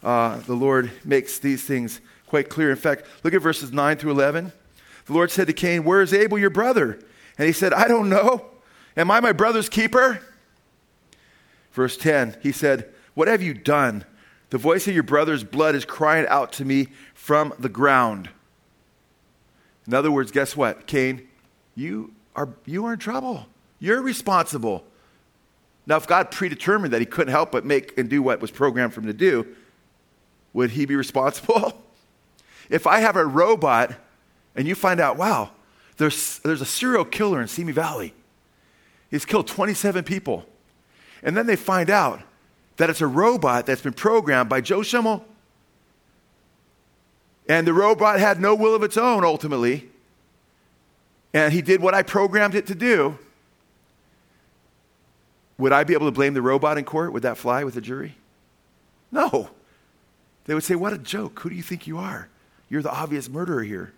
uh, 0.02 0.38
the 0.40 0.54
Lord 0.54 0.90
makes 1.04 1.38
these 1.38 1.64
things 1.64 2.00
quite 2.30 2.48
clear. 2.48 2.70
In 2.70 2.76
fact, 2.76 3.04
look 3.24 3.34
at 3.34 3.42
verses 3.42 3.72
9 3.72 3.96
through 3.96 4.12
11. 4.12 4.52
The 5.06 5.12
Lord 5.12 5.32
said 5.32 5.48
to 5.48 5.52
Cain, 5.52 5.82
Where 5.82 6.00
is 6.00 6.14
Abel, 6.14 6.38
your 6.38 6.48
brother? 6.48 7.00
And 7.36 7.46
he 7.46 7.52
said, 7.52 7.72
I 7.72 7.88
don't 7.88 8.08
know. 8.08 8.46
Am 8.96 9.10
I 9.10 9.18
my 9.18 9.32
brother's 9.32 9.68
keeper? 9.68 10.20
Verse 11.72 11.96
10, 11.96 12.36
he 12.40 12.52
said, 12.52 12.88
What 13.14 13.26
have 13.26 13.42
you 13.42 13.52
done? 13.52 14.04
The 14.50 14.58
voice 14.58 14.86
of 14.86 14.94
your 14.94 15.02
brother's 15.02 15.42
blood 15.42 15.74
is 15.74 15.84
crying 15.84 16.26
out 16.28 16.52
to 16.54 16.64
me 16.64 16.88
from 17.14 17.52
the 17.58 17.68
ground. 17.68 18.30
In 19.88 19.94
other 19.94 20.12
words, 20.12 20.30
guess 20.30 20.56
what, 20.56 20.86
Cain? 20.86 21.26
You 21.74 22.12
are, 22.36 22.50
you 22.64 22.86
are 22.86 22.92
in 22.92 23.00
trouble. 23.00 23.46
You're 23.80 24.02
responsible. 24.02 24.84
Now, 25.84 25.96
if 25.96 26.06
God 26.06 26.30
predetermined 26.30 26.92
that 26.92 27.00
he 27.00 27.06
couldn't 27.06 27.32
help 27.32 27.50
but 27.50 27.64
make 27.64 27.98
and 27.98 28.08
do 28.08 28.22
what 28.22 28.40
was 28.40 28.52
programmed 28.52 28.94
for 28.94 29.00
him 29.00 29.08
to 29.08 29.12
do, 29.12 29.46
would 30.52 30.70
he 30.70 30.86
be 30.86 30.94
responsible? 30.94 31.72
if 32.70 32.86
I 32.86 33.00
have 33.00 33.16
a 33.16 33.26
robot 33.26 33.92
and 34.56 34.66
you 34.66 34.74
find 34.74 35.00
out, 35.00 35.16
wow, 35.16 35.50
there's, 35.98 36.38
there's 36.38 36.62
a 36.62 36.66
serial 36.66 37.04
killer 37.04 37.42
in 37.42 37.48
Simi 37.48 37.72
Valley, 37.72 38.14
he's 39.10 39.26
killed 39.26 39.46
27 39.46 40.04
people, 40.04 40.46
and 41.22 41.36
then 41.36 41.46
they 41.46 41.56
find 41.56 41.90
out 41.90 42.22
that 42.78 42.88
it's 42.88 43.02
a 43.02 43.06
robot 43.06 43.66
that's 43.66 43.82
been 43.82 43.92
programmed 43.92 44.48
by 44.48 44.62
Joe 44.62 44.82
Schimmel. 44.82 45.26
And 47.46 47.66
the 47.66 47.74
robot 47.74 48.20
had 48.20 48.40
no 48.40 48.54
will 48.54 48.74
of 48.74 48.82
its 48.82 48.96
own 48.96 49.24
ultimately. 49.24 49.90
And 51.34 51.52
he 51.52 51.60
did 51.60 51.82
what 51.82 51.94
I 51.94 52.02
programmed 52.02 52.54
it 52.54 52.66
to 52.68 52.74
do. 52.74 53.18
Would 55.58 55.72
I 55.72 55.84
be 55.84 55.92
able 55.92 56.06
to 56.06 56.12
blame 56.12 56.32
the 56.32 56.40
robot 56.40 56.78
in 56.78 56.84
court? 56.84 57.12
Would 57.12 57.22
that 57.22 57.36
fly 57.36 57.64
with 57.64 57.76
a 57.76 57.80
jury? 57.80 58.14
No. 59.12 59.50
They 60.44 60.54
would 60.54 60.64
say, 60.64 60.74
What 60.74 60.92
a 60.92 60.98
joke. 60.98 61.40
Who 61.40 61.50
do 61.50 61.56
you 61.56 61.62
think 61.62 61.86
you 61.86 61.98
are? 61.98 62.28
You're 62.70 62.82
the 62.82 62.92
obvious 62.92 63.28
murderer 63.28 63.62
here. 63.62 63.92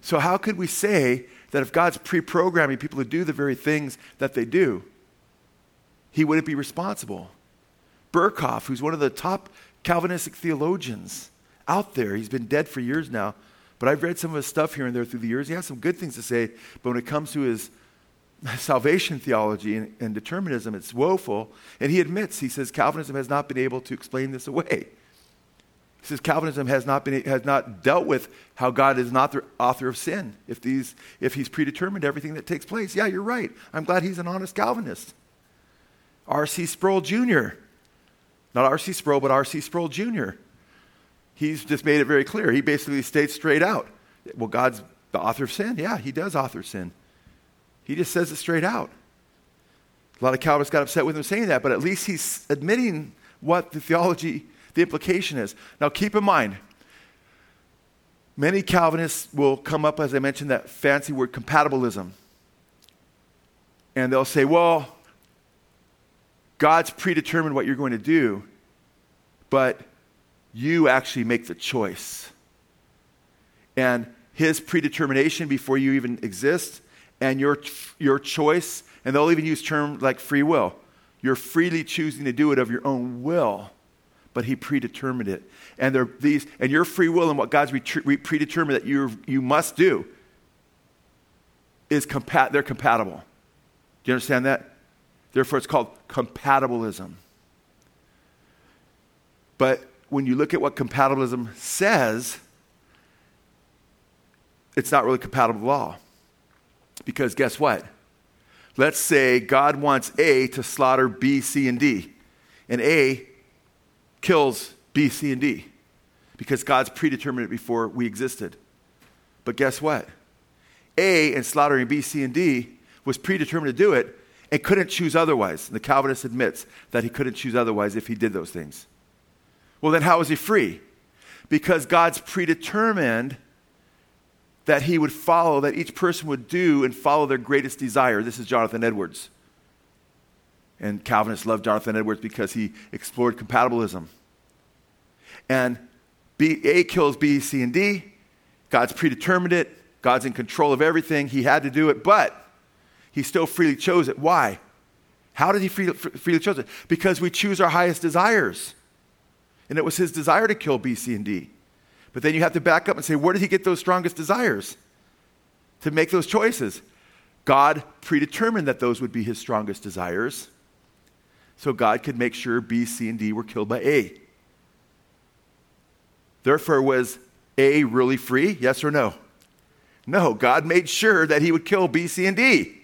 So, 0.00 0.18
how 0.18 0.36
could 0.36 0.58
we 0.58 0.66
say 0.66 1.26
that 1.52 1.62
if 1.62 1.70
God's 1.70 1.98
pre 1.98 2.20
programming 2.20 2.78
people 2.78 2.98
to 2.98 3.08
do 3.08 3.22
the 3.22 3.32
very 3.32 3.54
things 3.54 3.96
that 4.18 4.34
they 4.34 4.44
do, 4.44 4.82
he 6.10 6.24
wouldn't 6.24 6.46
be 6.46 6.54
responsible. 6.54 7.30
Berkhof, 8.12 8.66
who's 8.66 8.82
one 8.82 8.92
of 8.92 9.00
the 9.00 9.10
top 9.10 9.48
Calvinistic 9.82 10.34
theologians 10.34 11.30
out 11.68 11.94
there, 11.94 12.16
he's 12.16 12.28
been 12.28 12.46
dead 12.46 12.68
for 12.68 12.80
years 12.80 13.10
now, 13.10 13.34
but 13.78 13.88
I've 13.88 14.02
read 14.02 14.18
some 14.18 14.30
of 14.30 14.36
his 14.36 14.46
stuff 14.46 14.74
here 14.74 14.86
and 14.86 14.96
there 14.96 15.04
through 15.04 15.20
the 15.20 15.28
years. 15.28 15.48
He 15.48 15.54
has 15.54 15.66
some 15.66 15.78
good 15.78 15.96
things 15.96 16.14
to 16.14 16.22
say, 16.22 16.50
but 16.82 16.90
when 16.90 16.98
it 16.98 17.06
comes 17.06 17.32
to 17.32 17.40
his 17.40 17.70
salvation 18.56 19.18
theology 19.18 19.76
and, 19.76 19.94
and 20.00 20.14
determinism, 20.14 20.74
it's 20.74 20.94
woeful. 20.94 21.50
And 21.80 21.90
he 21.90 22.00
admits, 22.00 22.40
he 22.40 22.48
says, 22.48 22.70
Calvinism 22.70 23.16
has 23.16 23.28
not 23.28 23.48
been 23.48 23.58
able 23.58 23.80
to 23.82 23.94
explain 23.94 24.30
this 24.30 24.46
away. 24.46 24.88
He 26.04 26.08
says 26.08 26.20
Calvinism 26.20 26.66
has 26.66 26.84
not, 26.84 27.02
been, 27.02 27.22
has 27.22 27.46
not 27.46 27.82
dealt 27.82 28.06
with 28.06 28.28
how 28.56 28.70
God 28.70 28.98
is 28.98 29.10
not 29.10 29.32
the 29.32 29.42
author 29.58 29.88
of 29.88 29.96
sin 29.96 30.36
if, 30.46 30.60
these, 30.60 30.94
if 31.18 31.32
he's 31.32 31.48
predetermined 31.48 32.04
everything 32.04 32.34
that 32.34 32.46
takes 32.46 32.66
place. 32.66 32.94
Yeah, 32.94 33.06
you're 33.06 33.22
right. 33.22 33.50
I'm 33.72 33.84
glad 33.84 34.02
he's 34.02 34.18
an 34.18 34.28
honest 34.28 34.54
Calvinist. 34.54 35.14
R.C. 36.28 36.66
Sproul 36.66 37.00
Jr. 37.00 37.48
Not 38.54 38.66
R.C. 38.66 38.92
Sproul, 38.92 39.20
but 39.20 39.30
R.C. 39.30 39.62
Sproul 39.62 39.88
Jr. 39.88 40.32
He's 41.34 41.64
just 41.64 41.86
made 41.86 42.00
it 42.00 42.04
very 42.04 42.22
clear. 42.22 42.52
He 42.52 42.60
basically 42.60 43.00
states 43.00 43.34
straight 43.34 43.62
out 43.62 43.88
well, 44.36 44.48
God's 44.48 44.82
the 45.12 45.20
author 45.20 45.44
of 45.44 45.52
sin. 45.52 45.76
Yeah, 45.78 45.98
he 45.98 46.12
does 46.12 46.34
author 46.34 46.62
sin. 46.62 46.92
He 47.84 47.94
just 47.94 48.12
says 48.12 48.32
it 48.32 48.36
straight 48.36 48.64
out. 48.64 48.90
A 50.20 50.24
lot 50.24 50.34
of 50.34 50.40
Calvinists 50.40 50.70
got 50.70 50.82
upset 50.82 51.04
with 51.04 51.16
him 51.16 51.22
saying 51.22 51.48
that, 51.48 51.62
but 51.62 51.72
at 51.72 51.80
least 51.80 52.06
he's 52.06 52.46
admitting 52.48 53.12
what 53.40 53.72
the 53.72 53.80
theology, 53.80 54.46
the 54.74 54.82
implication 54.82 55.38
is. 55.38 55.54
Now, 55.80 55.88
keep 55.88 56.14
in 56.14 56.24
mind, 56.24 56.56
many 58.36 58.62
Calvinists 58.62 59.32
will 59.32 59.56
come 59.56 59.84
up, 59.84 60.00
as 60.00 60.14
I 60.14 60.18
mentioned, 60.18 60.50
that 60.50 60.68
fancy 60.68 61.12
word 61.12 61.32
compatibilism. 61.32 62.10
And 63.96 64.12
they'll 64.12 64.24
say, 64.24 64.44
well, 64.44 64.94
God's 66.58 66.90
predetermined 66.90 67.54
what 67.54 67.66
you're 67.66 67.76
going 67.76 67.92
to 67.92 67.98
do, 67.98 68.42
but 69.50 69.80
you 70.52 70.88
actually 70.88 71.24
make 71.24 71.46
the 71.46 71.54
choice. 71.54 72.30
And 73.76 74.06
His 74.32 74.60
predetermination 74.60 75.48
before 75.48 75.78
you 75.78 75.92
even 75.92 76.18
exist, 76.22 76.80
and 77.20 77.40
your, 77.40 77.58
your 77.98 78.18
choice, 78.18 78.82
and 79.04 79.14
they'll 79.14 79.30
even 79.30 79.44
use 79.44 79.62
terms 79.62 80.02
like 80.02 80.18
free 80.18 80.42
will. 80.42 80.74
You're 81.22 81.36
freely 81.36 81.84
choosing 81.84 82.24
to 82.24 82.32
do 82.32 82.52
it 82.52 82.58
of 82.58 82.70
your 82.70 82.86
own 82.86 83.22
will, 83.22 83.70
but 84.34 84.44
He 84.44 84.56
predetermined 84.56 85.28
it. 85.28 85.42
And 85.78 85.94
they're 85.94 86.08
these, 86.20 86.46
and 86.60 86.70
your 86.70 86.84
free 86.84 87.08
will 87.08 87.30
and 87.30 87.38
what 87.38 87.50
God's 87.50 87.70
predetermined 87.70 88.76
that 88.76 88.84
you 88.84 89.18
you 89.26 89.40
must 89.40 89.76
do 89.76 90.04
is 91.88 92.04
compat- 92.04 92.52
they're 92.52 92.62
compatible. 92.62 93.22
Do 94.02 94.10
you 94.10 94.14
understand 94.14 94.44
that? 94.44 94.74
Therefore, 95.32 95.56
it's 95.56 95.66
called 95.66 95.88
compatibilism. 96.08 97.14
But 99.56 99.84
when 100.08 100.26
you 100.26 100.34
look 100.34 100.52
at 100.52 100.60
what 100.60 100.76
compatibilism 100.76 101.54
says, 101.56 102.38
it's 104.76 104.92
not 104.92 105.04
really 105.04 105.18
compatible 105.18 105.60
with 105.60 105.68
law. 105.68 105.96
Because 107.04 107.34
guess 107.34 107.58
what? 107.58 107.84
Let's 108.76 108.98
say 108.98 109.40
God 109.40 109.76
wants 109.76 110.16
A 110.18 110.48
to 110.48 110.62
slaughter 110.62 111.08
B, 111.08 111.40
C, 111.40 111.68
and 111.68 111.78
D, 111.78 112.12
and 112.68 112.80
A 112.80 113.26
kills 114.24 114.74
B, 114.92 115.08
C, 115.08 115.30
and 115.30 115.40
D 115.40 115.66
because 116.36 116.64
God's 116.64 116.90
predetermined 116.90 117.46
it 117.46 117.50
before 117.50 117.86
we 117.86 118.06
existed. 118.06 118.56
But 119.44 119.56
guess 119.56 119.80
what? 119.80 120.08
A 120.98 121.34
in 121.34 121.44
slaughtering 121.44 121.86
B, 121.86 122.00
C, 122.00 122.24
and 122.24 122.34
D 122.34 122.78
was 123.04 123.18
predetermined 123.18 123.76
to 123.76 123.82
do 123.82 123.92
it, 123.92 124.18
and 124.50 124.62
couldn't 124.62 124.88
choose 124.88 125.14
otherwise. 125.14 125.68
And 125.68 125.76
the 125.76 125.80
Calvinist 125.80 126.24
admits 126.24 126.66
that 126.90 127.04
he 127.04 127.10
couldn't 127.10 127.34
choose 127.34 127.54
otherwise 127.54 127.96
if 127.96 128.06
he 128.06 128.14
did 128.14 128.32
those 128.32 128.50
things. 128.50 128.86
Well, 129.80 129.92
then 129.92 130.02
how 130.02 130.20
is 130.20 130.28
he 130.28 130.36
free? 130.36 130.80
Because 131.48 131.84
God's 131.84 132.18
predetermined 132.18 133.36
that 134.64 134.82
he 134.82 134.96
would 134.96 135.12
follow, 135.12 135.60
that 135.60 135.74
each 135.74 135.94
person 135.94 136.28
would 136.28 136.48
do 136.48 136.84
and 136.84 136.94
follow 136.94 137.26
their 137.26 137.36
greatest 137.36 137.78
desire. 137.78 138.22
This 138.22 138.38
is 138.38 138.46
Jonathan 138.46 138.82
Edwards. 138.82 139.28
And 140.80 141.04
Calvinists 141.04 141.46
loved 141.46 141.64
Jonathan 141.64 141.96
Edwards 141.96 142.20
because 142.20 142.52
he 142.52 142.72
explored 142.92 143.36
compatibilism. 143.36 144.06
And 145.48 145.78
B, 146.36 146.60
A 146.64 146.84
kills 146.84 147.16
B, 147.16 147.40
C, 147.40 147.62
and 147.62 147.72
D. 147.72 148.04
God's 148.70 148.92
predetermined 148.92 149.52
it. 149.52 150.02
God's 150.02 150.24
in 150.24 150.32
control 150.32 150.72
of 150.72 150.82
everything. 150.82 151.28
He 151.28 151.44
had 151.44 151.62
to 151.62 151.70
do 151.70 151.88
it, 151.88 152.04
but 152.04 152.48
he 153.12 153.22
still 153.22 153.46
freely 153.46 153.76
chose 153.76 154.08
it. 154.08 154.18
Why? 154.18 154.58
How 155.32 155.52
did 155.52 155.62
he 155.62 155.68
freely, 155.68 155.94
freely 155.94 156.40
chose 156.40 156.58
it? 156.58 156.66
Because 156.88 157.20
we 157.20 157.30
choose 157.30 157.60
our 157.60 157.70
highest 157.70 158.02
desires. 158.02 158.74
And 159.68 159.78
it 159.78 159.84
was 159.84 159.96
his 159.96 160.12
desire 160.12 160.46
to 160.46 160.54
kill 160.54 160.78
B, 160.78 160.94
C, 160.94 161.14
and 161.14 161.24
D. 161.24 161.50
But 162.12 162.22
then 162.22 162.34
you 162.34 162.40
have 162.40 162.52
to 162.52 162.60
back 162.60 162.88
up 162.88 162.96
and 162.96 163.04
say, 163.04 163.16
where 163.16 163.32
did 163.32 163.42
he 163.42 163.48
get 163.48 163.64
those 163.64 163.80
strongest 163.80 164.14
desires 164.14 164.76
to 165.80 165.90
make 165.90 166.10
those 166.10 166.26
choices? 166.26 166.82
God 167.44 167.82
predetermined 168.00 168.68
that 168.68 168.80
those 168.80 169.00
would 169.00 169.12
be 169.12 169.22
his 169.22 169.38
strongest 169.38 169.82
desires. 169.82 170.48
So 171.56 171.72
God 171.72 172.02
could 172.02 172.18
make 172.18 172.34
sure 172.34 172.60
B, 172.60 172.84
C, 172.84 173.08
and 173.08 173.18
D 173.18 173.32
were 173.32 173.44
killed 173.44 173.68
by 173.68 173.80
A. 173.80 174.12
Therefore, 176.42 176.82
was 176.82 177.18
A 177.56 177.84
really 177.84 178.16
free? 178.16 178.58
Yes 178.60 178.84
or 178.84 178.90
no? 178.90 179.14
No, 180.06 180.34
God 180.34 180.66
made 180.66 180.88
sure 180.88 181.26
that 181.26 181.40
he 181.40 181.50
would 181.50 181.64
kill 181.64 181.88
B, 181.88 182.06
C, 182.06 182.26
and 182.26 182.36
D 182.36 182.82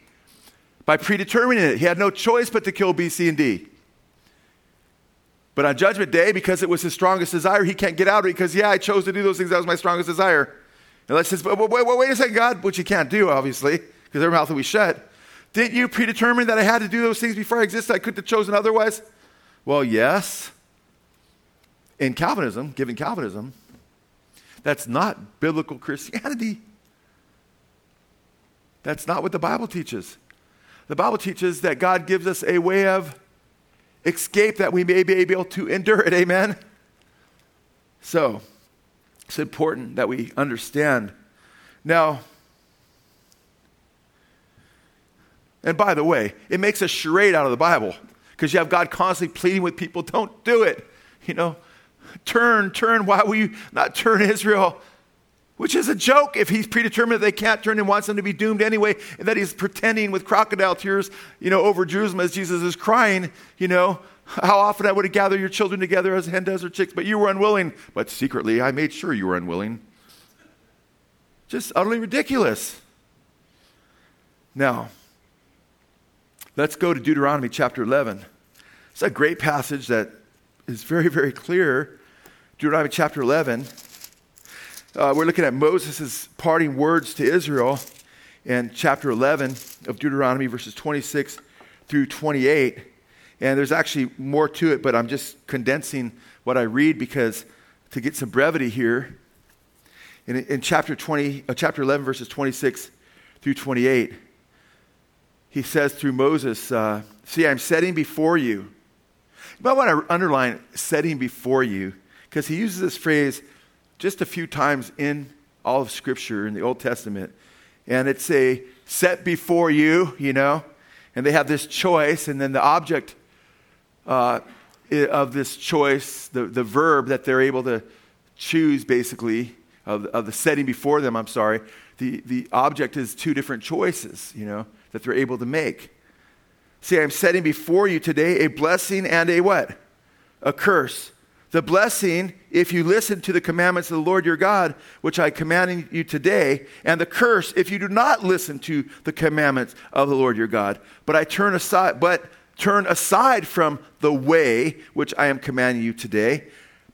by 0.86 0.96
predetermining 0.96 1.64
it. 1.64 1.78
He 1.78 1.84
had 1.84 1.98
no 1.98 2.10
choice 2.10 2.48
but 2.48 2.64
to 2.64 2.72
kill 2.72 2.92
B, 2.92 3.08
C, 3.08 3.28
and 3.28 3.36
D. 3.36 3.66
But 5.54 5.66
on 5.66 5.76
Judgment 5.76 6.10
Day, 6.10 6.32
because 6.32 6.62
it 6.62 6.68
was 6.68 6.80
his 6.80 6.94
strongest 6.94 7.32
desire, 7.32 7.64
he 7.64 7.74
can't 7.74 7.96
get 7.96 8.08
out 8.08 8.20
of 8.20 8.26
it 8.26 8.34
because, 8.34 8.54
yeah, 8.54 8.70
I 8.70 8.78
chose 8.78 9.04
to 9.04 9.12
do 9.12 9.22
those 9.22 9.36
things. 9.36 9.50
That 9.50 9.58
was 9.58 9.66
my 9.66 9.74
strongest 9.74 10.08
desire. 10.08 10.54
And 11.06 11.16
let's 11.16 11.28
just, 11.28 11.44
wait, 11.44 11.58
wait, 11.58 11.86
wait 11.86 12.10
a 12.10 12.16
second, 12.16 12.34
God, 12.34 12.62
which 12.62 12.78
he 12.78 12.84
can't 12.84 13.10
do, 13.10 13.28
obviously, 13.28 13.78
because 14.04 14.20
their 14.20 14.30
mouth 14.30 14.48
will 14.48 14.56
be 14.56 14.62
shut. 14.62 15.09
Didn't 15.52 15.74
you 15.74 15.88
predetermine 15.88 16.46
that 16.46 16.58
I 16.58 16.62
had 16.62 16.80
to 16.80 16.88
do 16.88 17.02
those 17.02 17.18
things 17.18 17.34
before 17.34 17.60
I 17.60 17.62
existed? 17.64 17.92
I 17.92 17.98
couldn't 17.98 18.16
have 18.16 18.26
chosen 18.26 18.54
otherwise? 18.54 19.02
Well, 19.64 19.82
yes. 19.82 20.50
In 21.98 22.14
Calvinism, 22.14 22.72
given 22.72 22.96
Calvinism, 22.96 23.52
that's 24.62 24.86
not 24.86 25.40
biblical 25.40 25.78
Christianity. 25.78 26.60
That's 28.82 29.06
not 29.06 29.22
what 29.22 29.32
the 29.32 29.38
Bible 29.38 29.66
teaches. 29.66 30.16
The 30.86 30.96
Bible 30.96 31.18
teaches 31.18 31.60
that 31.60 31.78
God 31.78 32.06
gives 32.06 32.26
us 32.26 32.42
a 32.44 32.58
way 32.58 32.86
of 32.86 33.18
escape 34.04 34.56
that 34.56 34.72
we 34.72 34.84
may 34.84 35.02
be 35.02 35.14
able 35.14 35.44
to 35.46 35.68
endure 35.68 36.00
it. 36.00 36.12
Amen? 36.12 36.56
So, 38.00 38.40
it's 39.26 39.38
important 39.38 39.96
that 39.96 40.08
we 40.08 40.32
understand. 40.36 41.12
Now, 41.84 42.20
and 45.62 45.76
by 45.76 45.94
the 45.94 46.04
way, 46.04 46.34
it 46.48 46.60
makes 46.60 46.82
a 46.82 46.88
charade 46.88 47.34
out 47.34 47.44
of 47.44 47.50
the 47.50 47.56
Bible 47.56 47.94
because 48.32 48.52
you 48.52 48.58
have 48.58 48.68
God 48.68 48.90
constantly 48.90 49.38
pleading 49.38 49.62
with 49.62 49.76
people, 49.76 50.02
don't 50.02 50.44
do 50.44 50.62
it. 50.62 50.86
You 51.26 51.34
know, 51.34 51.56
turn, 52.24 52.70
turn. 52.70 53.04
Why 53.04 53.22
will 53.22 53.34
you 53.34 53.54
not 53.72 53.94
turn 53.94 54.22
Israel? 54.22 54.80
Which 55.58 55.74
is 55.74 55.88
a 55.90 55.94
joke 55.94 56.38
if 56.38 56.48
he's 56.48 56.66
predetermined 56.66 57.20
that 57.20 57.24
they 57.24 57.32
can't 57.32 57.62
turn 57.62 57.78
and 57.78 57.86
wants 57.86 58.06
them 58.06 58.16
to 58.16 58.22
be 58.22 58.32
doomed 58.32 58.62
anyway, 58.62 58.96
and 59.18 59.28
that 59.28 59.36
he's 59.36 59.52
pretending 59.52 60.10
with 60.10 60.24
crocodile 60.24 60.74
tears, 60.74 61.10
you 61.38 61.50
know, 61.50 61.60
over 61.60 61.84
Jerusalem 61.84 62.20
as 62.20 62.32
Jesus 62.32 62.62
is 62.62 62.76
crying, 62.76 63.30
you 63.58 63.68
know, 63.68 63.98
how 64.24 64.58
often 64.58 64.86
I 64.86 64.92
would 64.92 65.04
have 65.04 65.12
gathered 65.12 65.38
your 65.38 65.50
children 65.50 65.78
together 65.78 66.14
as 66.14 66.24
hen 66.24 66.44
does 66.44 66.62
her 66.62 66.70
chicks, 66.70 66.94
but 66.94 67.04
you 67.04 67.18
were 67.18 67.28
unwilling. 67.28 67.74
But 67.92 68.08
secretly, 68.08 68.62
I 68.62 68.72
made 68.72 68.92
sure 68.92 69.12
you 69.12 69.26
were 69.26 69.36
unwilling. 69.36 69.80
Just 71.48 71.72
utterly 71.76 71.98
ridiculous. 71.98 72.80
Now, 74.54 74.88
let's 76.60 76.76
go 76.76 76.92
to 76.92 77.00
Deuteronomy 77.00 77.48
chapter 77.48 77.82
11. 77.82 78.22
It's 78.90 79.00
a 79.00 79.08
great 79.08 79.38
passage 79.38 79.86
that 79.86 80.10
is 80.66 80.84
very, 80.84 81.08
very 81.08 81.32
clear. 81.32 81.98
Deuteronomy 82.58 82.90
chapter 82.90 83.22
11. 83.22 83.64
Uh, 84.94 85.14
we're 85.16 85.24
looking 85.24 85.46
at 85.46 85.54
Moses' 85.54 86.28
parting 86.36 86.76
words 86.76 87.14
to 87.14 87.24
Israel 87.24 87.78
in 88.44 88.70
chapter 88.74 89.08
11 89.08 89.52
of 89.86 89.98
Deuteronomy, 89.98 90.48
verses 90.48 90.74
26 90.74 91.38
through 91.88 92.04
28. 92.04 92.78
And 93.40 93.58
there's 93.58 93.72
actually 93.72 94.10
more 94.18 94.46
to 94.50 94.70
it, 94.74 94.82
but 94.82 94.94
I'm 94.94 95.08
just 95.08 95.46
condensing 95.46 96.12
what 96.44 96.58
I 96.58 96.62
read 96.62 96.98
because 96.98 97.46
to 97.92 98.02
get 98.02 98.16
some 98.16 98.28
brevity 98.28 98.68
here. 98.68 99.16
In, 100.26 100.36
in 100.44 100.60
chapter, 100.60 100.94
20, 100.94 101.44
uh, 101.48 101.54
chapter 101.54 101.80
11, 101.80 102.04
verses 102.04 102.28
26 102.28 102.90
through 103.40 103.54
28, 103.54 104.12
he 105.50 105.62
says 105.62 105.92
through 105.92 106.12
Moses, 106.12 106.72
uh, 106.72 107.02
See, 107.30 107.46
I'm 107.46 107.58
setting 107.58 107.94
before 107.94 108.36
you. 108.36 108.62
You 108.62 109.62
might 109.62 109.74
want 109.74 109.88
to 109.88 110.12
underline 110.12 110.58
setting 110.74 111.16
before 111.16 111.62
you 111.62 111.94
because 112.28 112.48
he 112.48 112.56
uses 112.56 112.80
this 112.80 112.96
phrase 112.96 113.40
just 114.00 114.20
a 114.20 114.26
few 114.26 114.48
times 114.48 114.90
in 114.98 115.32
all 115.64 115.80
of 115.80 115.92
Scripture 115.92 116.48
in 116.48 116.54
the 116.54 116.60
Old 116.60 116.80
Testament. 116.80 117.32
And 117.86 118.08
it's 118.08 118.28
a 118.32 118.62
set 118.84 119.24
before 119.24 119.70
you, 119.70 120.16
you 120.18 120.32
know, 120.32 120.64
and 121.14 121.24
they 121.24 121.30
have 121.30 121.46
this 121.46 121.68
choice, 121.68 122.26
and 122.26 122.40
then 122.40 122.50
the 122.50 122.62
object 122.62 123.14
uh, 124.08 124.40
of 124.90 125.32
this 125.32 125.56
choice, 125.56 126.26
the, 126.26 126.46
the 126.46 126.64
verb 126.64 127.06
that 127.06 127.24
they're 127.24 127.40
able 127.40 127.62
to 127.62 127.80
choose, 128.36 128.84
basically, 128.84 129.54
of, 129.86 130.06
of 130.06 130.26
the 130.26 130.32
setting 130.32 130.66
before 130.66 131.00
them, 131.00 131.14
I'm 131.14 131.28
sorry, 131.28 131.60
the, 131.98 132.22
the 132.26 132.48
object 132.52 132.96
is 132.96 133.14
two 133.14 133.34
different 133.34 133.62
choices, 133.62 134.32
you 134.34 134.46
know, 134.46 134.66
that 134.92 135.02
they're 135.02 135.14
able 135.14 135.38
to 135.38 135.46
make. 135.46 135.90
See, 136.80 136.98
I'm 136.98 137.10
setting 137.10 137.42
before 137.42 137.88
you 137.88 138.00
today 138.00 138.40
a 138.40 138.46
blessing 138.48 139.06
and 139.06 139.28
a 139.28 139.40
what? 139.40 139.78
A 140.42 140.52
curse. 140.52 141.12
The 141.50 141.62
blessing, 141.62 142.34
if 142.50 142.72
you 142.72 142.84
listen 142.84 143.20
to 143.22 143.32
the 143.32 143.40
commandments 143.40 143.90
of 143.90 143.96
the 143.96 144.02
Lord 144.02 144.24
your 144.24 144.36
God, 144.36 144.74
which 145.00 145.18
I 145.18 145.30
command 145.30 145.88
you 145.90 146.04
today, 146.04 146.66
and 146.84 147.00
the 147.00 147.06
curse, 147.06 147.52
if 147.56 147.70
you 147.70 147.78
do 147.78 147.88
not 147.88 148.22
listen 148.22 148.60
to 148.60 148.88
the 149.02 149.12
commandments 149.12 149.74
of 149.92 150.08
the 150.08 150.14
Lord 150.14 150.36
your 150.36 150.46
God. 150.46 150.80
But 151.06 151.16
I 151.16 151.24
turn 151.24 151.54
aside, 151.54 151.98
but 151.98 152.24
turn 152.56 152.86
aside 152.86 153.48
from 153.48 153.80
the 154.00 154.12
way 154.12 154.76
which 154.94 155.12
I 155.18 155.26
am 155.26 155.40
commanding 155.40 155.82
you 155.82 155.92
today 155.92 156.44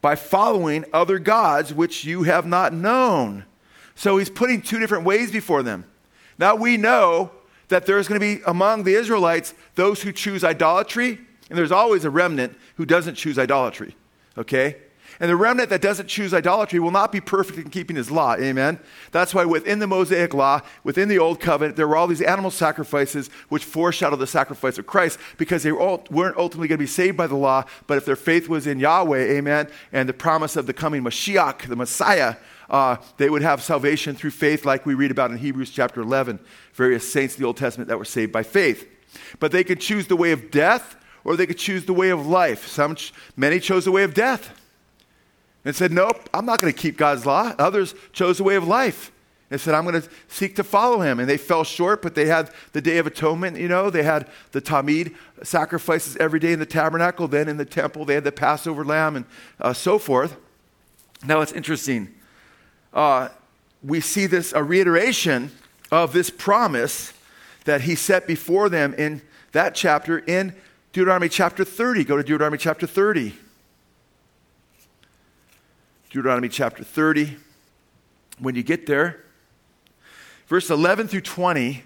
by 0.01 0.14
following 0.16 0.84
other 0.92 1.18
gods 1.18 1.74
which 1.74 2.05
you 2.05 2.22
have 2.22 2.47
not 2.47 2.72
known. 2.72 3.44
So 3.94 4.16
he's 4.16 4.30
putting 4.30 4.62
two 4.62 4.78
different 4.78 5.05
ways 5.05 5.30
before 5.30 5.62
them. 5.62 5.84
Now 6.38 6.55
we 6.55 6.76
know 6.76 7.30
that 7.68 7.86
there's 7.86 8.08
going 8.08 8.20
to 8.20 8.36
be 8.36 8.42
among 8.46 8.84
the 8.84 8.94
Israelites 8.94 9.54
those 9.74 10.02
who 10.02 10.12
choose 10.12 10.44
idolatry, 10.44 11.18
and 11.48 11.58
there's 11.58 11.72
always 11.72 12.04
a 12.04 12.10
remnant 12.10 12.56
who 12.76 12.86
doesn't 12.86 13.14
choose 13.14 13.38
idolatry 13.38 13.94
okay? 14.38 14.76
And 15.18 15.30
the 15.30 15.36
remnant 15.36 15.70
that 15.70 15.80
doesn't 15.80 16.08
choose 16.08 16.34
idolatry 16.34 16.78
will 16.78 16.90
not 16.90 17.10
be 17.10 17.22
perfect 17.22 17.58
in 17.58 17.70
keeping 17.70 17.96
his 17.96 18.10
law. 18.10 18.36
Amen. 18.36 18.78
That's 19.12 19.32
why 19.32 19.46
within 19.46 19.78
the 19.78 19.86
Mosaic 19.86 20.34
law, 20.34 20.60
within 20.84 21.08
the 21.08 21.18
old 21.18 21.40
covenant, 21.40 21.76
there 21.76 21.88
were 21.88 21.96
all 21.96 22.06
these 22.06 22.20
animal 22.20 22.50
sacrifices 22.50 23.30
which 23.48 23.64
foreshadow 23.64 24.16
the 24.16 24.26
sacrifice 24.26 24.76
of 24.76 24.86
Christ 24.86 25.18
because 25.38 25.62
they 25.62 25.72
weren't 25.72 26.36
ultimately 26.36 26.68
going 26.68 26.78
to 26.78 26.82
be 26.82 26.86
saved 26.86 27.16
by 27.16 27.26
the 27.26 27.36
law, 27.36 27.64
but 27.86 27.96
if 27.96 28.04
their 28.04 28.16
faith 28.16 28.48
was 28.48 28.66
in 28.66 28.78
Yahweh, 28.78 29.36
amen, 29.38 29.68
and 29.90 30.06
the 30.06 30.12
promise 30.12 30.54
of 30.54 30.66
the 30.66 30.74
coming 30.74 31.02
Mashiach, 31.02 31.66
the 31.66 31.76
Messiah, 31.76 32.36
uh, 32.68 32.96
they 33.16 33.30
would 33.30 33.42
have 33.42 33.62
salvation 33.62 34.14
through 34.14 34.30
faith, 34.30 34.64
like 34.64 34.86
we 34.86 34.94
read 34.94 35.10
about 35.10 35.30
in 35.30 35.38
Hebrews 35.38 35.70
chapter 35.70 36.00
11, 36.00 36.40
various 36.72 37.10
saints 37.10 37.36
in 37.36 37.42
the 37.42 37.46
Old 37.46 37.56
Testament 37.56 37.88
that 37.88 37.98
were 37.98 38.04
saved 38.04 38.32
by 38.32 38.42
faith. 38.42 38.88
But 39.38 39.52
they 39.52 39.64
could 39.64 39.80
choose 39.80 40.06
the 40.06 40.16
way 40.16 40.32
of 40.32 40.50
death 40.50 40.96
or 41.24 41.36
they 41.36 41.46
could 41.46 41.58
choose 41.58 41.84
the 41.86 41.92
way 41.92 42.10
of 42.10 42.26
life. 42.26 42.66
Some, 42.66 42.96
many 43.36 43.58
chose 43.58 43.84
the 43.84 43.92
way 43.92 44.04
of 44.04 44.14
death 44.14 44.52
and 45.64 45.74
said, 45.74 45.90
Nope, 45.92 46.28
I'm 46.32 46.46
not 46.46 46.60
going 46.60 46.72
to 46.72 46.78
keep 46.78 46.96
God's 46.96 47.26
law. 47.26 47.52
Others 47.58 47.94
chose 48.12 48.38
the 48.38 48.44
way 48.44 48.54
of 48.54 48.66
life 48.66 49.10
and 49.50 49.60
said, 49.60 49.74
I'm 49.74 49.84
going 49.84 50.00
to 50.00 50.08
seek 50.28 50.56
to 50.56 50.64
follow 50.64 51.00
him. 51.00 51.20
And 51.20 51.28
they 51.28 51.36
fell 51.36 51.64
short, 51.64 52.02
but 52.02 52.14
they 52.14 52.26
had 52.26 52.50
the 52.72 52.80
Day 52.80 52.98
of 52.98 53.06
Atonement, 53.06 53.58
you 53.58 53.68
know, 53.68 53.90
they 53.90 54.02
had 54.02 54.28
the 54.52 54.60
Tamid 54.60 55.14
sacrifices 55.42 56.16
every 56.16 56.40
day 56.40 56.52
in 56.52 56.58
the 56.58 56.66
tabernacle, 56.66 57.28
then 57.28 57.48
in 57.48 57.56
the 57.56 57.64
temple, 57.64 58.04
they 58.04 58.14
had 58.14 58.24
the 58.24 58.32
Passover 58.32 58.84
lamb 58.84 59.16
and 59.16 59.24
uh, 59.60 59.72
so 59.72 59.98
forth. 59.98 60.36
Now 61.24 61.40
it's 61.40 61.52
interesting. 61.52 62.14
Uh, 62.97 63.28
we 63.84 64.01
see 64.01 64.24
this, 64.26 64.55
a 64.55 64.64
reiteration 64.64 65.53
of 65.92 66.14
this 66.14 66.30
promise 66.30 67.12
that 67.66 67.82
he 67.82 67.94
set 67.94 68.26
before 68.26 68.70
them 68.70 68.94
in 68.94 69.20
that 69.53 69.74
chapter 69.74 70.18
in 70.20 70.55
Deuteronomy 70.94 71.28
chapter 71.28 71.62
30. 71.62 72.05
Go 72.05 72.16
to 72.16 72.22
Deuteronomy 72.22 72.57
chapter 72.57 72.86
30. 72.86 73.34
Deuteronomy 76.09 76.49
chapter 76.49 76.82
30. 76.82 77.36
When 78.38 78.55
you 78.55 78.62
get 78.62 78.86
there, 78.86 79.22
verse 80.47 80.70
11 80.70 81.09
through 81.09 81.20
20, 81.20 81.82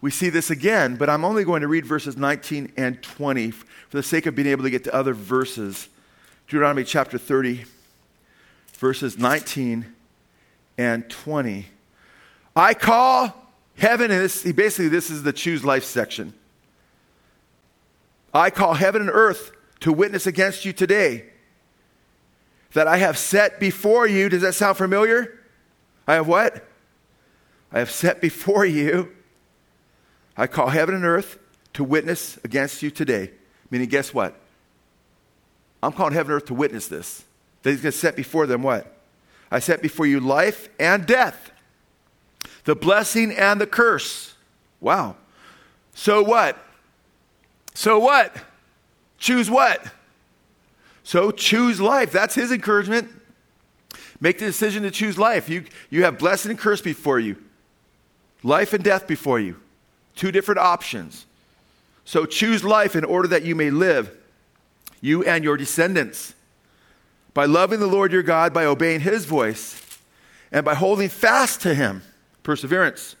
we 0.00 0.10
see 0.10 0.30
this 0.30 0.48
again, 0.48 0.96
but 0.96 1.10
I'm 1.10 1.26
only 1.26 1.44
going 1.44 1.60
to 1.60 1.68
read 1.68 1.84
verses 1.84 2.16
19 2.16 2.72
and 2.78 3.02
20 3.02 3.50
for 3.50 3.66
the 3.90 4.02
sake 4.02 4.24
of 4.24 4.34
being 4.34 4.48
able 4.48 4.64
to 4.64 4.70
get 4.70 4.84
to 4.84 4.94
other 4.94 5.12
verses. 5.12 5.90
Deuteronomy 6.46 6.84
chapter 6.84 7.18
30, 7.18 7.66
verses 8.78 9.18
19 9.18 9.94
and 10.78 11.08
20. 11.10 11.66
I 12.56 12.72
call 12.72 13.34
heaven, 13.76 14.10
and 14.10 14.20
this, 14.20 14.50
basically, 14.52 14.88
this 14.88 15.10
is 15.10 15.24
the 15.24 15.32
choose 15.32 15.64
life 15.64 15.84
section. 15.84 16.32
I 18.32 18.50
call 18.50 18.74
heaven 18.74 19.02
and 19.02 19.10
earth 19.10 19.50
to 19.80 19.92
witness 19.92 20.26
against 20.26 20.64
you 20.64 20.72
today 20.72 21.26
that 22.72 22.86
I 22.86 22.98
have 22.98 23.18
set 23.18 23.58
before 23.58 24.06
you. 24.06 24.28
Does 24.28 24.42
that 24.42 24.54
sound 24.54 24.76
familiar? 24.76 25.40
I 26.06 26.14
have 26.14 26.28
what? 26.28 26.64
I 27.72 27.80
have 27.80 27.90
set 27.90 28.20
before 28.20 28.64
you. 28.64 29.12
I 30.36 30.46
call 30.46 30.68
heaven 30.68 30.94
and 30.94 31.04
earth 31.04 31.38
to 31.74 31.82
witness 31.82 32.38
against 32.44 32.82
you 32.82 32.90
today. 32.90 33.32
Meaning, 33.70 33.88
guess 33.88 34.14
what? 34.14 34.38
I'm 35.82 35.92
calling 35.92 36.14
heaven 36.14 36.32
and 36.32 36.42
earth 36.42 36.46
to 36.46 36.54
witness 36.54 36.86
this. 36.86 37.24
That 37.62 37.70
he's 37.70 37.82
going 37.82 37.92
to 37.92 37.98
set 37.98 38.14
before 38.14 38.46
them 38.46 38.62
what? 38.62 38.97
I 39.50 39.58
set 39.58 39.82
before 39.82 40.06
you 40.06 40.20
life 40.20 40.68
and 40.78 41.06
death, 41.06 41.50
the 42.64 42.74
blessing 42.74 43.32
and 43.32 43.60
the 43.60 43.66
curse. 43.66 44.34
Wow. 44.80 45.16
So 45.94 46.22
what? 46.22 46.58
So 47.74 47.98
what? 47.98 48.36
Choose 49.18 49.50
what? 49.50 49.84
So 51.02 51.30
choose 51.30 51.80
life. 51.80 52.12
That's 52.12 52.34
his 52.34 52.52
encouragement. 52.52 53.08
Make 54.20 54.38
the 54.38 54.46
decision 54.46 54.82
to 54.82 54.90
choose 54.90 55.18
life. 55.18 55.48
You, 55.48 55.64
you 55.90 56.04
have 56.04 56.18
blessing 56.18 56.50
and 56.50 56.58
curse 56.58 56.80
before 56.80 57.20
you, 57.20 57.36
life 58.42 58.72
and 58.72 58.82
death 58.82 59.06
before 59.06 59.40
you. 59.40 59.56
Two 60.16 60.32
different 60.32 60.58
options. 60.58 61.24
So 62.04 62.26
choose 62.26 62.64
life 62.64 62.96
in 62.96 63.04
order 63.04 63.28
that 63.28 63.44
you 63.44 63.54
may 63.54 63.70
live 63.70 64.14
you 65.00 65.24
and 65.24 65.44
your 65.44 65.56
descendants, 65.56 66.34
by 67.38 67.44
loving 67.44 67.78
the 67.78 67.86
Lord 67.86 68.10
your 68.10 68.24
God, 68.24 68.52
by 68.52 68.64
obeying 68.64 68.98
his 68.98 69.24
voice, 69.24 70.00
and 70.50 70.64
by 70.64 70.74
holding 70.74 71.08
fast 71.08 71.60
to 71.60 71.72
him. 71.72 72.02
Perseverance. 72.42 73.14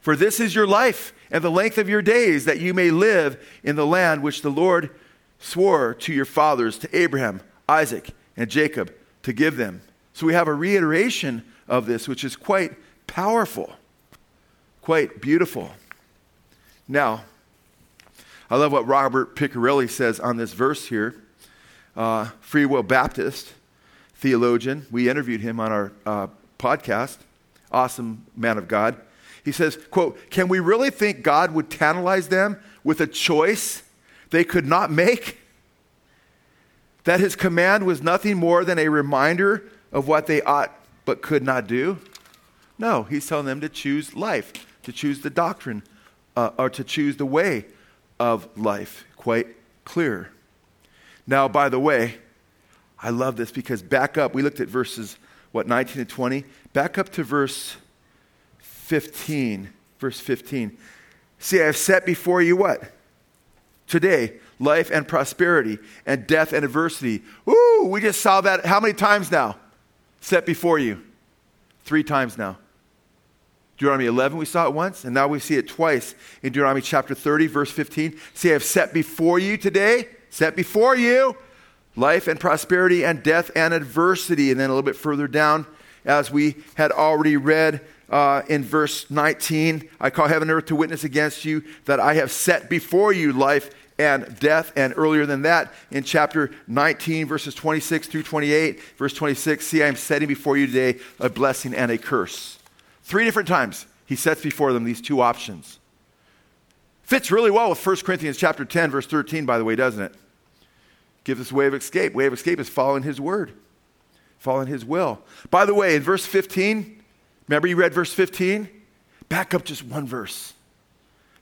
For 0.00 0.16
this 0.16 0.40
is 0.40 0.56
your 0.56 0.66
life 0.66 1.12
and 1.30 1.44
the 1.44 1.52
length 1.52 1.78
of 1.78 1.88
your 1.88 2.02
days, 2.02 2.46
that 2.46 2.58
you 2.58 2.74
may 2.74 2.90
live 2.90 3.40
in 3.62 3.76
the 3.76 3.86
land 3.86 4.24
which 4.24 4.42
the 4.42 4.50
Lord 4.50 4.90
swore 5.38 5.94
to 5.94 6.12
your 6.12 6.24
fathers, 6.24 6.78
to 6.78 6.96
Abraham, 6.98 7.42
Isaac, 7.68 8.10
and 8.36 8.50
Jacob, 8.50 8.92
to 9.22 9.32
give 9.32 9.56
them. 9.56 9.82
So 10.14 10.26
we 10.26 10.34
have 10.34 10.48
a 10.48 10.52
reiteration 10.52 11.44
of 11.68 11.86
this, 11.86 12.08
which 12.08 12.24
is 12.24 12.34
quite 12.34 12.72
powerful, 13.06 13.72
quite 14.82 15.20
beautiful. 15.20 15.70
Now, 16.88 17.22
I 18.50 18.56
love 18.56 18.72
what 18.72 18.84
Robert 18.88 19.36
Picirilli 19.36 19.88
says 19.88 20.18
on 20.18 20.38
this 20.38 20.54
verse 20.54 20.86
here. 20.86 21.14
Uh, 21.96 22.30
Free 22.40 22.66
Will 22.66 22.82
Baptist 22.82 23.52
theologian. 24.20 24.86
We 24.90 25.08
interviewed 25.08 25.40
him 25.40 25.58
on 25.58 25.72
our 25.72 25.92
uh, 26.04 26.26
podcast. 26.58 27.18
Awesome 27.72 28.26
man 28.36 28.58
of 28.58 28.68
God. 28.68 29.00
He 29.44 29.52
says, 29.52 29.78
quote, 29.90 30.18
Can 30.30 30.48
we 30.48 30.60
really 30.60 30.90
think 30.90 31.22
God 31.22 31.52
would 31.52 31.70
tantalize 31.70 32.28
them 32.28 32.60
with 32.84 33.00
a 33.00 33.06
choice 33.06 33.82
they 34.28 34.44
could 34.44 34.66
not 34.66 34.90
make? 34.90 35.38
That 37.04 37.18
his 37.18 37.34
command 37.34 37.86
was 37.86 38.02
nothing 38.02 38.36
more 38.36 38.62
than 38.64 38.78
a 38.78 38.88
reminder 38.88 39.64
of 39.90 40.06
what 40.06 40.26
they 40.26 40.42
ought 40.42 40.74
but 41.06 41.22
could 41.22 41.42
not 41.42 41.66
do? 41.66 41.98
No, 42.78 43.04
he's 43.04 43.26
telling 43.26 43.46
them 43.46 43.60
to 43.62 43.68
choose 43.70 44.14
life, 44.14 44.52
to 44.82 44.92
choose 44.92 45.22
the 45.22 45.30
doctrine, 45.30 45.82
uh, 46.36 46.50
or 46.58 46.68
to 46.70 46.84
choose 46.84 47.16
the 47.16 47.26
way 47.26 47.64
of 48.18 48.48
life. 48.56 49.04
Quite 49.16 49.48
clear. 49.84 50.30
Now, 51.26 51.48
by 51.48 51.70
the 51.70 51.80
way, 51.80 52.18
I 53.02 53.10
love 53.10 53.36
this 53.36 53.50
because 53.50 53.82
back 53.82 54.18
up, 54.18 54.34
we 54.34 54.42
looked 54.42 54.60
at 54.60 54.68
verses, 54.68 55.16
what, 55.52 55.66
19 55.66 56.00
and 56.00 56.08
20? 56.08 56.44
Back 56.72 56.98
up 56.98 57.08
to 57.10 57.24
verse 57.24 57.76
15. 58.58 59.70
Verse 59.98 60.20
15. 60.20 60.76
See, 61.38 61.60
I 61.60 61.66
have 61.66 61.76
set 61.76 62.04
before 62.04 62.42
you 62.42 62.56
what? 62.56 62.92
Today, 63.86 64.34
life 64.58 64.90
and 64.90 65.08
prosperity, 65.08 65.78
and 66.06 66.26
death 66.26 66.52
and 66.52 66.64
adversity. 66.64 67.22
Ooh, 67.48 67.88
we 67.90 68.00
just 68.00 68.20
saw 68.20 68.40
that 68.42 68.66
how 68.66 68.78
many 68.78 68.94
times 68.94 69.30
now? 69.30 69.56
Set 70.20 70.44
before 70.44 70.78
you. 70.78 71.02
Three 71.84 72.04
times 72.04 72.36
now. 72.36 72.58
Deuteronomy 73.78 74.06
11, 74.06 74.36
we 74.36 74.44
saw 74.44 74.66
it 74.66 74.74
once, 74.74 75.04
and 75.04 75.14
now 75.14 75.26
we 75.26 75.38
see 75.38 75.56
it 75.56 75.66
twice 75.66 76.14
in 76.42 76.52
Deuteronomy 76.52 76.82
chapter 76.82 77.14
30, 77.14 77.46
verse 77.46 77.70
15. 77.72 78.18
See, 78.34 78.50
I 78.50 78.52
have 78.52 78.62
set 78.62 78.92
before 78.92 79.38
you 79.38 79.56
today, 79.56 80.08
set 80.28 80.54
before 80.54 80.94
you 80.94 81.34
life 82.00 82.26
and 82.26 82.40
prosperity 82.40 83.04
and 83.04 83.22
death 83.22 83.50
and 83.54 83.72
adversity. 83.72 84.50
And 84.50 84.58
then 84.58 84.70
a 84.70 84.72
little 84.72 84.82
bit 84.82 84.96
further 84.96 85.28
down, 85.28 85.66
as 86.04 86.30
we 86.30 86.56
had 86.74 86.90
already 86.90 87.36
read 87.36 87.82
uh, 88.08 88.42
in 88.48 88.64
verse 88.64 89.08
19, 89.10 89.88
I 90.00 90.10
call 90.10 90.26
heaven 90.26 90.50
and 90.50 90.56
earth 90.56 90.66
to 90.66 90.76
witness 90.76 91.04
against 91.04 91.44
you 91.44 91.62
that 91.84 92.00
I 92.00 92.14
have 92.14 92.32
set 92.32 92.68
before 92.68 93.12
you 93.12 93.32
life 93.32 93.70
and 93.98 94.36
death. 94.40 94.72
And 94.74 94.94
earlier 94.96 95.26
than 95.26 95.42
that, 95.42 95.72
in 95.90 96.02
chapter 96.02 96.50
19, 96.66 97.26
verses 97.26 97.54
26 97.54 98.08
through 98.08 98.22
28, 98.24 98.82
verse 98.96 99.12
26, 99.12 99.64
see, 99.64 99.82
I 99.82 99.86
am 99.86 99.96
setting 99.96 100.26
before 100.26 100.56
you 100.56 100.66
today 100.66 100.98
a 101.20 101.28
blessing 101.28 101.74
and 101.74 101.90
a 101.92 101.98
curse. 101.98 102.58
Three 103.04 103.24
different 103.24 103.48
times 103.48 103.86
he 104.06 104.16
sets 104.16 104.42
before 104.42 104.72
them 104.72 104.84
these 104.84 105.00
two 105.00 105.20
options. 105.20 105.78
Fits 107.02 107.30
really 107.30 107.50
well 107.50 107.70
with 107.70 107.86
1 107.86 107.96
Corinthians 107.98 108.36
chapter 108.36 108.64
10, 108.64 108.90
verse 108.90 109.06
13, 109.06 109.44
by 109.44 109.58
the 109.58 109.64
way, 109.64 109.76
doesn't 109.76 110.02
it? 110.02 110.14
Gives 111.24 111.40
us 111.40 111.52
way 111.52 111.66
of 111.66 111.74
escape. 111.74 112.14
Way 112.14 112.26
of 112.26 112.32
escape 112.32 112.58
is 112.60 112.68
following 112.68 113.02
his 113.02 113.20
word, 113.20 113.52
following 114.38 114.68
his 114.68 114.84
will. 114.84 115.20
By 115.50 115.64
the 115.64 115.74
way, 115.74 115.96
in 115.96 116.02
verse 116.02 116.24
15, 116.24 117.02
remember 117.48 117.68
you 117.68 117.76
read 117.76 117.92
verse 117.92 118.12
15? 118.12 118.68
Back 119.28 119.54
up 119.54 119.64
just 119.64 119.84
one 119.84 120.06
verse. 120.06 120.54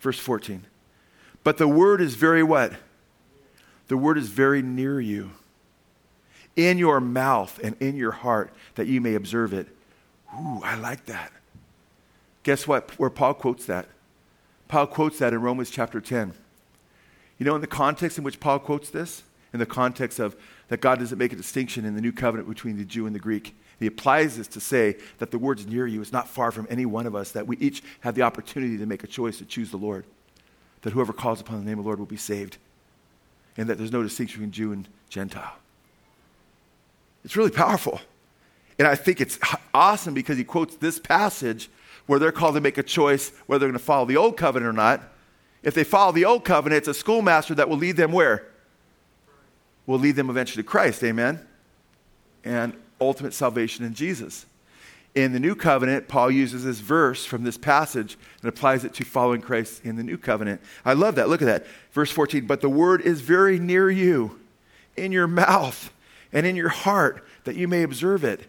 Verse 0.01 0.19
14. 0.19 0.65
But 1.45 1.59
the 1.59 1.69
word 1.69 2.01
is 2.01 2.15
very 2.15 2.43
what? 2.43 2.73
The 3.87 3.97
word 3.97 4.19
is 4.19 4.29
very 4.29 4.61
near 4.61 5.01
you, 5.01 5.31
in 6.57 6.77
your 6.77 7.01
mouth 7.01 7.59
and 7.63 7.75
in 7.81 7.97
your 7.97 8.13
heart, 8.13 8.53
that 8.75 8.87
you 8.87 9.01
may 9.01 9.15
observe 9.15 9.55
it. 9.55 9.69
Ooh, 10.35 10.61
I 10.63 10.75
like 10.75 11.07
that. 11.07 11.33
Guess 12.43 12.67
what? 12.67 12.91
Where 12.99 13.09
Paul 13.09 13.35
quotes 13.35 13.65
that? 13.67 13.87
Paul 14.69 14.87
quotes 14.87 15.19
that 15.21 15.33
in 15.33 15.41
Romans 15.41 15.71
chapter 15.71 16.01
10. 16.01 16.35
You 17.39 17.47
know, 17.47 17.55
in 17.55 17.63
the 17.63 17.67
context 17.67 18.19
in 18.19 18.25
which 18.25 18.41
Paul 18.41 18.59
quotes 18.59 18.91
this, 18.91 19.23
in 19.53 19.59
the 19.59 19.67
context 19.67 20.19
of 20.19 20.37
that 20.69 20.81
God 20.81 20.99
doesn't 20.99 21.19
make 21.19 21.33
a 21.33 21.37
distinction 21.37 21.85
in 21.85 21.95
the 21.95 22.01
new 22.01 22.13
covenant 22.13 22.49
between 22.49 22.77
the 22.77 22.85
Jew 22.85 23.07
and 23.07 23.15
the 23.15 23.21
Greek. 23.21 23.55
He 23.79 23.87
applies 23.87 24.37
this 24.37 24.49
to 24.49 24.61
say 24.61 24.97
that 25.19 25.31
the 25.31 25.39
word's 25.39 25.67
near 25.67 25.87
you 25.87 26.01
is 26.01 26.13
not 26.13 26.29
far 26.29 26.51
from 26.51 26.67
any 26.69 26.85
one 26.85 27.07
of 27.07 27.15
us, 27.15 27.33
that 27.33 27.47
we 27.47 27.57
each 27.59 27.83
have 28.01 28.15
the 28.15 28.23
opportunity 28.23 28.77
to 28.77 28.87
make 28.87 29.05
a 29.05 29.07
choice 29.07 29.39
to 29.39 29.45
choose 29.45 29.71
the 29.71 29.77
Lord, 29.77 30.05
that 30.83 30.93
whoever 30.93 31.13
calls 31.13 31.41
upon 31.41 31.61
the 31.61 31.65
name 31.65 31.79
of 31.79 31.85
the 31.85 31.89
Lord 31.89 31.99
will 31.99 32.07
be 32.07 32.17
saved, 32.17 32.59
and 33.57 33.69
that 33.69 33.79
there's 33.79 33.93
no 33.93 34.03
distinction 34.03 34.41
between 34.41 34.53
Jew 34.53 34.73
and 34.73 34.89
Gentile. 35.09 35.57
It's 37.25 37.37
really 37.37 37.51
powerful. 37.51 38.01
And 38.79 38.87
I 38.87 38.95
think 38.95 39.21
it's 39.21 39.39
awesome 39.75 40.15
because 40.15 40.39
he 40.39 40.45
quotes 40.45 40.77
this 40.77 40.99
passage 40.99 41.69
where 42.07 42.19
they're 42.19 42.33
called 42.33 42.55
to 42.55 42.61
make 42.61 42.79
a 42.79 42.83
choice 42.83 43.33
whether 43.47 43.61
they're 43.61 43.69
going 43.69 43.79
to 43.79 43.85
follow 43.85 44.07
the 44.07 44.17
old 44.17 44.37
covenant 44.37 44.69
or 44.69 44.73
not. 44.73 45.03
If 45.63 45.75
they 45.75 45.85
follow 45.85 46.13
the 46.13 46.25
old 46.25 46.45
covenant, 46.45 46.79
it's 46.79 46.89
a 46.89 46.95
schoolmaster 46.95 47.55
that 47.55 47.69
will 47.69 47.77
lead 47.77 47.97
them 47.97 48.13
where? 48.13 48.47
Will 49.89 49.99
lead 49.99 50.15
them 50.15 50.31
eventually 50.31 50.63
to 50.63 50.69
Christ, 50.69 51.03
amen? 51.03 51.45
And 52.45 52.75
ultimate 53.01 53.35
salvation 53.35 53.85
in 53.85 53.93
Jesus. 53.95 54.47
In 55.17 55.33
the 55.33 55.41
new 55.41 55.57
covenant, 55.57 56.07
Paul 56.07 56.31
uses 56.31 56.63
this 56.63 56.79
verse 56.79 57.25
from 57.25 57.43
this 57.43 57.59
passage 57.59 58.17
and 58.41 58.49
applies 58.49 58.85
it 58.85 58.95
to 58.95 59.05
following 59.05 59.41
Christ 59.41 59.85
in 59.85 59.97
the 59.97 60.05
new 60.05 60.17
covenant. 60.17 60.61
I 60.85 60.93
love 60.93 61.17
that. 61.17 61.29
Look 61.29 61.43
at 61.43 61.47
that. 61.47 61.67
Verse 61.91 62.13
14, 62.13 62.47
but 62.47 62.61
the 62.61 62.69
word 62.69 63.01
is 63.01 63.21
very 63.21 63.59
near 63.59 63.91
you, 63.91 64.39
in 64.97 65.11
your 65.11 65.27
mouth 65.27 65.93
and 66.33 66.47
in 66.47 66.55
your 66.55 66.69
heart, 66.69 67.27
that 67.43 67.57
you 67.57 67.67
may 67.67 67.83
observe 67.83 68.23
it 68.23 68.47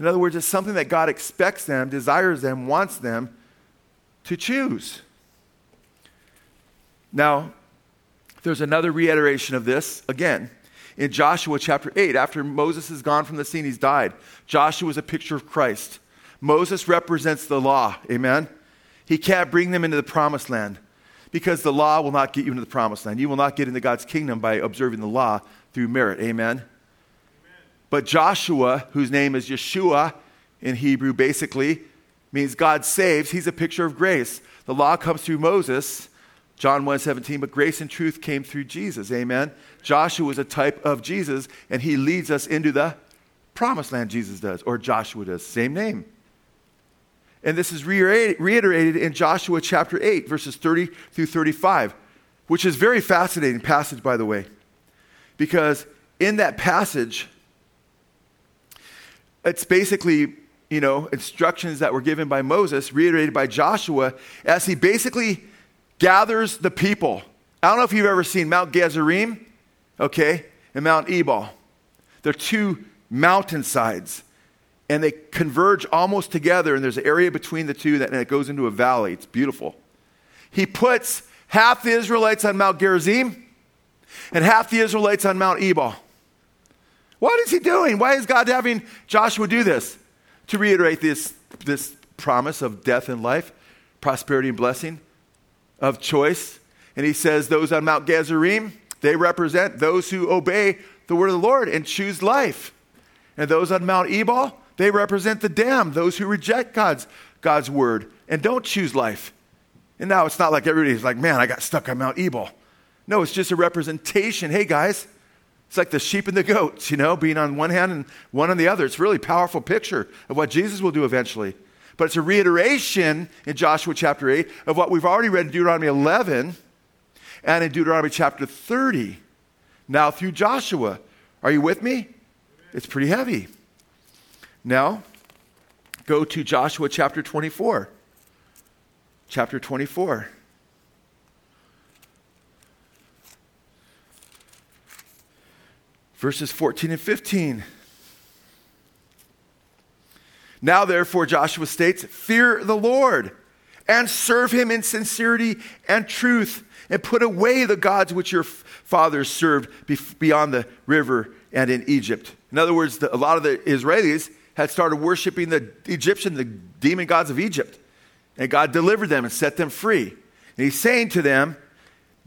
in 0.00 0.06
other 0.06 0.18
words, 0.18 0.34
it's 0.34 0.46
something 0.46 0.72
that 0.74 0.88
God 0.88 1.10
expects 1.10 1.66
them, 1.66 1.90
desires 1.90 2.40
them, 2.40 2.66
wants 2.66 2.96
them 2.96 3.36
to 4.24 4.34
choose. 4.34 5.02
Now, 7.12 7.52
there's 8.42 8.60
another 8.60 8.92
reiteration 8.92 9.54
of 9.54 9.64
this 9.64 10.02
again 10.08 10.50
in 10.96 11.10
Joshua 11.10 11.58
chapter 11.58 11.92
8. 11.96 12.16
After 12.16 12.44
Moses 12.44 12.88
has 12.88 13.02
gone 13.02 13.24
from 13.24 13.36
the 13.36 13.44
scene, 13.44 13.64
he's 13.64 13.78
died. 13.78 14.12
Joshua 14.46 14.90
is 14.90 14.98
a 14.98 15.02
picture 15.02 15.36
of 15.36 15.46
Christ. 15.46 15.98
Moses 16.40 16.88
represents 16.88 17.46
the 17.46 17.60
law. 17.60 17.96
Amen? 18.10 18.48
He 19.06 19.18
can't 19.18 19.50
bring 19.50 19.70
them 19.70 19.84
into 19.84 19.96
the 19.96 20.02
promised 20.02 20.50
land 20.50 20.78
because 21.32 21.62
the 21.62 21.72
law 21.72 22.00
will 22.00 22.12
not 22.12 22.32
get 22.32 22.44
you 22.44 22.52
into 22.52 22.62
the 22.62 22.70
promised 22.70 23.06
land. 23.06 23.18
You 23.18 23.28
will 23.28 23.36
not 23.36 23.56
get 23.56 23.68
into 23.68 23.80
God's 23.80 24.04
kingdom 24.04 24.40
by 24.40 24.54
observing 24.54 25.00
the 25.00 25.06
law 25.06 25.40
through 25.72 25.88
merit. 25.88 26.20
Amen? 26.20 26.62
But 27.88 28.04
Joshua, 28.04 28.86
whose 28.92 29.10
name 29.10 29.34
is 29.34 29.48
Yeshua 29.48 30.14
in 30.60 30.76
Hebrew, 30.76 31.12
basically 31.12 31.80
means 32.30 32.54
God 32.54 32.84
saves. 32.84 33.30
He's 33.30 33.46
a 33.46 33.52
picture 33.52 33.84
of 33.84 33.96
grace. 33.96 34.40
The 34.66 34.74
law 34.74 34.96
comes 34.96 35.22
through 35.22 35.38
Moses, 35.38 36.09
John 36.60 36.84
1:17, 36.84 37.40
but 37.40 37.50
grace 37.50 37.80
and 37.80 37.88
truth 37.88 38.20
came 38.20 38.44
through 38.44 38.64
Jesus. 38.64 39.10
Amen. 39.10 39.50
Joshua 39.82 40.28
is 40.28 40.38
a 40.38 40.44
type 40.44 40.84
of 40.84 41.00
Jesus, 41.00 41.48
and 41.70 41.80
he 41.80 41.96
leads 41.96 42.30
us 42.30 42.46
into 42.46 42.70
the 42.70 42.96
promised 43.54 43.92
land, 43.92 44.10
Jesus 44.10 44.40
does, 44.40 44.60
or 44.64 44.76
Joshua 44.76 45.24
does. 45.24 45.44
Same 45.44 45.72
name. 45.72 46.04
And 47.42 47.56
this 47.56 47.72
is 47.72 47.86
reiterated 47.86 48.96
in 48.96 49.14
Joshua 49.14 49.62
chapter 49.62 50.02
8, 50.02 50.28
verses 50.28 50.56
30 50.56 50.88
through 51.12 51.24
35, 51.24 51.94
which 52.46 52.66
is 52.66 52.76
very 52.76 53.00
fascinating 53.00 53.62
passage, 53.62 54.02
by 54.02 54.18
the 54.18 54.26
way, 54.26 54.44
because 55.38 55.86
in 56.18 56.36
that 56.36 56.58
passage, 56.58 57.26
it's 59.46 59.64
basically, 59.64 60.34
you 60.68 60.82
know, 60.82 61.06
instructions 61.06 61.78
that 61.78 61.94
were 61.94 62.02
given 62.02 62.28
by 62.28 62.42
Moses, 62.42 62.92
reiterated 62.92 63.32
by 63.32 63.46
Joshua, 63.46 64.12
as 64.44 64.66
he 64.66 64.74
basically 64.74 65.44
gathers 66.00 66.58
the 66.58 66.70
people. 66.70 67.22
I 67.62 67.68
don't 67.68 67.78
know 67.78 67.84
if 67.84 67.92
you've 67.92 68.06
ever 68.06 68.24
seen 68.24 68.48
Mount 68.48 68.72
Gerizim, 68.72 69.46
okay, 70.00 70.46
and 70.74 70.82
Mount 70.82 71.08
Ebal. 71.08 71.48
They're 72.22 72.32
two 72.32 72.84
mountainsides, 73.08 74.24
and 74.88 75.04
they 75.04 75.12
converge 75.12 75.86
almost 75.92 76.32
together, 76.32 76.74
and 76.74 76.82
there's 76.82 76.98
an 76.98 77.06
area 77.06 77.30
between 77.30 77.66
the 77.66 77.74
two 77.74 77.98
that 77.98 78.10
and 78.10 78.18
it 78.18 78.28
goes 78.28 78.48
into 78.48 78.66
a 78.66 78.70
valley. 78.70 79.12
It's 79.12 79.26
beautiful. 79.26 79.76
He 80.50 80.66
puts 80.66 81.22
half 81.48 81.82
the 81.82 81.90
Israelites 81.90 82.44
on 82.44 82.56
Mount 82.56 82.80
Gerizim 82.80 83.46
and 84.32 84.44
half 84.44 84.70
the 84.70 84.78
Israelites 84.78 85.24
on 85.24 85.38
Mount 85.38 85.62
Ebal. 85.62 85.94
What 87.18 87.38
is 87.40 87.50
he 87.50 87.58
doing? 87.58 87.98
Why 87.98 88.14
is 88.14 88.24
God 88.24 88.48
having 88.48 88.82
Joshua 89.06 89.46
do 89.46 89.62
this? 89.62 89.98
To 90.48 90.58
reiterate 90.58 91.00
this, 91.00 91.34
this 91.64 91.94
promise 92.16 92.62
of 92.62 92.82
death 92.82 93.08
and 93.08 93.22
life, 93.22 93.52
prosperity 94.00 94.48
and 94.48 94.56
blessing, 94.56 95.00
of 95.80 96.00
choice. 96.00 96.58
And 96.96 97.06
he 97.06 97.12
says, 97.12 97.48
Those 97.48 97.72
on 97.72 97.84
Mount 97.84 98.06
Gerizim, 98.06 98.78
they 99.00 99.16
represent 99.16 99.78
those 99.78 100.10
who 100.10 100.30
obey 100.30 100.78
the 101.06 101.16
word 101.16 101.28
of 101.28 101.40
the 101.40 101.46
Lord 101.46 101.68
and 101.68 101.86
choose 101.86 102.22
life. 102.22 102.72
And 103.36 103.48
those 103.48 103.72
on 103.72 103.86
Mount 103.86 104.10
Ebal, 104.10 104.56
they 104.76 104.90
represent 104.90 105.40
the 105.40 105.48
damned, 105.48 105.94
those 105.94 106.18
who 106.18 106.26
reject 106.26 106.74
God's, 106.74 107.06
God's 107.40 107.70
word 107.70 108.10
and 108.28 108.40
don't 108.40 108.64
choose 108.64 108.94
life. 108.94 109.32
And 109.98 110.08
now 110.08 110.24
it's 110.24 110.38
not 110.38 110.52
like 110.52 110.66
everybody's 110.66 111.04
like, 111.04 111.18
man, 111.18 111.40
I 111.40 111.46
got 111.46 111.60
stuck 111.60 111.88
on 111.88 111.98
Mount 111.98 112.18
Ebal. 112.18 112.48
No, 113.06 113.20
it's 113.22 113.32
just 113.32 113.50
a 113.50 113.56
representation. 113.56 114.50
Hey, 114.50 114.64
guys, 114.64 115.06
it's 115.68 115.76
like 115.76 115.90
the 115.90 115.98
sheep 115.98 116.28
and 116.28 116.36
the 116.36 116.42
goats, 116.42 116.90
you 116.90 116.96
know, 116.96 117.16
being 117.16 117.36
on 117.36 117.56
one 117.56 117.70
hand 117.70 117.92
and 117.92 118.04
one 118.30 118.50
on 118.50 118.56
the 118.56 118.68
other. 118.68 118.86
It's 118.86 118.98
a 118.98 119.02
really 119.02 119.18
powerful 119.18 119.60
picture 119.60 120.08
of 120.28 120.36
what 120.36 120.48
Jesus 120.48 120.80
will 120.80 120.92
do 120.92 121.04
eventually. 121.04 121.54
But 122.00 122.06
it's 122.06 122.16
a 122.16 122.22
reiteration 122.22 123.28
in 123.44 123.56
Joshua 123.56 123.92
chapter 123.92 124.30
8 124.30 124.48
of 124.66 124.74
what 124.74 124.90
we've 124.90 125.04
already 125.04 125.28
read 125.28 125.44
in 125.44 125.52
Deuteronomy 125.52 125.86
11 125.86 126.56
and 127.44 127.62
in 127.62 127.70
Deuteronomy 127.72 128.08
chapter 128.08 128.46
30. 128.46 129.18
Now 129.86 130.10
through 130.10 130.32
Joshua. 130.32 130.98
Are 131.42 131.50
you 131.50 131.60
with 131.60 131.82
me? 131.82 132.08
It's 132.72 132.86
pretty 132.86 133.08
heavy. 133.08 133.48
Now, 134.64 135.02
go 136.06 136.24
to 136.24 136.42
Joshua 136.42 136.88
chapter 136.88 137.22
24. 137.22 137.90
Chapter 139.28 139.60
24. 139.60 140.30
Verses 146.14 146.50
14 146.50 146.92
and 146.92 146.98
15. 146.98 147.62
Now, 150.62 150.84
therefore, 150.84 151.26
Joshua 151.26 151.66
states, 151.66 152.04
Fear 152.04 152.64
the 152.64 152.76
Lord 152.76 153.36
and 153.88 154.08
serve 154.08 154.52
him 154.52 154.70
in 154.70 154.82
sincerity 154.82 155.56
and 155.88 156.06
truth, 156.06 156.64
and 156.88 157.02
put 157.02 157.22
away 157.22 157.64
the 157.64 157.76
gods 157.76 158.14
which 158.14 158.30
your 158.30 158.44
fathers 158.44 159.28
served 159.28 159.68
beyond 160.18 160.54
the 160.54 160.66
river 160.86 161.32
and 161.52 161.70
in 161.70 161.84
Egypt. 161.88 162.34
In 162.52 162.58
other 162.58 162.74
words, 162.74 162.98
the, 162.98 163.14
a 163.14 163.16
lot 163.16 163.36
of 163.36 163.42
the 163.42 163.58
Israelis 163.58 164.30
had 164.54 164.70
started 164.70 164.96
worshiping 164.96 165.48
the 165.48 165.72
Egyptian, 165.86 166.34
the 166.34 166.44
demon 166.44 167.06
gods 167.06 167.30
of 167.30 167.38
Egypt. 167.38 167.78
And 168.36 168.50
God 168.50 168.72
delivered 168.72 169.08
them 169.08 169.24
and 169.24 169.32
set 169.32 169.56
them 169.56 169.70
free. 169.70 170.08
And 170.08 170.64
he's 170.64 170.78
saying 170.78 171.10
to 171.10 171.22
them, 171.22 171.56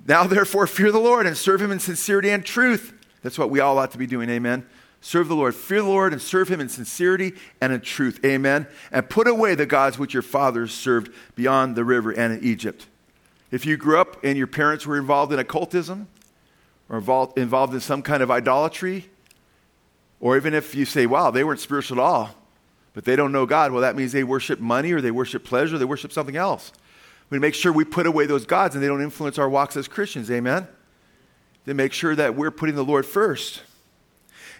Now 0.05 0.25
therefore 0.27 0.67
fear 0.67 0.91
the 0.91 0.99
Lord 0.99 1.25
and 1.25 1.35
serve 1.37 1.61
him 1.61 1.71
in 1.71 1.79
sincerity 1.79 2.29
and 2.29 2.45
truth. 2.45 2.93
That's 3.21 3.37
what 3.37 3.49
we 3.49 3.59
all 3.59 3.77
ought 3.77 3.91
to 3.91 3.97
be 3.97 4.07
doing, 4.07 4.29
amen. 4.29 4.65
Serve 5.05 5.27
the 5.27 5.35
Lord. 5.35 5.53
Fear 5.53 5.81
the 5.81 5.89
Lord 5.89 6.13
and 6.13 6.21
serve 6.21 6.47
him 6.47 6.61
in 6.61 6.69
sincerity 6.69 7.33
and 7.59 7.73
in 7.73 7.81
truth. 7.81 8.23
Amen. 8.25 8.67
And 8.89 9.09
put 9.09 9.27
away 9.27 9.53
the 9.53 9.65
gods 9.65 9.99
which 9.99 10.13
your 10.13 10.23
fathers 10.23 10.73
served 10.73 11.13
beyond 11.35 11.75
the 11.75 11.83
river 11.83 12.11
and 12.11 12.31
in 12.31 12.41
Egypt. 12.41 12.87
If 13.51 13.65
you 13.65 13.75
grew 13.75 13.99
up 13.99 14.23
and 14.23 14.37
your 14.37 14.47
parents 14.47 14.87
were 14.87 14.97
involved 14.97 15.33
in 15.33 15.39
occultism 15.39 16.07
or 16.87 16.99
involved, 16.99 17.37
involved 17.37 17.73
in 17.73 17.81
some 17.81 18.01
kind 18.01 18.23
of 18.23 18.31
idolatry, 18.31 19.09
or 20.21 20.37
even 20.37 20.53
if 20.53 20.73
you 20.73 20.85
say, 20.85 21.05
wow, 21.05 21.31
they 21.31 21.43
weren't 21.43 21.59
spiritual 21.59 21.99
at 21.99 22.01
all, 22.01 22.29
but 22.93 23.03
they 23.03 23.17
don't 23.17 23.33
know 23.33 23.45
God, 23.45 23.73
well, 23.73 23.81
that 23.81 23.97
means 23.97 24.13
they 24.13 24.23
worship 24.23 24.61
money 24.61 24.93
or 24.93 25.01
they 25.01 25.11
worship 25.11 25.43
pleasure, 25.43 25.75
or 25.75 25.79
they 25.79 25.85
worship 25.85 26.13
something 26.13 26.37
else. 26.37 26.71
We 27.29 27.39
make 27.39 27.55
sure 27.55 27.73
we 27.73 27.83
put 27.83 28.07
away 28.07 28.25
those 28.25 28.45
gods 28.45 28.73
and 28.73 28.81
they 28.81 28.87
don't 28.87 29.01
influence 29.01 29.37
our 29.37 29.49
walks 29.49 29.75
as 29.75 29.89
Christians. 29.89 30.31
Amen. 30.31 30.65
To 31.65 31.73
make 31.73 31.91
sure 31.91 32.15
that 32.15 32.35
we're 32.35 32.51
putting 32.51 32.75
the 32.75 32.85
Lord 32.85 33.05
first. 33.05 33.63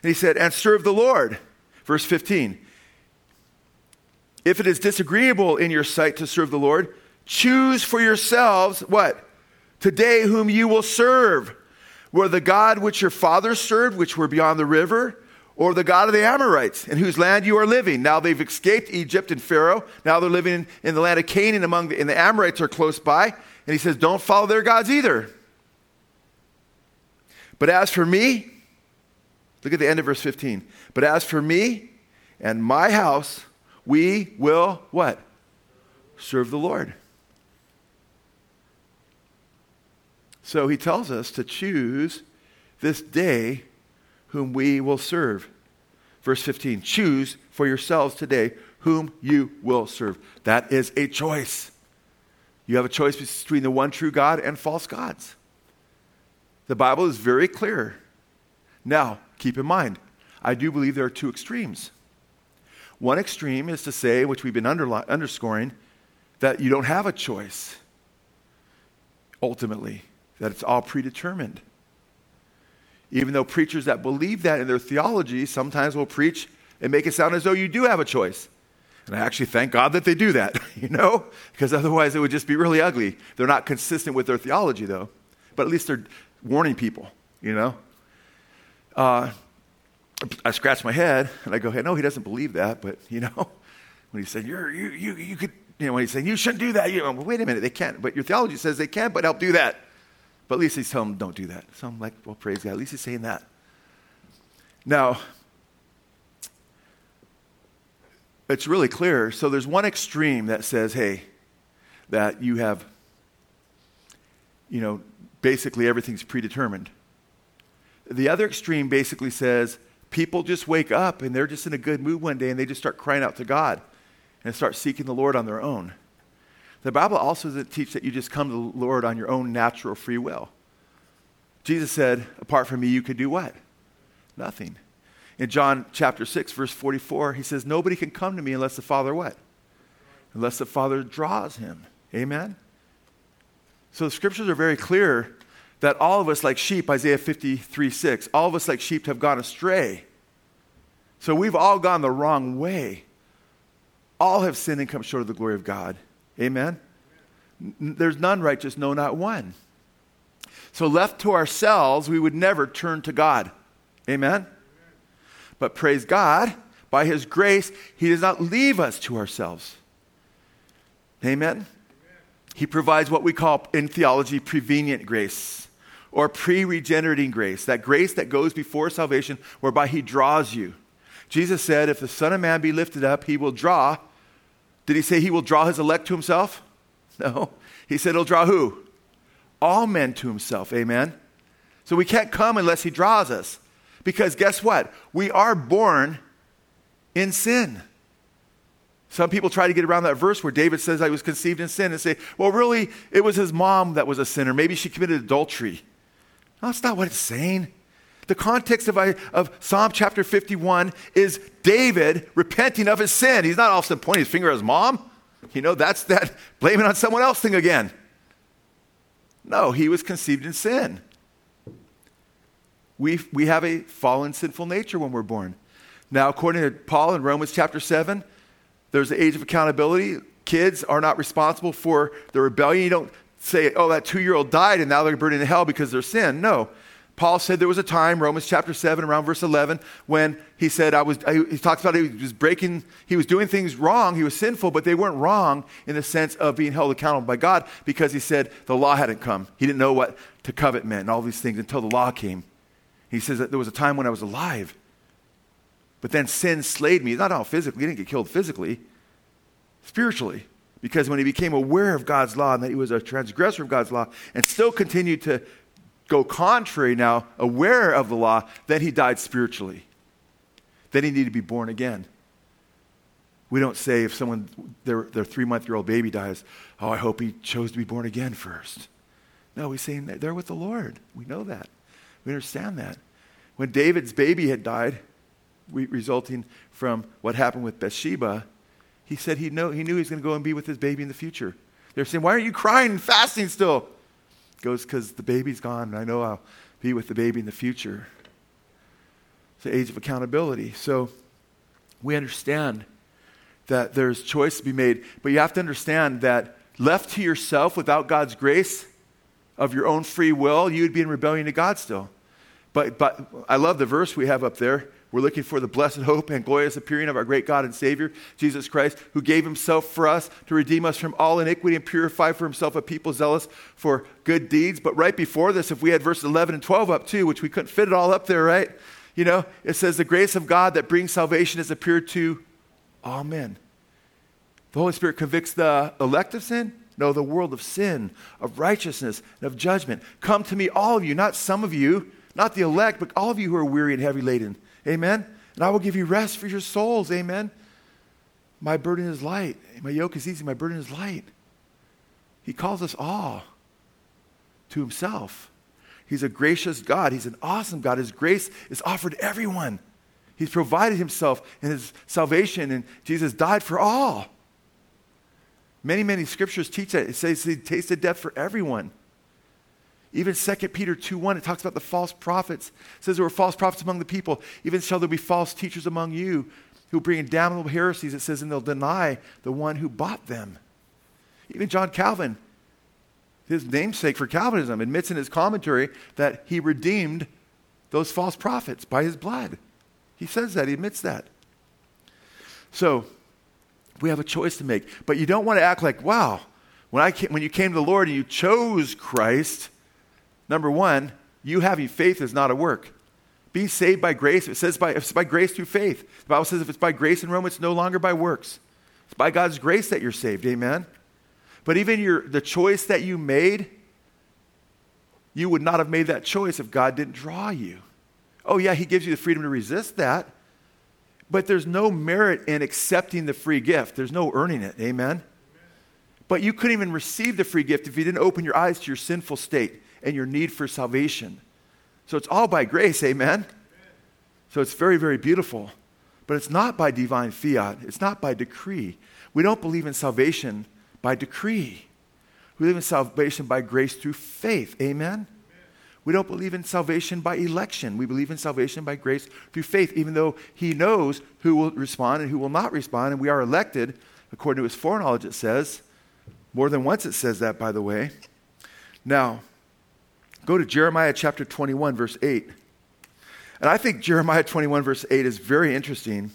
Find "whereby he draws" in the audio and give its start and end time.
179.60-180.56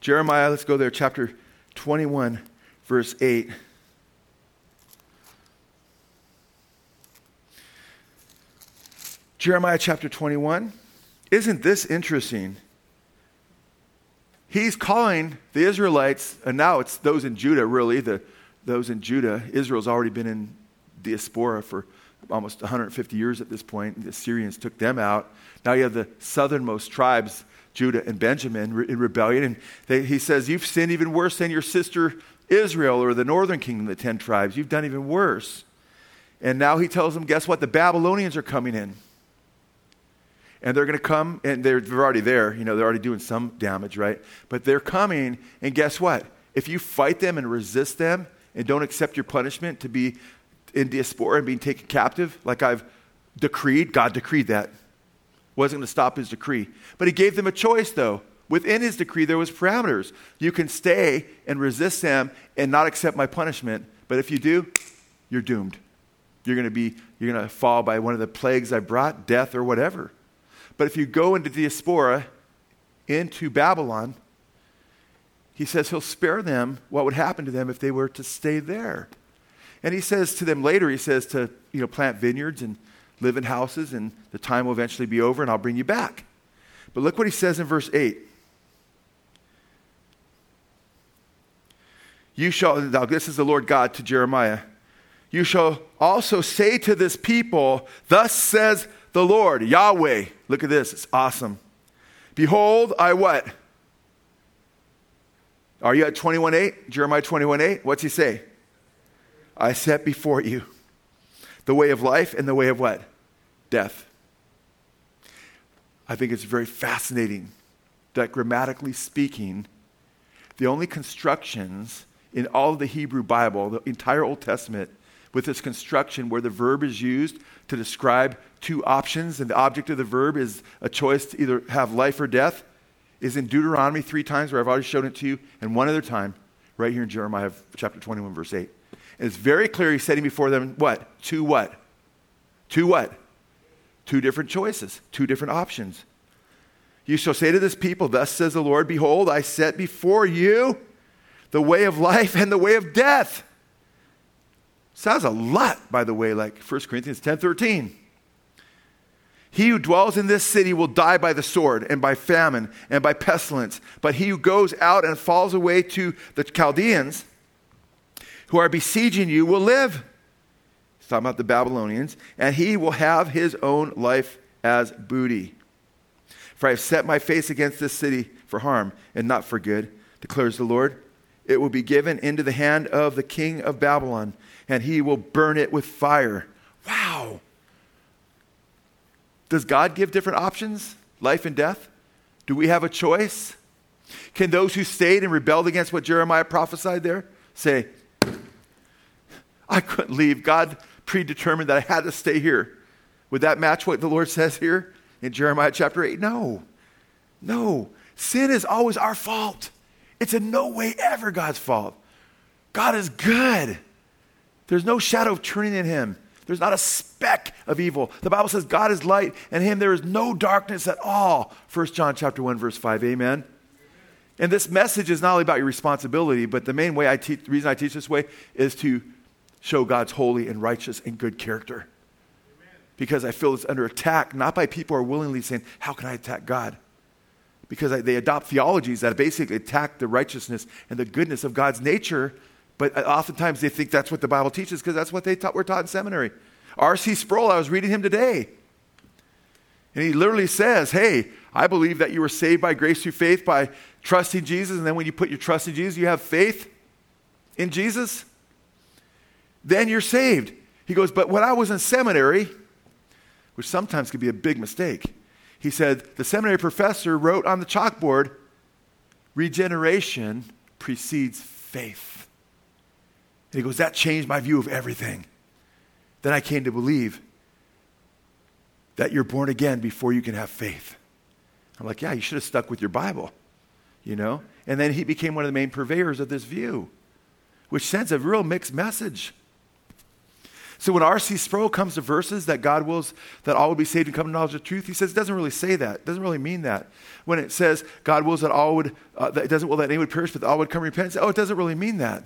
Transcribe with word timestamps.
Jeremiah, 0.00 0.50
let's 0.50 0.64
go 0.64 0.76
there, 0.76 0.90
chapter 0.90 1.32
21, 1.74 2.40
verse 2.84 3.14
8. 3.22 3.50
Jeremiah 9.38 9.78
chapter 9.78 10.10
21. 10.10 10.74
Isn't 11.30 11.62
this 11.62 11.86
interesting? 11.86 12.56
He's 14.48 14.76
calling 14.76 15.38
the 15.54 15.60
Israelites, 15.60 16.36
and 16.44 16.56
now 16.56 16.80
it's 16.80 16.98
those 16.98 17.24
in 17.24 17.34
Judah, 17.34 17.64
really, 17.64 18.00
the, 18.00 18.20
those 18.66 18.90
in 18.90 19.00
Judah. 19.00 19.42
Israel's 19.52 19.88
already 19.88 20.10
been 20.10 20.26
in 20.26 20.54
diaspora 21.02 21.62
for 21.62 21.86
almost 22.30 22.60
150 22.60 23.16
years 23.16 23.40
at 23.40 23.50
this 23.50 23.62
point. 23.62 24.04
The 24.04 24.12
Syrians 24.12 24.56
took 24.56 24.78
them 24.78 24.98
out. 24.98 25.32
Now 25.64 25.72
you 25.72 25.82
have 25.84 25.94
the 25.94 26.08
southernmost 26.18 26.90
tribes, 26.90 27.44
Judah 27.74 28.04
and 28.06 28.18
Benjamin, 28.18 28.84
in 28.88 28.98
rebellion. 28.98 29.44
And 29.44 29.56
they, 29.86 30.02
he 30.02 30.18
says, 30.18 30.48
You've 30.48 30.66
sinned 30.66 30.92
even 30.92 31.12
worse 31.12 31.38
than 31.38 31.50
your 31.50 31.62
sister 31.62 32.14
Israel 32.48 33.02
or 33.02 33.14
the 33.14 33.24
northern 33.24 33.60
kingdom, 33.60 33.86
the 33.86 33.96
10 33.96 34.18
tribes. 34.18 34.56
You've 34.56 34.68
done 34.68 34.84
even 34.84 35.08
worse. 35.08 35.64
And 36.40 36.58
now 36.58 36.78
he 36.78 36.88
tells 36.88 37.14
them, 37.14 37.24
Guess 37.24 37.48
what? 37.48 37.60
The 37.60 37.66
Babylonians 37.66 38.36
are 38.36 38.42
coming 38.42 38.74
in. 38.74 38.94
And 40.60 40.76
they're 40.76 40.86
going 40.86 40.98
to 40.98 41.02
come, 41.02 41.40
and 41.44 41.62
they're, 41.62 41.80
they're 41.80 42.02
already 42.02 42.20
there. 42.20 42.52
You 42.52 42.64
know, 42.64 42.74
they're 42.74 42.84
already 42.84 42.98
doing 42.98 43.20
some 43.20 43.52
damage, 43.58 43.96
right? 43.96 44.20
But 44.48 44.64
they're 44.64 44.80
coming, 44.80 45.38
and 45.62 45.72
guess 45.72 46.00
what? 46.00 46.26
If 46.54 46.66
you 46.66 46.80
fight 46.80 47.20
them 47.20 47.38
and 47.38 47.48
resist 47.48 47.98
them 47.98 48.26
and 48.56 48.66
don't 48.66 48.82
accept 48.82 49.16
your 49.16 49.22
punishment 49.22 49.78
to 49.80 49.88
be 49.88 50.16
in 50.74 50.88
diaspora 50.88 51.38
and 51.38 51.46
being 51.46 51.58
taken 51.58 51.86
captive, 51.86 52.38
like 52.44 52.62
I've 52.62 52.84
decreed, 53.38 53.92
God 53.92 54.12
decreed 54.12 54.48
that. 54.48 54.70
Wasn't 55.56 55.78
going 55.78 55.86
to 55.86 55.90
stop 55.90 56.16
his 56.16 56.28
decree. 56.28 56.68
But 56.98 57.08
he 57.08 57.12
gave 57.12 57.36
them 57.36 57.46
a 57.46 57.52
choice, 57.52 57.90
though. 57.90 58.22
Within 58.48 58.80
his 58.80 58.96
decree, 58.96 59.24
there 59.24 59.38
was 59.38 59.50
parameters. 59.50 60.12
You 60.38 60.52
can 60.52 60.68
stay 60.68 61.26
and 61.46 61.60
resist 61.60 62.00
them 62.00 62.30
and 62.56 62.70
not 62.70 62.86
accept 62.86 63.16
my 63.16 63.26
punishment. 63.26 63.84
But 64.06 64.18
if 64.18 64.30
you 64.30 64.38
do, 64.38 64.66
you're 65.30 65.42
doomed. 65.42 65.76
You're 66.44 66.56
going 66.56 66.64
to 66.64 66.70
be, 66.70 66.94
you're 67.18 67.32
going 67.32 67.42
to 67.42 67.48
fall 67.48 67.82
by 67.82 67.98
one 67.98 68.14
of 68.14 68.20
the 68.20 68.26
plagues 68.26 68.72
I 68.72 68.80
brought, 68.80 69.26
death 69.26 69.54
or 69.54 69.62
whatever. 69.62 70.12
But 70.78 70.86
if 70.86 70.96
you 70.96 71.04
go 71.04 71.34
into 71.34 71.50
diaspora, 71.50 72.26
into 73.06 73.50
Babylon, 73.50 74.14
he 75.52 75.64
says 75.64 75.90
he'll 75.90 76.00
spare 76.00 76.40
them 76.40 76.78
what 76.88 77.04
would 77.04 77.14
happen 77.14 77.44
to 77.44 77.50
them 77.50 77.68
if 77.68 77.78
they 77.78 77.90
were 77.90 78.08
to 78.10 78.22
stay 78.22 78.60
there. 78.60 79.08
And 79.82 79.94
he 79.94 80.00
says 80.00 80.34
to 80.36 80.44
them 80.44 80.62
later, 80.62 80.90
he 80.90 80.96
says 80.96 81.26
to 81.26 81.50
you 81.72 81.80
know, 81.80 81.86
plant 81.86 82.16
vineyards 82.16 82.62
and 82.62 82.76
live 83.20 83.36
in 83.36 83.44
houses, 83.44 83.92
and 83.92 84.12
the 84.30 84.38
time 84.38 84.66
will 84.66 84.72
eventually 84.72 85.06
be 85.06 85.20
over, 85.20 85.42
and 85.42 85.50
I'll 85.50 85.58
bring 85.58 85.76
you 85.76 85.84
back. 85.84 86.24
But 86.94 87.02
look 87.02 87.18
what 87.18 87.26
he 87.26 87.30
says 87.30 87.60
in 87.60 87.66
verse 87.66 87.90
8. 87.92 88.18
You 92.34 92.50
shall, 92.52 92.80
now 92.80 93.04
this 93.04 93.28
is 93.28 93.36
the 93.36 93.44
Lord 93.44 93.66
God 93.66 93.94
to 93.94 94.02
Jeremiah. 94.02 94.60
You 95.30 95.44
shall 95.44 95.82
also 95.98 96.40
say 96.40 96.78
to 96.78 96.94
this 96.94 97.16
people, 97.16 97.88
Thus 98.08 98.32
says 98.32 98.86
the 99.12 99.24
Lord, 99.24 99.62
Yahweh. 99.62 100.26
Look 100.46 100.62
at 100.62 100.70
this, 100.70 100.92
it's 100.92 101.08
awesome. 101.12 101.58
Behold, 102.34 102.94
I 102.98 103.14
what? 103.14 103.46
Are 105.82 105.94
you 105.94 106.04
at 106.04 106.14
21.8? 106.14 106.88
Jeremiah 106.88 107.22
21.8? 107.22 107.84
What's 107.84 108.02
he 108.02 108.08
say? 108.08 108.42
I 109.58 109.72
set 109.72 110.04
before 110.04 110.40
you 110.40 110.64
the 111.64 111.74
way 111.74 111.90
of 111.90 112.00
life 112.00 112.32
and 112.32 112.48
the 112.48 112.54
way 112.54 112.68
of 112.68 112.80
what? 112.80 113.02
Death. 113.68 114.06
I 116.08 116.16
think 116.16 116.32
it's 116.32 116.44
very 116.44 116.64
fascinating 116.64 117.50
that 118.14 118.32
grammatically 118.32 118.92
speaking, 118.92 119.66
the 120.56 120.66
only 120.66 120.86
constructions 120.86 122.06
in 122.32 122.46
all 122.48 122.72
of 122.72 122.78
the 122.78 122.86
Hebrew 122.86 123.22
Bible, 123.22 123.70
the 123.70 123.82
entire 123.84 124.24
Old 124.24 124.40
Testament, 124.40 124.90
with 125.34 125.44
this 125.44 125.60
construction 125.60 126.28
where 126.28 126.40
the 126.40 126.50
verb 126.50 126.82
is 126.82 127.02
used 127.02 127.38
to 127.68 127.76
describe 127.76 128.38
two 128.60 128.82
options 128.84 129.40
and 129.40 129.50
the 129.50 129.54
object 129.54 129.90
of 129.90 129.98
the 129.98 130.04
verb 130.04 130.36
is 130.36 130.62
a 130.80 130.88
choice 130.88 131.26
to 131.26 131.40
either 131.40 131.62
have 131.68 131.92
life 131.92 132.18
or 132.18 132.26
death, 132.26 132.64
is 133.20 133.36
in 133.36 133.46
Deuteronomy 133.46 134.00
three 134.00 134.24
times, 134.24 134.52
where 134.52 134.60
I've 134.60 134.68
already 134.68 134.84
shown 134.84 135.04
it 135.04 135.14
to 135.16 135.26
you, 135.26 135.38
and 135.60 135.74
one 135.74 135.88
other 135.88 136.00
time, 136.00 136.34
right 136.76 136.92
here 136.92 137.02
in 137.02 137.08
Jeremiah 137.08 137.50
chapter 137.76 138.00
21, 138.00 138.32
verse 138.32 138.54
8. 138.54 138.70
It's 139.18 139.36
very 139.36 139.68
clear 139.68 139.92
he's 139.92 140.04
setting 140.04 140.24
before 140.24 140.50
them 140.50 140.74
what? 140.78 141.08
Two 141.22 141.42
what? 141.42 141.74
Two 142.68 142.86
what? 142.86 143.12
Two 144.06 144.20
different 144.20 144.48
choices, 144.48 145.00
two 145.12 145.26
different 145.26 145.52
options. 145.52 146.04
You 147.04 147.16
shall 147.16 147.34
say 147.34 147.50
to 147.50 147.58
this 147.58 147.74
people, 147.74 148.08
Thus 148.08 148.30
says 148.30 148.54
the 148.54 148.62
Lord, 148.62 148.86
Behold, 148.86 149.28
I 149.28 149.40
set 149.40 149.76
before 149.76 150.26
you 150.26 150.78
the 151.50 151.62
way 151.62 151.84
of 151.84 151.98
life 151.98 152.36
and 152.36 152.52
the 152.52 152.58
way 152.58 152.74
of 152.74 152.92
death. 152.92 153.42
Sounds 154.94 155.24
a 155.24 155.30
lot, 155.30 155.78
by 155.90 156.04
the 156.04 156.14
way, 156.14 156.34
like 156.34 156.58
1 156.58 156.80
Corinthians 156.82 157.20
10 157.20 157.38
13. 157.38 157.96
He 159.50 159.70
who 159.70 159.78
dwells 159.78 160.16
in 160.16 160.26
this 160.26 160.44
city 160.44 160.72
will 160.72 160.88
die 160.88 161.18
by 161.18 161.32
the 161.32 161.42
sword 161.42 161.86
and 161.88 162.00
by 162.00 162.14
famine 162.14 162.70
and 162.90 163.02
by 163.02 163.14
pestilence. 163.14 163.80
But 164.00 164.16
he 164.16 164.28
who 164.28 164.38
goes 164.38 164.74
out 164.80 165.04
and 165.04 165.18
falls 165.18 165.54
away 165.54 165.82
to 165.82 166.14
the 166.34 166.44
Chaldeans 166.44 167.24
who 168.48 168.58
are 168.58 168.68
besieging 168.68 169.28
you 169.28 169.46
will 169.46 169.60
live. 169.60 170.04
He's 170.98 171.08
talking 171.08 171.24
about 171.24 171.36
the 171.36 171.44
Babylonians. 171.44 172.16
And 172.36 172.54
he 172.54 172.76
will 172.76 172.92
have 172.92 173.28
his 173.28 173.54
own 173.56 173.92
life 173.96 174.38
as 174.62 174.90
booty. 174.92 175.54
For 176.56 176.66
I 176.66 176.70
have 176.70 176.80
set 176.80 177.06
my 177.06 177.18
face 177.18 177.50
against 177.50 177.78
this 177.78 177.92
city 177.92 178.30
for 178.46 178.58
harm 178.60 178.92
and 179.14 179.28
not 179.28 179.44
for 179.44 179.58
good, 179.58 179.92
declares 180.20 180.56
the 180.56 180.64
Lord. 180.64 181.00
It 181.44 181.60
will 181.60 181.70
be 181.70 181.82
given 181.82 182.18
into 182.18 182.42
the 182.42 182.52
hand 182.52 182.88
of 182.88 183.14
the 183.14 183.22
king 183.22 183.62
of 183.62 183.80
Babylon, 183.80 184.34
and 184.68 184.82
he 184.82 185.00
will 185.00 185.16
burn 185.16 185.56
it 185.56 185.72
with 185.72 185.86
fire. 185.86 186.46
Wow. 186.86 187.40
Does 189.48 189.64
God 189.64 189.94
give 189.94 190.10
different 190.10 190.38
options, 190.38 190.96
life 191.20 191.46
and 191.46 191.56
death? 191.56 191.88
Do 192.46 192.54
we 192.54 192.68
have 192.68 192.84
a 192.84 192.88
choice? 192.88 193.56
Can 194.34 194.50
those 194.50 194.74
who 194.74 194.84
stayed 194.84 195.22
and 195.22 195.32
rebelled 195.32 195.66
against 195.66 195.92
what 195.92 196.04
Jeremiah 196.04 196.44
prophesied 196.44 197.02
there 197.02 197.24
say, 197.54 197.86
I 199.68 199.80
couldn't 199.80 200.16
leave. 200.16 200.42
God 200.42 200.76
predetermined 201.06 201.68
that 201.68 201.76
I 201.76 201.80
had 201.80 202.04
to 202.04 202.12
stay 202.12 202.38
here. 202.38 202.76
Would 203.30 203.42
that 203.42 203.58
match 203.58 203.86
what 203.86 204.00
the 204.00 204.08
Lord 204.08 204.28
says 204.28 204.56
here 204.56 204.94
in 205.20 205.32
Jeremiah 205.32 205.70
chapter 205.70 206.02
8? 206.02 206.18
No. 206.18 206.62
No. 207.42 207.90
Sin 208.16 208.50
is 208.50 208.64
always 208.64 208.96
our 208.96 209.14
fault. 209.14 209.70
It's 210.20 210.34
in 210.34 210.50
no 210.50 210.68
way 210.68 210.94
ever 210.98 211.30
God's 211.30 211.58
fault. 211.58 211.94
God 212.72 212.94
is 212.94 213.08
good. 213.08 213.78
There's 214.66 214.84
no 214.84 214.98
shadow 214.98 215.32
of 215.32 215.42
turning 215.42 215.74
in 215.74 215.84
him. 215.84 216.16
There's 216.46 216.60
not 216.60 216.72
a 216.72 216.78
speck 216.78 217.54
of 217.66 217.78
evil. 217.78 218.10
The 218.22 218.30
Bible 218.30 218.48
says 218.48 218.64
God 218.64 218.90
is 218.90 219.04
light, 219.04 219.34
and 219.50 219.62
in 219.62 219.68
him 219.68 219.78
there 219.78 219.92
is 219.92 220.02
no 220.02 220.34
darkness 220.34 220.88
at 220.88 220.98
all. 221.04 221.52
1 221.72 221.86
John 221.88 222.14
chapter 222.14 222.42
1, 222.42 222.56
verse 222.56 222.76
5. 222.76 223.04
Amen. 223.04 223.44
And 224.38 224.50
this 224.50 224.68
message 224.68 225.10
is 225.10 225.20
not 225.20 225.32
only 225.32 225.42
about 225.42 225.58
your 225.58 225.66
responsibility, 225.66 226.46
but 226.46 226.64
the 226.64 226.72
main 226.72 226.94
way 226.94 227.08
I 227.08 227.16
teach, 227.16 227.44
the 227.44 227.50
reason 227.50 227.68
I 227.68 227.74
teach 227.74 227.92
this 227.92 228.08
way 228.08 228.24
is 228.54 228.74
to 228.76 229.02
show 229.60 229.84
God's 229.84 230.12
holy 230.12 230.48
and 230.48 230.62
righteous 230.62 231.00
and 231.04 231.18
good 231.18 231.38
character. 231.38 231.86
Because 232.96 233.24
I 233.24 233.30
feel 233.30 233.54
it's 233.54 233.66
under 233.68 233.84
attack, 233.84 234.34
not 234.34 234.54
by 234.54 234.66
people 234.66 234.96
who 234.96 235.00
are 235.02 235.04
willingly 235.04 235.40
saying, 235.40 235.62
How 235.78 235.92
can 235.92 236.08
I 236.08 236.14
attack 236.14 236.46
God? 236.46 236.76
Because 237.68 237.92
I, 237.92 238.00
they 238.00 238.16
adopt 238.16 238.46
theologies 238.46 239.00
that 239.00 239.16
basically 239.16 239.56
attack 239.56 239.98
the 239.98 240.08
righteousness 240.08 240.66
and 240.90 240.98
the 240.98 241.04
goodness 241.04 241.44
of 241.44 241.54
God's 241.54 241.80
nature, 241.80 242.34
but 242.76 242.96
oftentimes 243.06 243.60
they 243.60 243.68
think 243.68 243.90
that's 243.90 244.10
what 244.10 244.20
the 244.20 244.28
Bible 244.28 244.50
teaches 244.50 244.80
because 244.80 244.94
that's 244.94 245.12
what 245.12 245.24
they 245.24 245.36
taught, 245.36 245.54
were 245.54 245.64
taught 245.64 245.80
in 245.80 245.86
seminary. 245.86 246.30
R.C. 246.76 247.14
Sproul, 247.14 247.50
I 247.50 247.58
was 247.58 247.70
reading 247.70 247.90
him 247.90 248.02
today. 248.02 248.48
And 249.94 250.04
he 250.04 250.12
literally 250.12 250.46
says, 250.46 250.90
Hey, 250.90 251.28
I 251.52 251.66
believe 251.66 251.98
that 251.98 252.12
you 252.12 252.20
were 252.20 252.28
saved 252.28 252.62
by 252.62 252.74
grace 252.74 253.02
through 253.02 253.12
faith 253.12 253.44
by 253.44 253.70
trusting 254.02 254.44
Jesus. 254.44 254.76
And 254.76 254.86
then 254.86 254.94
when 254.94 255.06
you 255.06 255.12
put 255.12 255.28
your 255.28 255.38
trust 255.38 255.68
in 255.68 255.74
Jesus, 255.74 255.96
you 255.96 256.06
have 256.06 256.20
faith 256.20 256.72
in 257.56 257.70
Jesus 257.70 258.24
then 259.68 259.88
you're 259.88 260.00
saved. 260.00 260.52
He 260.86 260.94
goes, 260.94 261.12
But 261.12 261.28
when 261.28 261.44
I 261.44 261.52
was 261.52 261.70
in 261.70 261.78
seminary, 261.78 262.48
which 263.54 263.68
sometimes 263.68 264.10
can 264.10 264.18
be 264.18 264.28
a 264.28 264.32
big 264.32 264.58
mistake, 264.58 265.14
he 265.58 265.70
said, 265.70 266.16
the 266.16 266.24
seminary 266.24 266.58
professor 266.58 267.18
wrote 267.18 267.44
on 267.44 267.60
the 267.60 267.66
chalkboard, 267.66 268.30
regeneration 269.34 270.44
precedes 270.78 271.40
faith. 271.40 272.26
And 273.52 273.58
he 273.58 273.62
goes, 273.62 273.76
That 273.76 273.94
changed 273.94 274.28
my 274.28 274.40
view 274.40 274.58
of 274.58 274.68
everything. 274.68 275.26
Then 276.22 276.32
I 276.32 276.40
came 276.40 276.64
to 276.64 276.72
believe 276.72 277.20
that 278.96 279.12
you're 279.12 279.24
born 279.24 279.48
again 279.48 279.80
before 279.80 280.12
you 280.12 280.22
can 280.22 280.34
have 280.34 280.50
faith. 280.50 280.96
I'm 281.78 281.86
like, 281.86 282.00
Yeah, 282.00 282.14
you 282.14 282.22
should 282.22 282.36
have 282.36 282.44
stuck 282.44 282.70
with 282.70 282.80
your 282.80 282.88
Bible, 282.88 283.32
you 284.02 284.16
know? 284.16 284.40
And 284.66 284.80
then 284.80 284.94
he 284.94 285.04
became 285.04 285.34
one 285.34 285.44
of 285.44 285.48
the 285.48 285.52
main 285.52 285.70
purveyors 285.70 286.20
of 286.20 286.30
this 286.30 286.44
view, 286.44 286.88
which 287.68 287.84
sends 287.84 288.12
a 288.12 288.18
real 288.18 288.42
mixed 288.42 288.72
message. 288.72 289.34
So 290.80 290.92
when 290.92 291.02
R.C. 291.02 291.36
Sproul 291.36 291.68
comes 291.68 291.96
to 291.96 292.00
verses 292.00 292.46
that 292.46 292.62
God 292.62 292.84
wills 292.84 293.12
that 293.42 293.56
all 293.56 293.68
will 293.68 293.74
be 293.74 293.84
saved 293.84 294.06
and 294.06 294.14
come 294.14 294.26
to 294.26 294.32
knowledge 294.32 294.54
of 294.54 294.62
truth, 294.62 294.86
he 294.86 294.94
says 294.94 295.10
it 295.10 295.14
doesn't 295.14 295.34
really 295.34 295.50
say 295.50 295.74
that. 295.74 295.96
It 295.96 296.04
doesn't 296.04 296.22
really 296.22 296.38
mean 296.38 296.62
that. 296.62 296.86
When 297.24 297.40
it 297.40 297.50
says 297.50 297.84
God 298.04 298.24
wills 298.24 298.42
that 298.42 298.52
all 298.52 298.76
would, 298.76 298.94
uh, 299.16 299.30
that 299.32 299.44
it 299.44 299.48
doesn't 299.48 299.68
will 299.68 299.76
that 299.78 299.90
any 299.90 299.98
would 299.98 300.10
perish, 300.10 300.32
but 300.32 300.42
that 300.42 300.46
all 300.46 300.58
would 300.58 300.70
come 300.70 300.82
to 300.82 300.84
repentance, 300.84 301.16
oh, 301.20 301.28
it 301.28 301.36
doesn't 301.36 301.56
really 301.56 301.74
mean 301.74 301.98
that. 301.98 302.24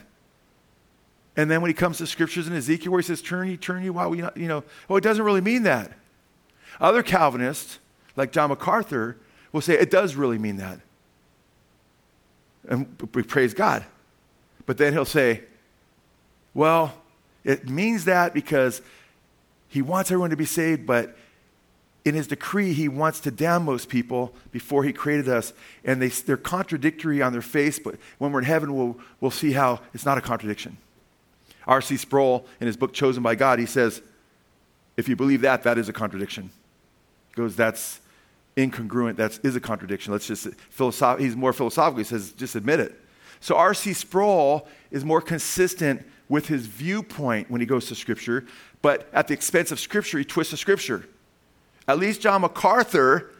And 1.35 1.51
then 1.51 1.63
when 1.63 1.71
he 1.71 1.75
comes 1.75 1.97
to 1.99 2.07
scriptures 2.07 2.47
in 2.47 2.55
Ezekiel 2.55 2.93
where 2.93 3.01
he 3.01 3.07
says, 3.07 3.23
turn 3.23 3.49
ye, 3.49 3.57
turn 3.57 3.83
ye, 3.83 3.89
why 3.89 4.07
we 4.07 4.19
not, 4.19 4.37
you 4.37 4.49
know, 4.49 4.65
oh, 4.91 4.97
it 4.97 5.01
doesn't 5.01 5.25
really 5.25 5.41
mean 5.41 5.63
that. 5.63 5.93
Other 6.79 7.03
Calvinists, 7.03 7.79
like 8.17 8.33
John 8.33 8.51
MacArthur, 8.51 9.17
will 9.51 9.63
say 9.63 9.75
it 9.75 9.91
does 9.91 10.15
really 10.15 10.39
mean 10.39 10.57
that. 10.57 10.81
And 12.69 12.97
we 13.15 13.23
praise 13.23 13.55
God. 13.55 13.85
But 14.67 14.77
then 14.77 14.93
he'll 14.93 15.05
say, 15.07 15.45
well, 16.55 16.95
it 17.45 17.69
means 17.69 18.05
that 18.05 18.35
because 18.35 18.83
He 19.69 19.83
wants 19.83 20.11
everyone 20.11 20.31
to 20.31 20.37
be 20.37 20.45
saved, 20.45 20.87
but 20.87 21.17
in 22.05 22.15
his 22.15 22.27
decree, 22.27 22.73
he 22.73 22.89
wants 22.89 23.21
to 23.21 23.31
damn 23.31 23.65
most 23.65 23.89
people 23.89 24.35
before 24.51 24.85
he 24.85 24.93
created 24.93 25.29
us. 25.29 25.53
And 25.85 26.03
they, 26.03 26.09
they're 26.09 26.37
contradictory 26.37 27.23
on 27.23 27.33
their 27.33 27.43
face, 27.43 27.79
but 27.79 27.95
when 28.19 28.33
we're 28.33 28.41
in 28.41 28.45
heaven, 28.45 28.75
we'll, 28.75 28.99
we'll 29.21 29.31
see 29.31 29.53
how 29.53 29.81
it's 29.95 30.05
not 30.05 30.19
a 30.19 30.21
contradiction. 30.21 30.79
R.C. 31.67 31.97
Sproul, 31.97 32.45
in 32.61 32.67
his 32.67 32.77
book 32.77 32.93
Chosen 32.93 33.23
by 33.23 33.37
God, 33.37 33.61
he 33.61 33.67
says, 33.67 34.03
if 34.97 35.09
you 35.09 35.15
believe 35.15 35.43
that, 35.43 35.63
that 35.63 35.79
is 35.79 35.89
a 35.89 35.93
contradiction. 35.93 36.51
He 37.29 37.35
goes, 37.35 37.55
that's 37.55 38.01
incongruent, 38.57 39.17
that 39.17 39.39
is 39.45 39.55
a 39.55 39.61
contradiction. 39.61 40.13
Let's 40.13 40.27
just, 40.27 40.49
philosoph- 40.77 41.21
he's 41.21 41.37
more 41.37 41.53
philosophical, 41.53 41.99
he 41.99 42.05
says, 42.05 42.33
just 42.33 42.57
admit 42.57 42.81
it. 42.81 43.01
So 43.41 43.57
R.C. 43.57 43.93
Sproul 43.93 44.67
is 44.91 45.05
more 45.05 45.21
consistent 45.21 46.05
with 46.33 46.49
his 46.49 46.65
viewpoint 46.65 47.51
when 47.51 47.61
he 47.61 47.67
goes 47.67 47.89
to 47.89 47.95
Scripture, 47.95 48.47
but 48.81 49.07
at 49.13 49.29
the 49.29 49.35
expense 49.35 49.71
of 49.71 49.79
Scripture, 49.79 50.17
he 50.17 50.25
twists 50.25 50.51
the 50.51 50.57
Scripture. 50.57 51.07
At 51.87 51.99
least 51.99 52.23
John 52.23 52.41
MacArthur 52.41 53.31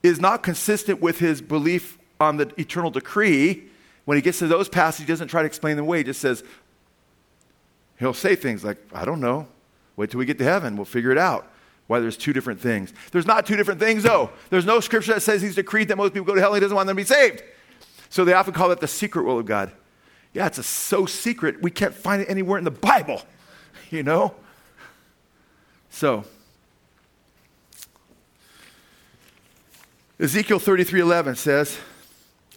is 0.00 0.20
not 0.20 0.44
consistent 0.44 1.00
with 1.00 1.18
his 1.18 1.42
belief 1.42 1.98
on 2.20 2.36
the 2.36 2.48
eternal 2.60 2.92
decree. 2.92 3.64
When 4.04 4.16
he 4.16 4.22
gets 4.22 4.38
to 4.38 4.46
those 4.46 4.68
passages, 4.68 5.00
he 5.00 5.06
doesn't 5.06 5.26
try 5.26 5.42
to 5.42 5.46
explain 5.46 5.74
them 5.74 5.84
away. 5.84 5.98
He 5.98 6.04
just 6.04 6.20
says, 6.20 6.44
he'll 7.98 8.14
say 8.14 8.36
things 8.36 8.62
like, 8.62 8.78
I 8.94 9.04
don't 9.04 9.20
know. 9.20 9.48
Wait 9.96 10.12
till 10.12 10.18
we 10.18 10.26
get 10.26 10.38
to 10.38 10.44
heaven. 10.44 10.76
We'll 10.76 10.84
figure 10.84 11.10
it 11.10 11.18
out. 11.18 11.50
Why 11.88 11.98
there's 11.98 12.16
two 12.16 12.32
different 12.32 12.60
things. 12.60 12.94
There's 13.10 13.26
not 13.26 13.46
two 13.46 13.56
different 13.56 13.80
things, 13.80 14.04
though. 14.04 14.30
There's 14.50 14.64
no 14.64 14.78
scripture 14.78 15.14
that 15.14 15.22
says 15.22 15.42
he's 15.42 15.56
decreed 15.56 15.88
that 15.88 15.96
most 15.96 16.12
people 16.12 16.26
go 16.26 16.36
to 16.36 16.40
hell 16.40 16.54
and 16.54 16.58
he 16.58 16.60
doesn't 16.60 16.76
want 16.76 16.86
them 16.86 16.96
to 16.96 17.02
be 17.02 17.04
saved. 17.04 17.42
So 18.10 18.24
they 18.24 18.32
often 18.32 18.54
call 18.54 18.70
it 18.70 18.78
the 18.78 18.86
secret 18.86 19.24
will 19.24 19.40
of 19.40 19.46
God. 19.46 19.72
Yeah, 20.32 20.46
it's 20.46 20.58
a, 20.58 20.62
so 20.62 21.06
secret, 21.06 21.60
we 21.60 21.70
can't 21.70 21.94
find 21.94 22.22
it 22.22 22.30
anywhere 22.30 22.58
in 22.58 22.64
the 22.64 22.70
Bible, 22.70 23.22
you 23.90 24.02
know? 24.02 24.34
So, 25.90 26.24
Ezekiel 30.20 30.60
33:11 30.60 31.36
says, 31.36 31.78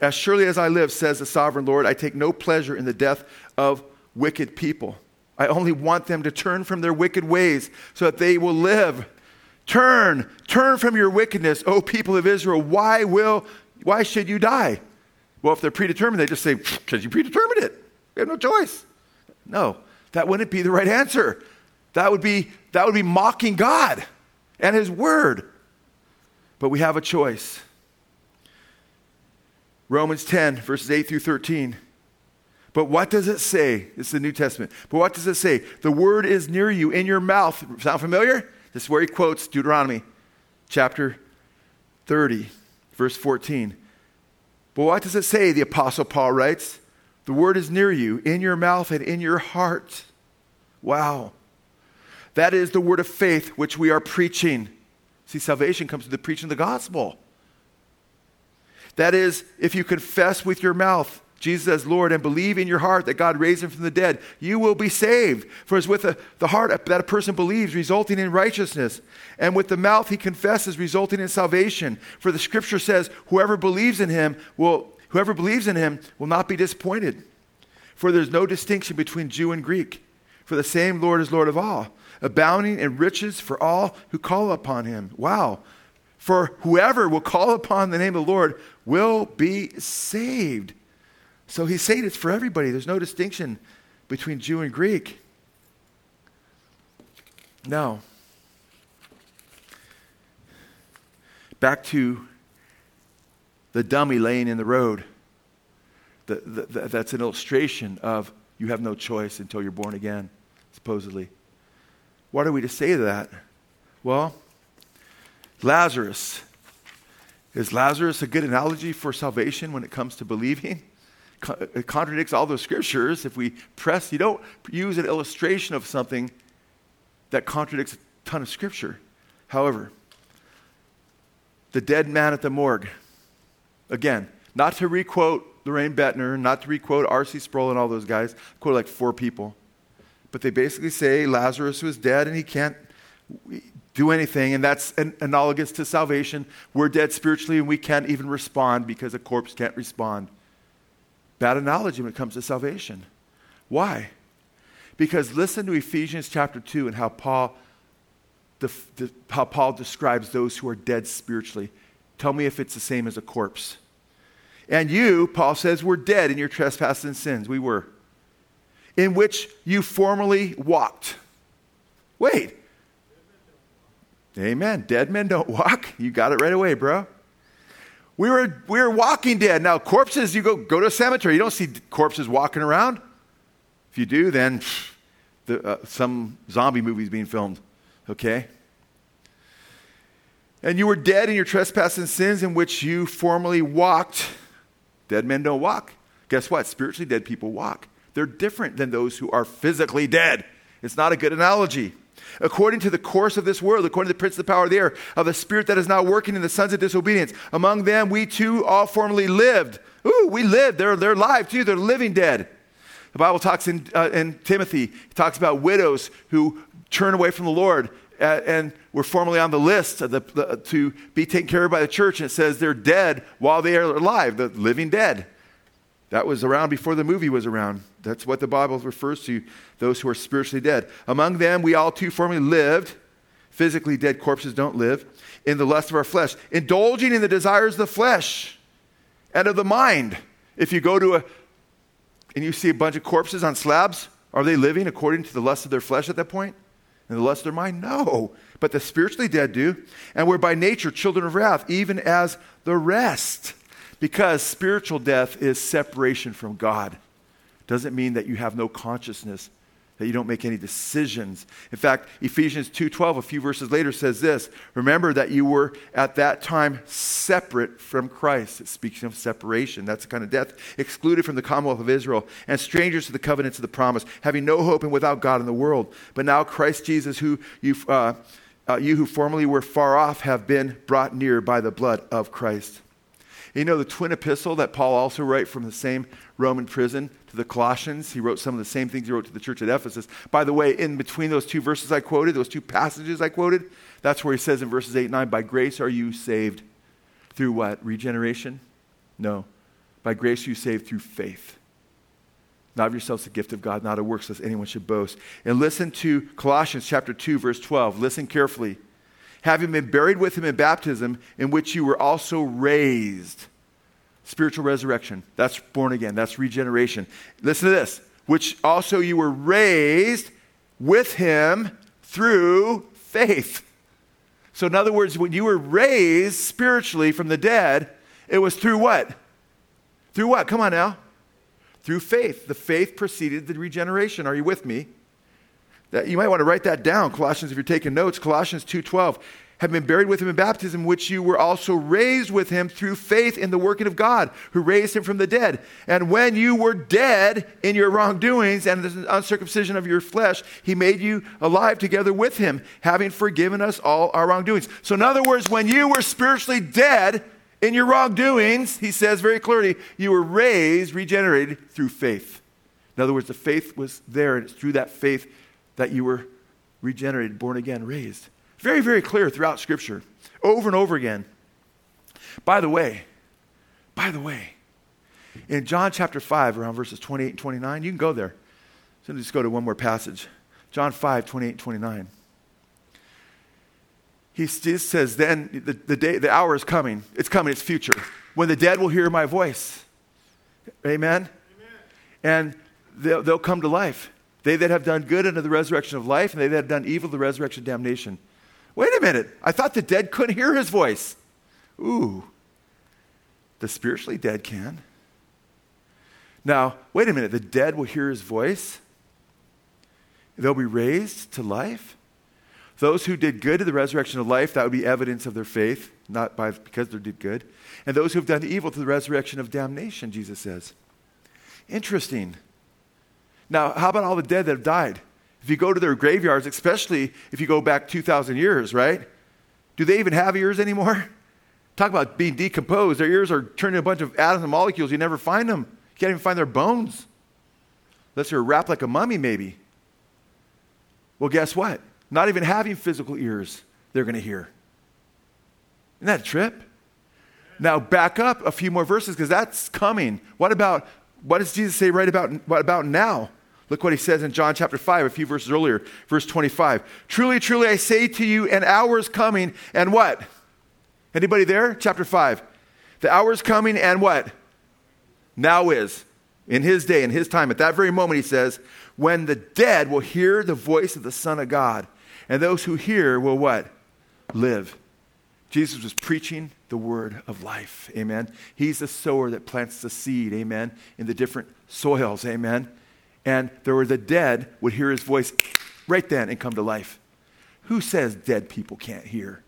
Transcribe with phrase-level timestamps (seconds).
[0.02, 2.94] "As surely as I live, says the sovereign Lord, I take no pleasure in the
[2.94, 3.24] death
[3.58, 3.82] of
[4.16, 4.98] wicked people.
[5.38, 9.08] I only want them to turn from their wicked ways so that they will live.
[9.66, 12.62] Turn, turn from your wickedness, O people of Israel.
[12.62, 13.46] Why will
[13.82, 14.80] why should you die?"
[15.44, 17.84] Well, if they're predetermined, they just say, "Because you predetermined it.
[18.16, 18.86] We have no choice."
[19.46, 19.78] No,
[20.14, 21.44] that wouldn't be the right answer.
[21.94, 24.04] That would be that would be mocking God
[24.60, 25.48] and his word.
[26.58, 27.60] But we have a choice.
[29.90, 31.76] Romans 10, verses 8 through 13.
[32.72, 33.90] But what does it say?
[33.96, 34.72] This is the New Testament.
[34.90, 35.60] But what does it say?
[35.82, 37.64] The word is near you, in your mouth.
[37.80, 38.50] Sound familiar?
[38.72, 40.02] This is where he quotes Deuteronomy
[40.70, 41.18] chapter
[42.08, 42.50] 30,
[42.96, 43.78] verse 14.
[44.74, 45.52] But what does it say?
[45.52, 46.80] The Apostle Paul writes,
[47.26, 50.06] The word is near you, in your mouth and in your heart.
[50.82, 51.34] Wow.
[52.34, 54.70] That is the word of faith which we are preaching.
[55.26, 57.18] See, salvation comes through the preaching of the gospel.
[58.96, 62.80] That is, if you confess with your mouth Jesus says, Lord and believe in your
[62.80, 65.46] heart that God raised him from the dead, you will be saved.
[65.66, 69.02] For it's with the, the heart that a person believes, resulting in righteousness,
[69.38, 71.98] and with the mouth he confesses, resulting in salvation.
[72.18, 76.48] For the scripture says, whoever believes in him will, whoever believes in him will not
[76.48, 77.22] be disappointed.
[77.94, 80.02] For there's no distinction between Jew and Greek,
[80.46, 81.90] for the same Lord is Lord of all
[82.22, 85.12] abounding in riches for all who call upon him.
[85.18, 85.60] Wow.
[86.18, 90.74] For whoever will call upon the name of the Lord will be saved.
[91.48, 92.72] So he's saying it's for everybody.
[92.72, 93.60] There's no distinction
[94.08, 95.20] between Jew and Greek.
[97.66, 98.00] Now,
[101.60, 102.28] back to
[103.72, 105.04] the dummy laying in the road.
[106.26, 110.30] The, the, the, that's an illustration of you have no choice until you're born again,
[110.72, 111.30] supposedly.
[112.32, 113.30] What are we to say to that?
[114.04, 114.36] Well,
[115.62, 116.42] Lazarus.
[117.54, 120.82] Is Lazarus a good analogy for salvation when it comes to believing?
[121.74, 123.26] It contradicts all those scriptures.
[123.26, 124.42] If we press, you don't
[124.72, 126.32] use an illustration of something
[127.32, 129.00] that contradicts a ton of scripture.
[129.48, 129.92] However,
[131.72, 132.88] the dead man at the morgue,
[133.90, 137.40] again, not to requote Loraine Boettner, not to requote R.C.
[137.40, 139.56] Sproul and all those guys, quote like four people.
[140.32, 142.76] But they basically say Lazarus was dead and he can't
[143.94, 146.46] do anything, and that's an analogous to salvation.
[146.74, 150.30] We're dead spiritually and we can't even respond because a corpse can't respond.
[151.40, 153.06] Bad analogy when it comes to salvation.
[153.70, 154.10] Why?
[154.98, 157.56] Because listen to Ephesians chapter 2 and how Paul,
[158.60, 161.70] the, the, how Paul describes those who are dead spiritually.
[162.18, 163.78] Tell me if it's the same as a corpse.
[164.70, 167.50] And you, Paul says, were dead in your trespasses and sins.
[167.50, 167.88] We were
[168.96, 171.16] in which you formerly walked.
[172.20, 172.56] Wait.
[174.38, 174.86] Amen.
[174.88, 175.90] Dead men don't walk.
[175.98, 177.08] You got it right away, bro.
[178.18, 179.62] We were, we were walking dead.
[179.62, 181.34] Now, corpses, you go, go to a cemetery.
[181.34, 183.02] You don't see corpses walking around.
[183.92, 184.62] If you do, then
[185.46, 187.60] the, uh, some zombie movie is being filmed.
[188.10, 188.48] Okay?
[190.62, 194.30] And you were dead in your trespasses and sins in which you formerly walked.
[195.08, 195.94] Dead men don't walk.
[196.30, 196.66] Guess what?
[196.68, 197.88] Spiritually dead people walk.
[198.14, 200.46] They're different than those who are physically dead.
[200.82, 201.94] It's not a good analogy.
[202.42, 204.70] According to the course of this world, according to the prince of the power of
[204.70, 207.84] the air, of the spirit that is now working in the sons of disobedience, among
[207.84, 209.80] them we too all formerly lived.
[210.06, 210.78] Ooh, we lived.
[210.78, 211.64] They're, they're alive too.
[211.64, 212.48] They're living dead.
[213.14, 217.46] The Bible talks in, uh, in Timothy, it talks about widows who turn away from
[217.46, 221.66] the Lord uh, and were formerly on the list the, the, to be taken care
[221.66, 222.20] of by the church.
[222.20, 225.28] And it says they're dead while they are alive, the living dead.
[226.14, 227.82] That was around before the movie was around.
[228.04, 229.42] That's what the Bible refers to
[229.80, 230.88] those who are spiritually dead.
[231.08, 232.94] Among them, we all too formerly lived.
[233.50, 235.08] Physically dead corpses don't live.
[235.44, 238.60] In the lust of our flesh, indulging in the desires of the flesh
[239.34, 240.16] and of the mind.
[240.56, 241.24] If you go to a,
[242.36, 245.42] and you see a bunch of corpses on slabs, are they living according to the
[245.42, 246.56] lust of their flesh at that point?
[247.10, 247.82] And the lust of their mind?
[247.82, 248.36] No.
[248.60, 249.84] But the spiritually dead do.
[250.14, 253.56] And we're by nature children of wrath, even as the rest.
[254.04, 256.98] Because spiritual death is separation from God.
[257.68, 259.50] Doesn't mean that you have no consciousness
[259.98, 261.48] that you don't make any decisions.
[261.72, 266.16] In fact, Ephesians 2:12 a few verses later says this, remember that you were at
[266.16, 268.60] that time separate from Christ.
[268.60, 269.86] It speaks of separation.
[269.86, 273.20] That's the kind of death excluded from the commonwealth of Israel and strangers to the
[273.20, 275.94] covenants of the promise, having no hope and without God in the world.
[276.14, 278.16] But now Christ Jesus who you uh,
[278.68, 282.34] uh, you who formerly were far off have been brought near by the blood of
[282.34, 282.82] Christ.
[283.54, 287.36] You know the twin epistle that Paul also wrote from the same Roman prison to
[287.36, 288.12] the Colossians.
[288.12, 290.08] He wrote some of the same things he wrote to the church at Ephesus.
[290.32, 293.66] By the way, in between those two verses I quoted, those two passages I quoted,
[294.02, 296.64] that's where he says in verses 8 and 9, By grace are you saved
[297.36, 297.84] through what?
[297.86, 298.60] Regeneration?
[299.20, 299.46] No.
[300.02, 301.58] By grace you saved through faith.
[302.76, 305.20] Not of yourselves the gift of God, not of works, lest anyone should boast.
[305.46, 308.00] And listen to Colossians chapter 2, verse 12.
[308.00, 308.78] Listen carefully.
[309.44, 313.46] Having been buried with him in baptism, in which you were also raised
[314.24, 315.24] spiritual resurrection.
[315.36, 316.16] That's born again.
[316.16, 317.08] That's regeneration.
[317.42, 318.02] Listen to this.
[318.26, 320.32] Which also you were raised
[320.80, 323.70] with him through faith.
[324.54, 327.90] So, in other words, when you were raised spiritually from the dead,
[328.28, 329.14] it was through what?
[330.14, 330.48] Through what?
[330.48, 330.98] Come on now.
[331.82, 332.48] Through faith.
[332.48, 334.26] The faith preceded the regeneration.
[334.26, 334.88] Are you with me?
[335.94, 337.12] That, you might want to write that down.
[337.12, 339.22] Colossians, if you're taking notes, Colossians 2.12
[339.60, 342.96] have been buried with him in baptism, which you were also raised with him through
[342.96, 345.62] faith in the working of God, who raised him from the dead.
[345.86, 350.74] And when you were dead in your wrongdoings and the uncircumcision of your flesh, he
[350.74, 354.68] made you alive together with him, having forgiven us all our wrongdoings.
[354.82, 357.24] So, in other words, when you were spiritually dead
[357.62, 362.42] in your wrongdoings, he says very clearly, you were raised, regenerated through faith.
[362.98, 365.28] In other words, the faith was there, and it's through that faith
[365.76, 366.28] that you were
[366.82, 368.30] regenerated, born again, raised.
[368.60, 370.04] Very, very clear throughout Scripture,
[370.42, 371.26] over and over again.
[372.46, 373.04] By the way,
[373.96, 374.54] by the way,
[375.50, 378.36] in John chapter 5, around verses 28 and 29, you can go there.
[379.06, 380.28] So just go to one more passage.
[380.72, 382.08] John 5, 28 and 29.
[384.34, 387.04] He says, Then the, the, day, the hour is coming.
[387.16, 388.02] It's coming, it's future.
[388.36, 389.86] When the dead will hear my voice.
[390.86, 391.30] Amen?
[391.30, 391.30] Amen.
[392.24, 392.56] And
[392.96, 394.10] they'll, they'll come to life.
[394.44, 396.86] They that have done good unto the resurrection of life, and they that have done
[396.86, 398.18] evil, to the resurrection of damnation.
[398.76, 399.30] Wait a minute.
[399.42, 401.16] I thought the dead couldn't hear his voice.
[401.80, 402.26] Ooh,
[403.60, 404.82] the spiritually dead can.
[406.46, 407.32] Now, wait a minute.
[407.32, 408.80] The dead will hear his voice,
[410.38, 411.96] they'll be raised to life.
[412.80, 415.46] Those who did good to the resurrection of life, that would be evidence of their
[415.46, 417.46] faith, not by, because they did good.
[417.86, 420.74] And those who have done evil to the resurrection of damnation, Jesus says.
[421.70, 422.36] Interesting.
[423.50, 425.02] Now, how about all the dead that have died?
[425.42, 429.08] If you go to their graveyards, especially if you go back 2,000 years, right?
[429.76, 431.10] Do they even have ears anymore?
[431.76, 433.00] Talk about being decomposed.
[433.00, 434.92] Their ears are turning a bunch of atoms and molecules.
[434.92, 435.62] You never find them.
[435.62, 437.08] You can't even find their bones.
[438.16, 439.58] Unless they're wrapped like a mummy, maybe.
[441.20, 441.82] Well, guess what?
[442.12, 444.50] Not even having physical ears, they're going to hear.
[446.00, 446.62] Isn't that a trip?
[447.60, 450.22] Now, back up a few more verses because that's coming.
[450.38, 450.88] What about,
[451.24, 453.30] what does Jesus say right about, what about now?
[453.74, 456.84] Look what he says in John chapter 5, a few verses earlier, verse 25.
[457.08, 460.22] Truly, truly, I say to you, an hour is coming, and what?
[461.16, 461.74] Anybody there?
[461.74, 462.44] Chapter 5.
[463.00, 464.32] The hour is coming, and what?
[465.36, 466.06] Now is.
[466.48, 468.60] In his day, in his time, at that very moment, he says,
[468.96, 471.88] when the dead will hear the voice of the Son of God,
[472.30, 473.72] and those who hear will what?
[474.36, 474.78] Live.
[475.50, 477.90] Jesus was preaching the word of life.
[477.98, 478.32] Amen.
[478.56, 480.32] He's the sower that plants the seed.
[480.32, 480.78] Amen.
[481.00, 482.24] In the different soils.
[482.24, 482.70] Amen
[483.26, 485.32] and there were the dead would hear his voice
[485.88, 487.00] right then and come to life.
[487.64, 489.42] Who says dead people can't hear?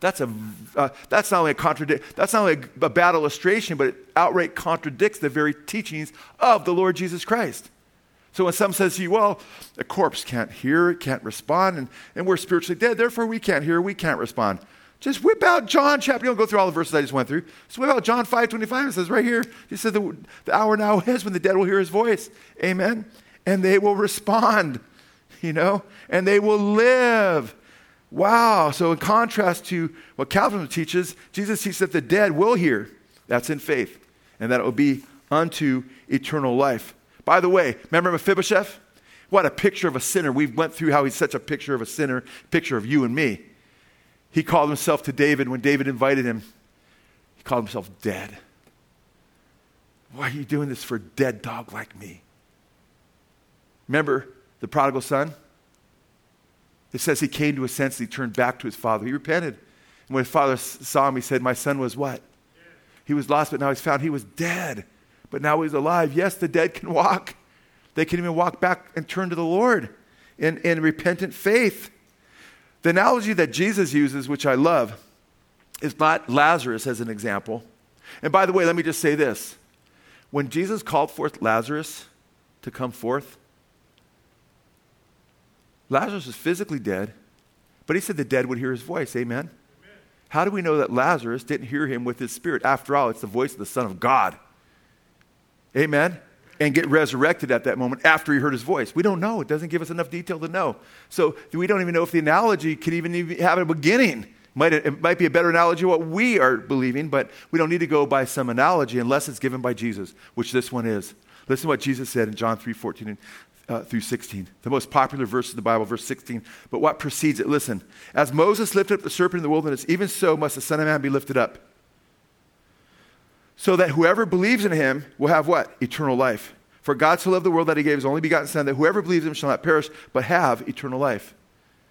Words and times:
That's, 0.00 0.20
a, 0.20 0.28
uh, 0.74 0.88
that's 1.08 1.30
not 1.30 1.40
only 1.40 1.52
a 1.52 1.54
contradict, 1.54 2.16
that's 2.16 2.32
not 2.32 2.40
only 2.40 2.54
a, 2.80 2.86
a 2.86 2.90
bad 2.90 3.14
illustration, 3.14 3.76
but 3.76 3.88
it 3.88 3.94
outright 4.16 4.56
contradicts 4.56 5.20
the 5.20 5.28
very 5.28 5.54
teachings 5.54 6.12
of 6.40 6.64
the 6.64 6.74
Lord 6.74 6.96
Jesus 6.96 7.24
Christ. 7.24 7.70
So 8.32 8.44
when 8.44 8.52
someone 8.52 8.74
says 8.74 8.96
to 8.96 9.02
you, 9.02 9.12
well, 9.12 9.40
a 9.78 9.84
corpse 9.84 10.24
can't 10.24 10.50
hear, 10.50 10.90
it 10.90 10.98
can't 10.98 11.22
respond, 11.22 11.78
and, 11.78 11.88
and 12.16 12.26
we're 12.26 12.36
spiritually 12.36 12.78
dead, 12.78 12.98
therefore 12.98 13.26
we 13.26 13.38
can't 13.38 13.64
hear, 13.64 13.80
we 13.80 13.94
can't 13.94 14.18
respond. 14.18 14.58
Just 14.98 15.22
whip 15.22 15.42
out 15.42 15.66
John 15.66 16.00
chapter. 16.00 16.24
You 16.24 16.30
don't 16.30 16.38
go 16.38 16.46
through 16.46 16.60
all 16.60 16.66
the 16.66 16.72
verses 16.72 16.94
I 16.94 17.00
just 17.00 17.12
went 17.12 17.28
through. 17.28 17.42
Just 17.66 17.78
whip 17.78 17.90
out 17.90 18.04
John 18.04 18.24
5 18.24 18.48
25. 18.48 18.88
It 18.88 18.92
says 18.92 19.10
right 19.10 19.24
here, 19.24 19.44
he 19.68 19.76
said, 19.76 19.94
the, 19.94 20.16
the 20.44 20.54
hour 20.54 20.76
now 20.76 21.00
is 21.00 21.24
when 21.24 21.32
the 21.32 21.40
dead 21.40 21.56
will 21.56 21.64
hear 21.64 21.78
his 21.78 21.88
voice. 21.88 22.30
Amen 22.62 23.04
and 23.46 23.62
they 23.62 23.78
will 23.78 23.96
respond, 23.96 24.80
you 25.40 25.52
know, 25.52 25.82
and 26.08 26.26
they 26.26 26.38
will 26.38 26.58
live. 26.58 27.54
Wow. 28.10 28.70
So, 28.70 28.92
in 28.92 28.98
contrast 28.98 29.64
to 29.66 29.94
what 30.16 30.30
Calvin 30.30 30.66
teaches, 30.68 31.16
Jesus 31.32 31.62
teaches 31.62 31.78
that 31.78 31.92
the 31.92 32.00
dead 32.00 32.32
will 32.32 32.54
hear. 32.54 32.90
That's 33.26 33.50
in 33.50 33.58
faith, 33.58 34.06
and 34.38 34.52
that 34.52 34.60
it 34.60 34.64
will 34.64 34.72
be 34.72 35.04
unto 35.30 35.84
eternal 36.08 36.56
life. 36.56 36.94
By 37.24 37.40
the 37.40 37.48
way, 37.48 37.76
remember 37.90 38.12
Mephibosheth? 38.12 38.78
What 39.30 39.46
a 39.46 39.50
picture 39.50 39.88
of 39.88 39.96
a 39.96 40.00
sinner. 40.00 40.30
We 40.30 40.46
went 40.46 40.74
through 40.74 40.92
how 40.92 41.04
he's 41.04 41.14
such 41.14 41.34
a 41.34 41.40
picture 41.40 41.74
of 41.74 41.80
a 41.80 41.86
sinner, 41.86 42.22
picture 42.50 42.76
of 42.76 42.84
you 42.84 43.04
and 43.04 43.14
me. 43.14 43.40
He 44.30 44.42
called 44.42 44.68
himself 44.68 45.02
to 45.04 45.12
David 45.12 45.48
when 45.48 45.60
David 45.60 45.88
invited 45.88 46.26
him. 46.26 46.42
He 47.36 47.42
called 47.42 47.64
himself 47.64 47.90
dead. 48.02 48.36
Why 50.12 50.26
are 50.26 50.30
you 50.30 50.44
doing 50.44 50.68
this 50.68 50.84
for 50.84 50.96
a 50.96 51.00
dead 51.00 51.40
dog 51.40 51.72
like 51.72 51.98
me? 51.98 52.20
Remember 53.92 54.26
the 54.60 54.68
prodigal 54.68 55.02
son? 55.02 55.34
It 56.94 57.02
says 57.02 57.20
he 57.20 57.28
came 57.28 57.56
to 57.56 57.62
his 57.62 57.72
senses, 57.72 58.00
and 58.00 58.08
he 58.08 58.16
turned 58.16 58.32
back 58.32 58.58
to 58.60 58.66
his 58.66 58.74
father. 58.74 59.04
He 59.04 59.12
repented. 59.12 59.58
And 60.08 60.14
when 60.14 60.24
his 60.24 60.32
father 60.32 60.56
saw 60.56 61.08
him, 61.08 61.16
he 61.16 61.20
said, 61.20 61.42
My 61.42 61.52
son 61.52 61.78
was 61.78 61.94
what? 61.94 62.22
He 63.04 63.12
was 63.12 63.28
lost, 63.28 63.50
but 63.50 63.60
now 63.60 63.68
he's 63.68 63.82
found. 63.82 64.00
He 64.00 64.08
was 64.08 64.24
dead, 64.24 64.86
but 65.28 65.42
now 65.42 65.60
he's 65.60 65.74
alive. 65.74 66.14
Yes, 66.14 66.36
the 66.36 66.48
dead 66.48 66.72
can 66.72 66.94
walk. 66.94 67.34
They 67.94 68.06
can 68.06 68.18
even 68.18 68.34
walk 68.34 68.62
back 68.62 68.86
and 68.96 69.06
turn 69.06 69.28
to 69.28 69.34
the 69.34 69.44
Lord 69.44 69.94
in, 70.38 70.56
in 70.62 70.80
repentant 70.80 71.34
faith. 71.34 71.90
The 72.80 72.90
analogy 72.90 73.34
that 73.34 73.52
Jesus 73.52 73.92
uses, 73.92 74.26
which 74.26 74.46
I 74.46 74.54
love, 74.54 75.04
is 75.82 75.98
not 75.98 76.30
Lazarus 76.30 76.86
as 76.86 77.02
an 77.02 77.10
example. 77.10 77.62
And 78.22 78.32
by 78.32 78.46
the 78.46 78.54
way, 78.54 78.64
let 78.64 78.74
me 78.74 78.82
just 78.82 79.00
say 79.00 79.14
this. 79.14 79.56
When 80.30 80.48
Jesus 80.48 80.82
called 80.82 81.10
forth 81.10 81.42
Lazarus 81.42 82.06
to 82.62 82.70
come 82.70 82.90
forth, 82.90 83.36
Lazarus 85.92 86.26
was 86.26 86.34
physically 86.34 86.78
dead, 86.78 87.12
but 87.86 87.96
he 87.96 88.00
said 88.00 88.16
the 88.16 88.24
dead 88.24 88.46
would 88.46 88.58
hear 88.58 88.72
his 88.72 88.80
voice. 88.80 89.14
Amen? 89.14 89.50
Amen? 89.50 89.98
How 90.30 90.44
do 90.46 90.50
we 90.50 90.62
know 90.62 90.78
that 90.78 90.90
Lazarus 90.90 91.44
didn't 91.44 91.66
hear 91.66 91.86
him 91.86 92.04
with 92.04 92.18
his 92.18 92.32
spirit? 92.32 92.64
After 92.64 92.96
all, 92.96 93.10
it's 93.10 93.20
the 93.20 93.26
voice 93.26 93.52
of 93.52 93.58
the 93.58 93.66
Son 93.66 93.84
of 93.84 94.00
God. 94.00 94.36
Amen? 95.76 96.18
And 96.58 96.74
get 96.74 96.88
resurrected 96.88 97.50
at 97.50 97.64
that 97.64 97.76
moment 97.76 98.06
after 98.06 98.32
he 98.32 98.38
heard 98.38 98.54
his 98.54 98.62
voice. 98.62 98.94
We 98.94 99.02
don't 99.02 99.20
know. 99.20 99.42
It 99.42 99.48
doesn't 99.48 99.68
give 99.68 99.82
us 99.82 99.90
enough 99.90 100.08
detail 100.08 100.40
to 100.40 100.48
know. 100.48 100.76
So 101.10 101.36
we 101.52 101.66
don't 101.66 101.82
even 101.82 101.92
know 101.92 102.02
if 102.02 102.10
the 102.10 102.20
analogy 102.20 102.74
can 102.74 102.94
even 102.94 103.28
have 103.40 103.58
a 103.58 103.64
beginning. 103.66 104.26
Might, 104.54 104.72
it 104.72 105.02
might 105.02 105.18
be 105.18 105.26
a 105.26 105.30
better 105.30 105.50
analogy 105.50 105.84
of 105.84 105.90
what 105.90 106.06
we 106.06 106.38
are 106.38 106.56
believing, 106.56 107.08
but 107.08 107.30
we 107.50 107.58
don't 107.58 107.68
need 107.68 107.80
to 107.80 107.86
go 107.86 108.06
by 108.06 108.24
some 108.24 108.48
analogy 108.48 108.98
unless 108.98 109.28
it's 109.28 109.38
given 109.38 109.60
by 109.60 109.74
Jesus, 109.74 110.14
which 110.34 110.52
this 110.52 110.72
one 110.72 110.86
is. 110.86 111.14
Listen 111.48 111.62
to 111.62 111.68
what 111.68 111.80
Jesus 111.80 112.08
said 112.08 112.28
in 112.28 112.34
John 112.34 112.56
3 112.56 112.72
14 112.72 113.18
uh, 113.68 113.80
through 113.82 114.00
16. 114.00 114.48
The 114.62 114.70
most 114.70 114.90
popular 114.90 115.26
verse 115.26 115.50
of 115.50 115.56
the 115.56 115.62
Bible, 115.62 115.84
verse 115.84 116.04
16. 116.04 116.42
But 116.70 116.80
what 116.80 116.98
precedes 116.98 117.40
it? 117.40 117.48
Listen. 117.48 117.82
As 118.14 118.32
Moses 118.32 118.74
lifted 118.74 118.94
up 118.94 119.02
the 119.02 119.10
serpent 119.10 119.38
in 119.38 119.42
the 119.42 119.48
wilderness, 119.48 119.84
even 119.88 120.08
so 120.08 120.36
must 120.36 120.54
the 120.54 120.60
Son 120.60 120.80
of 120.80 120.86
Man 120.86 121.00
be 121.00 121.08
lifted 121.08 121.36
up. 121.36 121.58
So 123.56 123.76
that 123.76 123.90
whoever 123.90 124.26
believes 124.26 124.64
in 124.64 124.72
him 124.72 125.04
will 125.18 125.28
have 125.28 125.46
what? 125.46 125.76
Eternal 125.80 126.16
life. 126.16 126.54
For 126.80 126.96
God 126.96 127.20
so 127.20 127.30
loved 127.30 127.46
the 127.46 127.50
world 127.50 127.68
that 127.68 127.76
he 127.76 127.84
gave 127.84 127.96
his 127.96 128.04
only 128.04 128.20
begotten 128.20 128.48
Son, 128.48 128.66
that 128.66 128.74
whoever 128.74 129.02
believes 129.02 129.24
in 129.24 129.30
him 129.30 129.34
shall 129.34 129.50
not 129.50 129.62
perish, 129.62 129.88
but 130.12 130.24
have 130.24 130.68
eternal 130.68 130.98
life. 130.98 131.34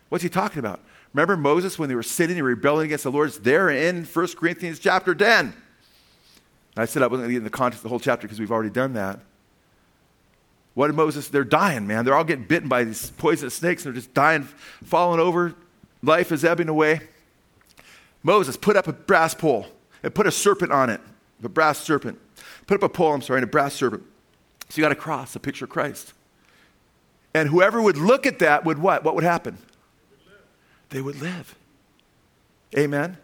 What's 0.10 0.24
he 0.24 0.30
talking 0.30 0.60
about? 0.60 0.82
Remember 1.14 1.38
Moses 1.38 1.80
when 1.80 1.88
they 1.88 1.96
were 1.96 2.04
sinning 2.04 2.38
and 2.38 2.46
rebelling 2.46 2.88
against 2.88 3.06
the 3.06 3.12
Lord? 3.12 3.30
It's 3.30 3.38
there 3.38 3.70
in 3.70 4.04
1 4.04 4.28
Corinthians 4.38 4.80
chapter 4.80 5.16
10. 5.16 5.54
I 6.76 6.86
said 6.86 7.04
I 7.04 7.08
wasn't 7.08 7.24
going 7.24 7.30
to 7.30 7.34
get 7.34 7.38
in 7.38 7.44
the 7.44 7.50
context 7.50 7.80
of 7.80 7.84
the 7.84 7.90
whole 7.90 8.00
chapter 8.00 8.28
because 8.28 8.40
we've 8.40 8.52
already 8.52 8.70
done 8.70 8.94
that. 8.94 9.20
What 10.74 10.88
did 10.88 10.96
Moses? 10.96 11.28
They're 11.28 11.44
dying, 11.44 11.86
man. 11.86 12.06
They're 12.06 12.16
all 12.16 12.24
getting 12.24 12.46
bitten 12.46 12.70
by 12.70 12.84
these 12.84 13.10
poisonous 13.12 13.54
snakes. 13.54 13.84
They're 13.84 13.94
just 13.94 14.14
dying, 14.14 14.44
falling 14.84 15.20
over. 15.20 15.54
Life 16.02 16.32
is 16.32 16.46
ebbing 16.46 16.70
away. 16.70 17.02
Moses 18.24 18.56
put 18.56 18.78
up 18.78 18.88
a 18.88 18.94
brass 18.94 19.34
pole 19.34 19.68
and 20.04 20.14
put 20.14 20.28
a 20.28 20.32
serpent 20.32 20.72
on 20.72 20.90
it, 20.90 21.02
a 21.44 21.50
brass 21.50 21.80
serpent. 21.80 22.20
Put 22.68 22.76
up 22.76 22.84
a 22.84 22.90
pole, 22.90 23.14
I'm 23.14 23.22
sorry, 23.22 23.40
and 23.40 23.44
a 23.44 23.52
brass 23.52 23.74
serpent. 23.74 24.04
So 24.70 24.78
you 24.78 24.84
got 24.84 24.92
a 24.92 24.96
cross, 24.96 25.36
a 25.36 25.40
picture 25.40 25.66
of 25.66 25.72
Christ. 25.72 26.14
And 27.34 27.50
whoever 27.50 27.82
would 27.82 27.98
look 27.98 28.26
at 28.26 28.40
that 28.40 28.64
would 28.64 28.78
what? 28.78 29.04
What 29.04 29.16
would 29.16 29.24
happen? 29.24 29.58
They 30.90 31.02
would 31.02 31.22
live. 31.22 31.56
Amen? 32.78 33.00
Amen. 33.00 33.18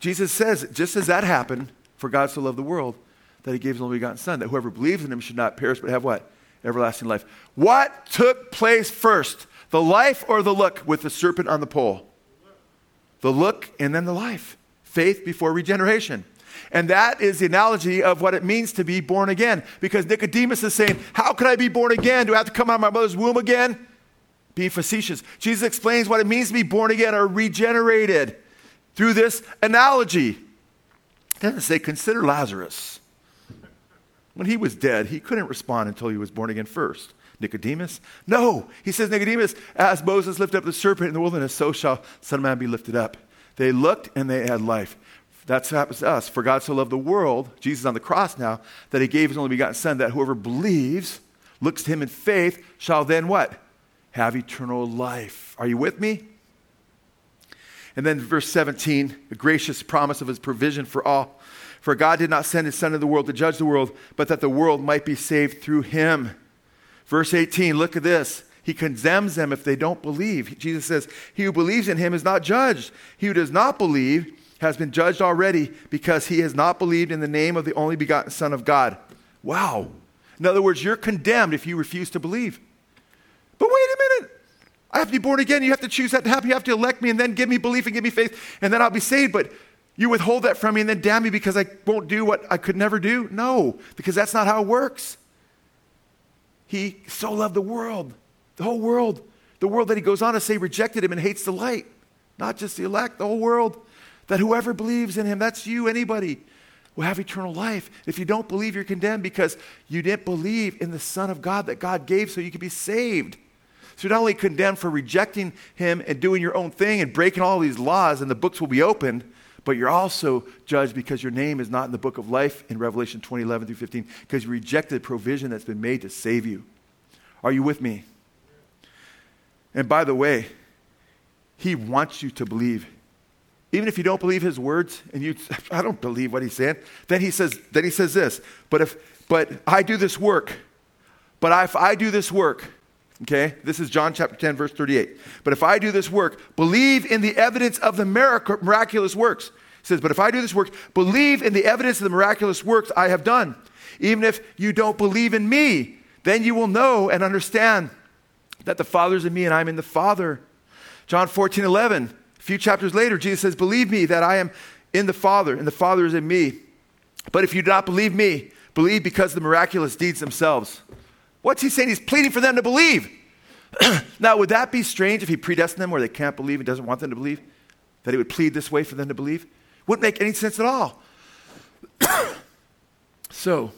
Jesus 0.00 0.32
says, 0.32 0.66
just 0.72 0.96
as 0.96 1.06
that 1.06 1.24
happened, 1.24 1.72
for 1.96 2.08
God 2.08 2.30
so 2.30 2.40
loved 2.42 2.58
the 2.58 2.62
world, 2.62 2.94
that 3.44 3.52
he 3.52 3.58
gave 3.58 3.76
his 3.76 3.82
only 3.82 3.96
begotten 3.96 4.16
Son, 4.16 4.40
that 4.40 4.48
whoever 4.48 4.70
believes 4.70 5.04
in 5.04 5.12
him 5.12 5.20
should 5.20 5.36
not 5.36 5.56
perish 5.56 5.80
but 5.80 5.90
have 5.90 6.02
what? 6.02 6.30
Everlasting 6.64 7.08
life. 7.08 7.24
What 7.54 8.06
took 8.06 8.50
place 8.50 8.90
first? 8.90 9.46
The 9.70 9.82
life 9.82 10.24
or 10.28 10.42
the 10.42 10.54
look 10.54 10.82
with 10.86 11.02
the 11.02 11.10
serpent 11.10 11.48
on 11.48 11.60
the 11.60 11.66
pole? 11.66 12.06
The 13.20 13.32
look 13.32 13.70
and 13.78 13.94
then 13.94 14.04
the 14.04 14.12
life. 14.12 14.56
Faith 14.82 15.24
before 15.24 15.52
regeneration. 15.52 16.24
And 16.72 16.88
that 16.90 17.20
is 17.20 17.40
the 17.40 17.46
analogy 17.46 18.02
of 18.02 18.20
what 18.20 18.34
it 18.34 18.44
means 18.44 18.72
to 18.74 18.84
be 18.84 19.00
born 19.00 19.28
again. 19.28 19.62
Because 19.80 20.06
Nicodemus 20.06 20.62
is 20.62 20.74
saying, 20.74 20.98
How 21.12 21.32
can 21.32 21.46
I 21.46 21.56
be 21.56 21.68
born 21.68 21.92
again? 21.92 22.26
Do 22.26 22.34
I 22.34 22.38
have 22.38 22.46
to 22.46 22.52
come 22.52 22.70
out 22.70 22.76
of 22.76 22.80
my 22.80 22.90
mother's 22.90 23.16
womb 23.16 23.36
again? 23.36 23.86
Being 24.54 24.70
facetious. 24.70 25.22
Jesus 25.38 25.66
explains 25.66 26.08
what 26.08 26.20
it 26.20 26.26
means 26.26 26.48
to 26.48 26.54
be 26.54 26.62
born 26.62 26.90
again 26.90 27.14
or 27.14 27.26
regenerated 27.26 28.36
through 28.94 29.14
this 29.14 29.42
analogy. 29.62 30.30
It 30.30 31.40
doesn't 31.40 31.62
say, 31.62 31.78
Consider 31.78 32.22
Lazarus. 32.22 32.93
When 34.34 34.46
he 34.46 34.56
was 34.56 34.74
dead, 34.74 35.06
he 35.06 35.20
couldn't 35.20 35.48
respond 35.48 35.88
until 35.88 36.08
he 36.08 36.16
was 36.16 36.30
born 36.30 36.50
again 36.50 36.66
first. 36.66 37.14
Nicodemus? 37.40 38.00
No. 38.26 38.68
He 38.84 38.92
says, 38.92 39.10
Nicodemus, 39.10 39.54
as 39.76 40.04
Moses 40.04 40.38
lifted 40.38 40.58
up 40.58 40.64
the 40.64 40.72
serpent 40.72 41.08
in 41.08 41.14
the 41.14 41.20
wilderness, 41.20 41.54
so 41.54 41.72
shall 41.72 42.02
Son 42.20 42.40
of 42.40 42.42
Man 42.42 42.58
be 42.58 42.66
lifted 42.66 42.96
up. 42.96 43.16
They 43.56 43.72
looked 43.72 44.16
and 44.16 44.28
they 44.28 44.46
had 44.46 44.60
life. 44.60 44.96
That's 45.46 45.70
what 45.70 45.78
happens 45.78 45.98
to 46.00 46.08
us. 46.08 46.28
For 46.28 46.42
God 46.42 46.62
so 46.62 46.74
loved 46.74 46.90
the 46.90 46.98
world, 46.98 47.50
Jesus 47.60 47.84
on 47.84 47.94
the 47.94 48.00
cross 48.00 48.38
now, 48.38 48.60
that 48.90 49.02
he 49.02 49.08
gave 49.08 49.30
his 49.30 49.36
only 49.36 49.50
begotten 49.50 49.74
Son, 49.74 49.98
that 49.98 50.12
whoever 50.12 50.34
believes, 50.34 51.20
looks 51.60 51.82
to 51.84 51.92
him 51.92 52.02
in 52.02 52.08
faith, 52.08 52.64
shall 52.78 53.04
then 53.04 53.28
what? 53.28 53.60
Have 54.12 54.36
eternal 54.36 54.86
life. 54.86 55.54
Are 55.58 55.66
you 55.66 55.76
with 55.76 56.00
me? 56.00 56.24
And 57.96 58.04
then 58.04 58.20
verse 58.20 58.48
17, 58.48 59.16
the 59.28 59.34
gracious 59.34 59.82
promise 59.82 60.20
of 60.20 60.28
his 60.28 60.38
provision 60.38 60.84
for 60.84 61.06
all. 61.06 61.33
For 61.84 61.94
God 61.94 62.18
did 62.18 62.30
not 62.30 62.46
send 62.46 62.64
his 62.64 62.76
Son 62.76 62.94
into 62.94 62.98
the 62.98 63.06
world 63.06 63.26
to 63.26 63.34
judge 63.34 63.58
the 63.58 63.66
world, 63.66 63.94
but 64.16 64.28
that 64.28 64.40
the 64.40 64.48
world 64.48 64.82
might 64.82 65.04
be 65.04 65.14
saved 65.14 65.60
through 65.60 65.82
him. 65.82 66.34
Verse 67.04 67.34
18, 67.34 67.76
look 67.76 67.94
at 67.94 68.02
this. 68.02 68.44
He 68.62 68.72
condemns 68.72 69.34
them 69.34 69.52
if 69.52 69.64
they 69.64 69.76
don't 69.76 70.00
believe. 70.00 70.58
Jesus 70.58 70.86
says, 70.86 71.06
He 71.34 71.42
who 71.44 71.52
believes 71.52 71.86
in 71.86 71.98
him 71.98 72.14
is 72.14 72.24
not 72.24 72.42
judged. 72.42 72.90
He 73.18 73.26
who 73.26 73.34
does 73.34 73.50
not 73.50 73.76
believe 73.76 74.32
has 74.62 74.78
been 74.78 74.92
judged 74.92 75.20
already 75.20 75.72
because 75.90 76.28
he 76.28 76.38
has 76.38 76.54
not 76.54 76.78
believed 76.78 77.12
in 77.12 77.20
the 77.20 77.28
name 77.28 77.54
of 77.54 77.66
the 77.66 77.74
only 77.74 77.96
begotten 77.96 78.30
Son 78.30 78.54
of 78.54 78.64
God. 78.64 78.96
Wow. 79.42 79.90
In 80.40 80.46
other 80.46 80.62
words, 80.62 80.82
you're 80.82 80.96
condemned 80.96 81.52
if 81.52 81.66
you 81.66 81.76
refuse 81.76 82.08
to 82.08 82.18
believe. 82.18 82.60
But 83.58 83.68
wait 83.70 83.74
a 83.74 83.96
minute. 83.98 84.40
I 84.90 85.00
have 85.00 85.08
to 85.08 85.12
be 85.12 85.18
born 85.18 85.38
again. 85.38 85.62
You 85.62 85.68
have 85.68 85.82
to 85.82 85.88
choose 85.88 86.12
that 86.12 86.24
to 86.24 86.30
happen. 86.30 86.48
You 86.48 86.54
have 86.54 86.64
to 86.64 86.72
elect 86.72 87.02
me 87.02 87.10
and 87.10 87.20
then 87.20 87.34
give 87.34 87.50
me 87.50 87.58
belief 87.58 87.84
and 87.84 87.92
give 87.92 88.04
me 88.04 88.08
faith, 88.08 88.56
and 88.62 88.72
then 88.72 88.80
I'll 88.80 88.88
be 88.88 89.00
saved. 89.00 89.34
But 89.34 89.52
you 89.96 90.08
withhold 90.08 90.42
that 90.42 90.56
from 90.56 90.74
me 90.74 90.80
and 90.80 90.90
then 90.90 91.00
damn 91.00 91.22
me 91.22 91.30
because 91.30 91.56
I 91.56 91.66
won't 91.86 92.08
do 92.08 92.24
what 92.24 92.44
I 92.50 92.56
could 92.56 92.76
never 92.76 92.98
do? 92.98 93.28
No, 93.30 93.78
because 93.96 94.14
that's 94.14 94.34
not 94.34 94.46
how 94.46 94.62
it 94.62 94.66
works. 94.66 95.18
He 96.66 97.02
so 97.06 97.32
loved 97.32 97.54
the 97.54 97.60
world, 97.60 98.14
the 98.56 98.64
whole 98.64 98.80
world, 98.80 99.22
the 99.60 99.68
world 99.68 99.88
that 99.88 99.96
he 99.96 100.02
goes 100.02 100.22
on 100.22 100.34
to 100.34 100.40
say 100.40 100.58
rejected 100.58 101.04
him 101.04 101.12
and 101.12 101.20
hates 101.20 101.44
the 101.44 101.52
light, 101.52 101.86
not 102.38 102.56
just 102.56 102.76
the 102.76 102.84
elect, 102.84 103.18
the 103.18 103.26
whole 103.26 103.38
world. 103.38 103.80
That 104.26 104.40
whoever 104.40 104.72
believes 104.72 105.18
in 105.18 105.26
him, 105.26 105.38
that's 105.38 105.66
you, 105.66 105.86
anybody, 105.86 106.40
will 106.96 107.04
have 107.04 107.20
eternal 107.20 107.52
life. 107.52 107.90
If 108.06 108.18
you 108.18 108.24
don't 108.24 108.48
believe, 108.48 108.74
you're 108.74 108.82
condemned 108.82 109.22
because 109.22 109.58
you 109.86 110.00
didn't 110.00 110.24
believe 110.24 110.80
in 110.80 110.90
the 110.90 110.98
Son 110.98 111.30
of 111.30 111.42
God 111.42 111.66
that 111.66 111.78
God 111.78 112.06
gave 112.06 112.30
so 112.30 112.40
you 112.40 112.50
could 112.50 112.60
be 112.60 112.70
saved. 112.70 113.36
So 113.96 114.08
you're 114.08 114.14
not 114.14 114.20
only 114.20 114.34
condemned 114.34 114.78
for 114.78 114.88
rejecting 114.88 115.52
him 115.74 116.02
and 116.06 116.20
doing 116.20 116.40
your 116.40 116.56
own 116.56 116.70
thing 116.70 117.00
and 117.00 117.12
breaking 117.12 117.42
all 117.42 117.60
these 117.60 117.78
laws, 117.78 118.22
and 118.22 118.30
the 118.30 118.34
books 118.34 118.60
will 118.60 118.68
be 118.68 118.82
opened 118.82 119.24
but 119.64 119.76
you're 119.76 119.88
also 119.88 120.44
judged 120.66 120.94
because 120.94 121.22
your 121.22 121.32
name 121.32 121.60
is 121.60 121.70
not 121.70 121.86
in 121.86 121.92
the 121.92 121.98
book 121.98 122.18
of 122.18 122.30
life 122.30 122.64
in 122.70 122.78
Revelation 122.78 123.20
20, 123.20 123.44
11 123.44 123.66
through 123.66 123.76
15, 123.76 124.06
because 124.20 124.44
you 124.44 124.50
rejected 124.50 125.02
provision 125.02 125.50
that's 125.50 125.64
been 125.64 125.80
made 125.80 126.02
to 126.02 126.10
save 126.10 126.46
you. 126.46 126.64
Are 127.42 127.52
you 127.52 127.62
with 127.62 127.80
me? 127.80 128.04
And 129.74 129.88
by 129.88 130.04
the 130.04 130.14
way, 130.14 130.46
he 131.56 131.74
wants 131.74 132.22
you 132.22 132.30
to 132.32 132.44
believe. 132.44 132.86
Even 133.72 133.88
if 133.88 133.98
you 133.98 134.04
don't 134.04 134.20
believe 134.20 134.42
his 134.42 134.58
words 134.58 135.02
and 135.12 135.22
you 135.22 135.34
I 135.70 135.82
don't 135.82 136.00
believe 136.00 136.32
what 136.32 136.42
he's 136.42 136.54
saying, 136.54 136.76
then 137.08 137.20
he 137.20 137.30
says, 137.30 137.58
then 137.72 137.84
he 137.84 137.90
says 137.90 138.14
this, 138.14 138.40
but 138.70 138.80
if 138.80 139.26
but 139.28 139.50
I 139.66 139.82
do 139.82 139.96
this 139.96 140.18
work, 140.18 140.52
but 141.40 141.64
if 141.64 141.74
I 141.74 141.94
do 141.94 142.10
this 142.10 142.30
work, 142.30 142.64
Okay? 143.22 143.54
This 143.62 143.80
is 143.80 143.90
John 143.90 144.12
chapter 144.12 144.36
10, 144.36 144.56
verse 144.56 144.72
38. 144.72 145.18
But 145.44 145.52
if 145.52 145.62
I 145.62 145.78
do 145.78 145.92
this 145.92 146.10
work, 146.10 146.56
believe 146.56 147.10
in 147.10 147.20
the 147.20 147.36
evidence 147.36 147.78
of 147.78 147.96
the 147.96 148.04
miraculous 148.04 149.14
works. 149.14 149.48
It 149.80 149.86
says, 149.86 150.00
But 150.00 150.10
if 150.10 150.18
I 150.18 150.30
do 150.30 150.40
this 150.40 150.54
work, 150.54 150.74
believe 150.94 151.42
in 151.42 151.52
the 151.52 151.64
evidence 151.64 152.00
of 152.00 152.04
the 152.04 152.10
miraculous 152.10 152.64
works 152.64 152.90
I 152.96 153.08
have 153.08 153.24
done. 153.24 153.56
Even 154.00 154.24
if 154.24 154.40
you 154.56 154.72
don't 154.72 154.98
believe 154.98 155.34
in 155.34 155.48
me, 155.48 155.98
then 156.24 156.42
you 156.42 156.54
will 156.54 156.66
know 156.66 157.10
and 157.10 157.22
understand 157.22 157.90
that 158.64 158.78
the 158.78 158.84
Father's 158.84 159.24
in 159.24 159.34
me 159.34 159.44
and 159.44 159.54
I'm 159.54 159.68
in 159.68 159.76
the 159.76 159.82
Father. 159.82 160.40
John 161.06 161.28
14, 161.28 161.64
11. 161.64 162.16
A 162.38 162.42
few 162.42 162.58
chapters 162.58 162.94
later, 162.94 163.18
Jesus 163.18 163.40
says, 163.40 163.54
Believe 163.54 163.90
me 163.90 164.06
that 164.06 164.22
I 164.22 164.36
am 164.36 164.50
in 164.92 165.06
the 165.06 165.12
Father 165.12 165.56
and 165.56 165.66
the 165.66 165.72
Father 165.72 166.06
is 166.06 166.14
in 166.14 166.26
me. 166.26 166.54
But 167.30 167.44
if 167.44 167.54
you 167.54 167.62
do 167.62 167.70
not 167.70 167.86
believe 167.86 168.14
me, 168.14 168.50
Believe 168.74 169.04
because 169.04 169.30
of 169.30 169.36
the 169.36 169.40
miraculous 169.40 169.96
deeds 169.96 170.20
themselves. 170.20 170.82
What's 171.44 171.60
he 171.60 171.68
saying? 171.68 171.90
He's 171.90 172.00
pleading 172.00 172.30
for 172.30 172.40
them 172.40 172.56
to 172.56 172.62
believe. 172.62 173.10
now, 174.18 174.38
would 174.38 174.48
that 174.48 174.72
be 174.72 174.82
strange 174.82 175.22
if 175.22 175.28
he 175.28 175.36
predestined 175.36 175.82
them 175.82 175.90
where 175.90 176.00
they 176.00 176.08
can't 176.08 176.36
believe 176.36 176.58
and 176.58 176.66
doesn't 176.66 176.86
want 176.86 177.00
them 177.00 177.10
to 177.10 177.16
believe? 177.16 177.38
That 178.04 178.12
he 178.12 178.16
would 178.16 178.30
plead 178.30 178.54
this 178.54 178.72
way 178.72 178.82
for 178.82 178.94
them 178.94 179.08
to 179.08 179.14
believe? 179.14 179.44
Wouldn't 179.86 180.00
make 180.00 180.22
any 180.22 180.32
sense 180.32 180.58
at 180.58 180.64
all. 180.64 181.02
so, 183.30 183.72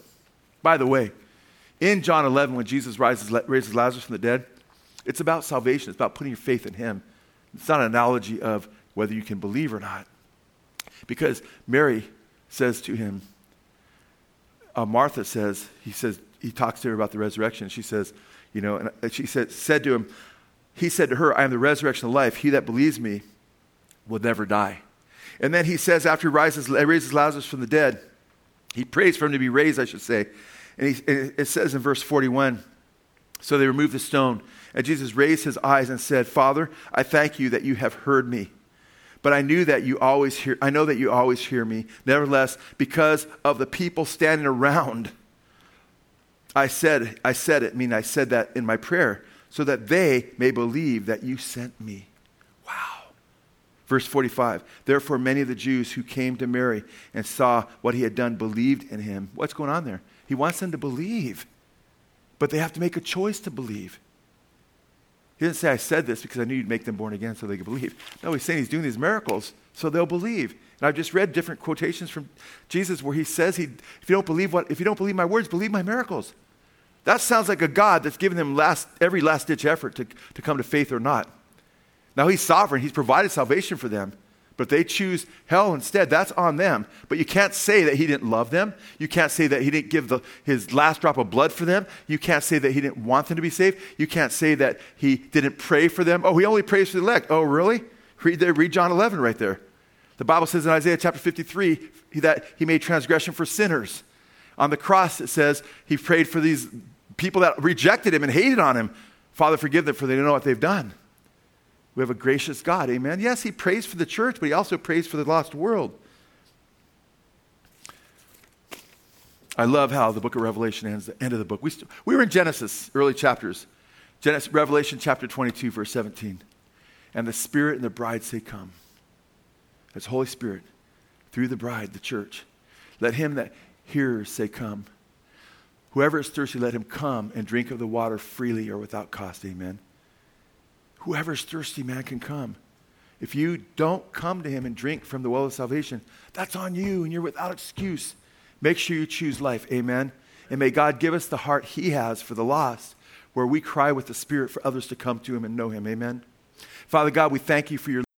by 0.62 0.76
the 0.76 0.86
way, 0.86 1.10
in 1.80 2.02
John 2.02 2.24
11, 2.24 2.55
when 2.55 2.66
Jesus 2.66 3.01
rises, 3.01 3.32
raises 3.48 3.74
Lazarus 3.74 4.05
from 4.05 4.12
the 4.12 4.20
dead, 4.20 4.47
it's 5.05 5.18
about 5.18 5.43
salvation. 5.43 5.90
It's 5.90 5.97
about 5.97 6.14
putting 6.14 6.30
your 6.30 6.36
faith 6.36 6.66
in 6.66 6.74
him. 6.74 7.02
It's 7.52 7.66
not 7.66 7.80
an 7.80 7.86
analogy 7.86 8.40
of 8.40 8.68
whether 8.94 9.12
you 9.12 9.22
can 9.22 9.40
believe 9.40 9.74
or 9.74 9.80
not. 9.80 10.06
Because 11.09 11.43
Mary 11.66 12.09
says 12.48 12.80
to 12.82 12.94
him, 12.94 13.22
uh, 14.76 14.86
Martha 14.86 15.24
says, 15.24 15.66
he 15.82 15.90
says, 15.90 16.20
he 16.40 16.50
talks 16.50 16.80
to 16.82 16.88
her 16.88 16.94
about 16.94 17.12
the 17.12 17.18
resurrection. 17.18 17.68
She 17.68 17.82
says, 17.82 18.12
you 18.52 18.60
know, 18.60 18.90
and 19.02 19.12
she 19.12 19.26
said, 19.26 19.50
said 19.50 19.84
to 19.84 19.94
him, 19.94 20.08
he 20.74 20.88
said 20.88 21.08
to 21.10 21.16
her, 21.16 21.36
I 21.36 21.44
am 21.44 21.50
the 21.50 21.58
resurrection 21.58 22.08
of 22.08 22.14
life. 22.14 22.36
He 22.36 22.50
that 22.50 22.66
believes 22.66 23.00
me 23.00 23.22
will 24.06 24.20
never 24.20 24.44
die. 24.44 24.80
And 25.40 25.52
then 25.52 25.64
he 25.64 25.76
says, 25.76 26.06
after 26.06 26.28
he 26.28 26.34
rises, 26.34 26.68
raises 26.68 27.12
Lazarus 27.12 27.46
from 27.46 27.60
the 27.60 27.66
dead, 27.66 28.00
he 28.74 28.84
prays 28.84 29.16
for 29.16 29.26
him 29.26 29.32
to 29.32 29.38
be 29.38 29.48
raised, 29.48 29.80
I 29.80 29.84
should 29.86 30.02
say. 30.02 30.26
And, 30.78 30.94
he, 30.94 31.02
and 31.06 31.34
it 31.38 31.46
says 31.46 31.74
in 31.74 31.80
verse 31.80 32.02
41 32.02 32.62
So 33.40 33.58
they 33.58 33.66
removed 33.66 33.92
the 33.92 33.98
stone, 33.98 34.42
and 34.74 34.84
Jesus 34.84 35.14
raised 35.14 35.44
his 35.44 35.58
eyes 35.58 35.88
and 35.88 36.00
said, 36.00 36.26
Father, 36.26 36.70
I 36.92 37.02
thank 37.02 37.38
you 37.38 37.50
that 37.50 37.62
you 37.62 37.74
have 37.76 37.94
heard 37.94 38.28
me. 38.28 38.50
But 39.22 39.32
I 39.32 39.42
knew 39.42 39.64
that 39.64 39.82
you 39.82 39.98
always 39.98 40.36
hear, 40.36 40.58
I 40.60 40.70
know 40.70 40.84
that 40.84 40.98
you 40.98 41.10
always 41.10 41.40
hear 41.40 41.64
me. 41.64 41.86
Nevertheless, 42.04 42.58
because 42.78 43.26
of 43.44 43.58
the 43.58 43.66
people 43.66 44.04
standing 44.04 44.46
around, 44.46 45.10
I 46.57 46.69
said, 46.69 47.20
I 47.23 47.35
said 47.35 47.62
it, 47.62 47.74
I 47.74 47.77
mean, 47.77 47.93
I 47.93 48.01
said 48.01 48.31
that 48.31 48.51
in 48.57 48.65
my 48.65 48.78
prayer, 48.78 49.23
so 49.51 49.62
that 49.65 49.89
they 49.89 50.31
may 50.39 50.51
believe 50.51 51.05
that 51.05 51.23
you 51.23 51.37
sent 51.37 51.78
me. 51.78 52.07
Wow. 52.66 53.05
Verse 53.87 54.07
45 54.07 54.65
Therefore, 54.87 55.19
many 55.19 55.43
of 55.43 55.49
the 55.49 55.55
Jews 55.55 55.93
who 55.93 56.03
came 56.03 56.37
to 56.37 56.47
Mary 56.47 56.83
and 57.12 57.27
saw 57.27 57.66
what 57.83 57.95
he 57.95 58.03
had 58.03 58.15
done 58.15 58.37
believed 58.37 58.91
in 58.91 59.01
him. 59.01 59.28
What's 59.35 59.53
going 59.53 59.69
on 59.69 59.85
there? 59.85 60.01
He 60.27 60.35
wants 60.35 60.59
them 60.59 60.73
to 60.73 60.78
believe, 60.78 61.47
but 62.39 62.49
they 62.49 62.59
have 62.59 62.73
to 62.73 62.81
make 62.81 62.97
a 62.97 63.03
choice 63.03 63.39
to 63.41 63.51
believe. 63.51 64.01
He 65.37 65.45
didn't 65.45 65.57
say, 65.57 65.69
I 65.70 65.77
said 65.77 66.07
this 66.07 66.23
because 66.23 66.41
I 66.41 66.45
knew 66.45 66.55
you'd 66.55 66.70
make 66.70 66.87
them 66.87 66.97
born 66.97 67.12
again 67.12 67.37
so 67.37 67.47
they 67.47 67.59
could 67.59 67.66
believe. 67.66 67.95
No, 68.24 68.33
he's 68.33 68.43
saying 68.43 68.61
he's 68.61 68.70
doing 68.70 68.83
these 68.83 68.97
miracles 68.97 69.53
so 69.74 69.91
they'll 69.91 70.07
believe. 70.07 70.53
And 70.81 70.89
I've 70.89 70.95
just 70.95 71.12
read 71.12 71.35
different 71.35 71.61
quotations 71.61 72.09
from 72.09 72.31
Jesus 72.70 73.03
where 73.03 73.15
he 73.15 73.24
says, 73.24 73.57
he, 73.57 73.65
if, 73.65 74.09
you 74.09 74.15
don't 74.15 74.24
believe 74.24 74.55
what, 74.55 74.70
if 74.70 74.78
you 74.78 74.87
don't 74.87 74.97
believe 74.97 75.15
my 75.15 75.27
words, 75.27 75.49
believe 75.49 75.70
my 75.70 75.83
miracles. 75.83 76.33
That 77.07 77.20
sounds 77.20 77.49
like 77.49 77.62
a 77.62 77.69
God 77.69 78.03
that's 78.03 78.16
giving 78.16 78.37
them 78.37 78.57
last, 78.57 78.89
every 79.01 79.20
last 79.20 79.47
ditch 79.47 79.65
effort 79.65 79.95
to, 79.95 80.07
to 80.35 80.43
come 80.43 80.57
to 80.57 80.65
faith 80.65 80.91
or 80.91 80.99
not. 80.99 81.31
Now, 82.16 82.27
he's 82.27 82.41
sovereign, 82.41 82.83
he's 82.83 82.91
provided 82.91 83.31
salvation 83.31 83.77
for 83.77 83.89
them. 83.89 84.12
But 84.57 84.70
they 84.70 84.83
choose 84.83 85.27
hell 85.47 85.73
instead. 85.73 86.11
That's 86.11 86.33
on 86.33 86.57
them. 86.57 86.87
But 87.09 87.19
you 87.19 87.24
can't 87.24 87.55
say 87.55 87.85
that 87.85 87.95
he 87.95 88.09
didn't 88.09 88.28
love 88.28 88.51
them. 88.51 88.74
You 88.99 89.07
can't 89.07 89.31
say 89.31 89.47
that 89.47 89.62
he 89.62 89.70
didn't 89.70 89.91
give 89.91 90.09
the, 90.09 90.20
his 90.43 90.73
last 90.73 91.01
drop 91.01 91.16
of 91.16 91.31
blood 91.31 91.53
for 91.53 91.65
them. 91.65 91.87
You 92.09 92.19
can't 92.19 92.43
say 92.43 92.59
that 92.59 92.73
he 92.73 92.81
didn't 92.81 93.05
want 93.05 93.28
them 93.28 93.37
to 93.37 93.43
be 93.43 93.51
saved. 93.51 93.78
You 93.99 94.09
can't 94.09 94.33
say 94.33 94.57
that 94.57 94.81
he 94.97 95.16
didn't 95.16 95.59
pray 95.59 95.87
for 95.87 96.03
them. 96.03 96.23
Oh, 96.24 96.37
he 96.39 96.45
only 96.45 96.62
prays 96.62 96.91
for 96.91 96.97
the 96.97 97.05
elect. 97.05 97.27
Oh, 97.31 97.43
really? 97.43 97.85
Read, 98.23 98.41
there, 98.41 98.53
read 98.53 98.73
John 98.73 98.91
11 98.91 99.20
right 99.20 99.39
there. 99.39 99.61
The 100.16 100.24
Bible 100.24 100.47
says 100.47 100.66
in 100.66 100.73
Isaiah 100.73 100.97
chapter 100.97 101.20
53 101.20 101.91
that 102.16 102.47
he 102.59 102.65
made 102.65 102.83
transgression 102.83 103.33
for 103.33 103.45
sinners. 103.45 104.03
On 104.59 104.70
the 104.70 104.77
cross, 104.77 105.20
it 105.20 105.28
says 105.28 105.62
he 105.85 105.99
prayed 105.99 106.27
for 106.27 106.41
these 106.41 106.66
people 107.16 107.43
that 107.43 107.62
rejected 107.62 108.14
him 108.14 108.22
and 108.22 108.32
hated 108.32 108.59
on 108.59 108.76
him. 108.76 108.94
Father, 109.32 109.56
forgive 109.56 109.84
them, 109.84 109.94
for 109.94 110.06
they 110.06 110.16
don't 110.16 110.24
know 110.24 110.32
what 110.32 110.44
they've 110.44 110.59
done. 110.59 110.94
We 111.94 112.02
have 112.02 112.10
a 112.10 112.14
gracious 112.14 112.62
God, 112.62 112.90
amen? 112.90 113.20
Yes, 113.20 113.43
he 113.43 113.51
prays 113.51 113.86
for 113.86 113.97
the 113.97 114.06
church, 114.06 114.36
but 114.38 114.47
he 114.47 114.52
also 114.52 114.76
prays 114.76 115.06
for 115.06 115.16
the 115.16 115.24
lost 115.24 115.55
world. 115.55 115.98
I 119.56 119.64
love 119.64 119.90
how 119.90 120.12
the 120.12 120.20
book 120.20 120.36
of 120.36 120.43
Revelation 120.43 120.88
ends, 120.88 121.06
the 121.06 121.22
end 121.22 121.32
of 121.32 121.38
the 121.38 121.44
book. 121.44 121.62
We, 121.62 121.70
st- 121.70 121.90
we 122.05 122.14
were 122.14 122.22
in 122.22 122.28
Genesis, 122.28 122.90
early 122.94 123.14
chapters. 123.14 123.66
Genesis, 124.20 124.52
Revelation 124.52 124.98
chapter 124.98 125.26
22, 125.26 125.70
verse 125.70 125.90
17. 125.90 126.43
And 127.14 127.26
the 127.26 127.32
Spirit 127.32 127.76
and 127.76 127.84
the 127.84 127.90
bride 127.90 128.22
say, 128.22 128.40
Come. 128.40 128.72
That's 129.94 130.06
Holy 130.06 130.26
Spirit 130.26 130.62
through 131.32 131.48
the 131.48 131.56
bride, 131.56 131.94
the 131.94 131.98
church. 131.98 132.44
Let 133.01 133.14
him 133.14 133.36
that 133.36 133.55
hears 133.84 134.30
say, 134.30 134.48
Come. 134.48 134.84
Whoever 135.97 136.20
is 136.20 136.28
thirsty, 136.28 136.59
let 136.59 136.74
him 136.74 136.85
come 136.85 137.32
and 137.35 137.47
drink 137.47 137.70
of 137.70 137.78
the 137.78 137.86
water 137.86 138.18
freely 138.18 138.68
or 138.68 138.77
without 138.77 139.10
cost. 139.10 139.47
Amen. 139.47 139.78
Whoever 140.98 141.32
is 141.32 141.40
thirsty, 141.40 141.82
man, 141.82 142.02
can 142.02 142.20
come. 142.20 142.56
If 143.18 143.35
you 143.35 143.64
don't 143.77 144.12
come 144.12 144.43
to 144.43 144.51
him 144.51 144.66
and 144.66 144.77
drink 144.77 145.06
from 145.06 145.23
the 145.23 145.31
well 145.31 145.47
of 145.47 145.55
salvation, 145.55 146.02
that's 146.35 146.55
on 146.55 146.74
you 146.74 147.05
and 147.05 147.10
you're 147.14 147.23
without 147.23 147.51
excuse. 147.51 148.14
Make 148.60 148.77
sure 148.77 148.94
you 148.94 149.06
choose 149.06 149.40
life. 149.40 149.66
Amen. 149.73 150.12
And 150.51 150.59
may 150.59 150.70
God 150.70 151.01
give 151.01 151.14
us 151.14 151.28
the 151.28 151.39
heart 151.39 151.64
he 151.64 151.93
has 151.93 152.20
for 152.20 152.35
the 152.35 152.44
lost, 152.44 152.94
where 153.32 153.47
we 153.47 153.62
cry 153.62 153.90
with 153.90 154.05
the 154.05 154.12
Spirit 154.12 154.51
for 154.51 154.60
others 154.66 154.86
to 154.89 154.97
come 154.97 155.18
to 155.20 155.35
him 155.35 155.47
and 155.47 155.56
know 155.56 155.70
him. 155.70 155.86
Amen. 155.86 156.23
Father 156.86 157.10
God, 157.10 157.32
we 157.32 157.39
thank 157.39 157.70
you 157.70 157.78
for 157.78 157.90
your 157.90 158.06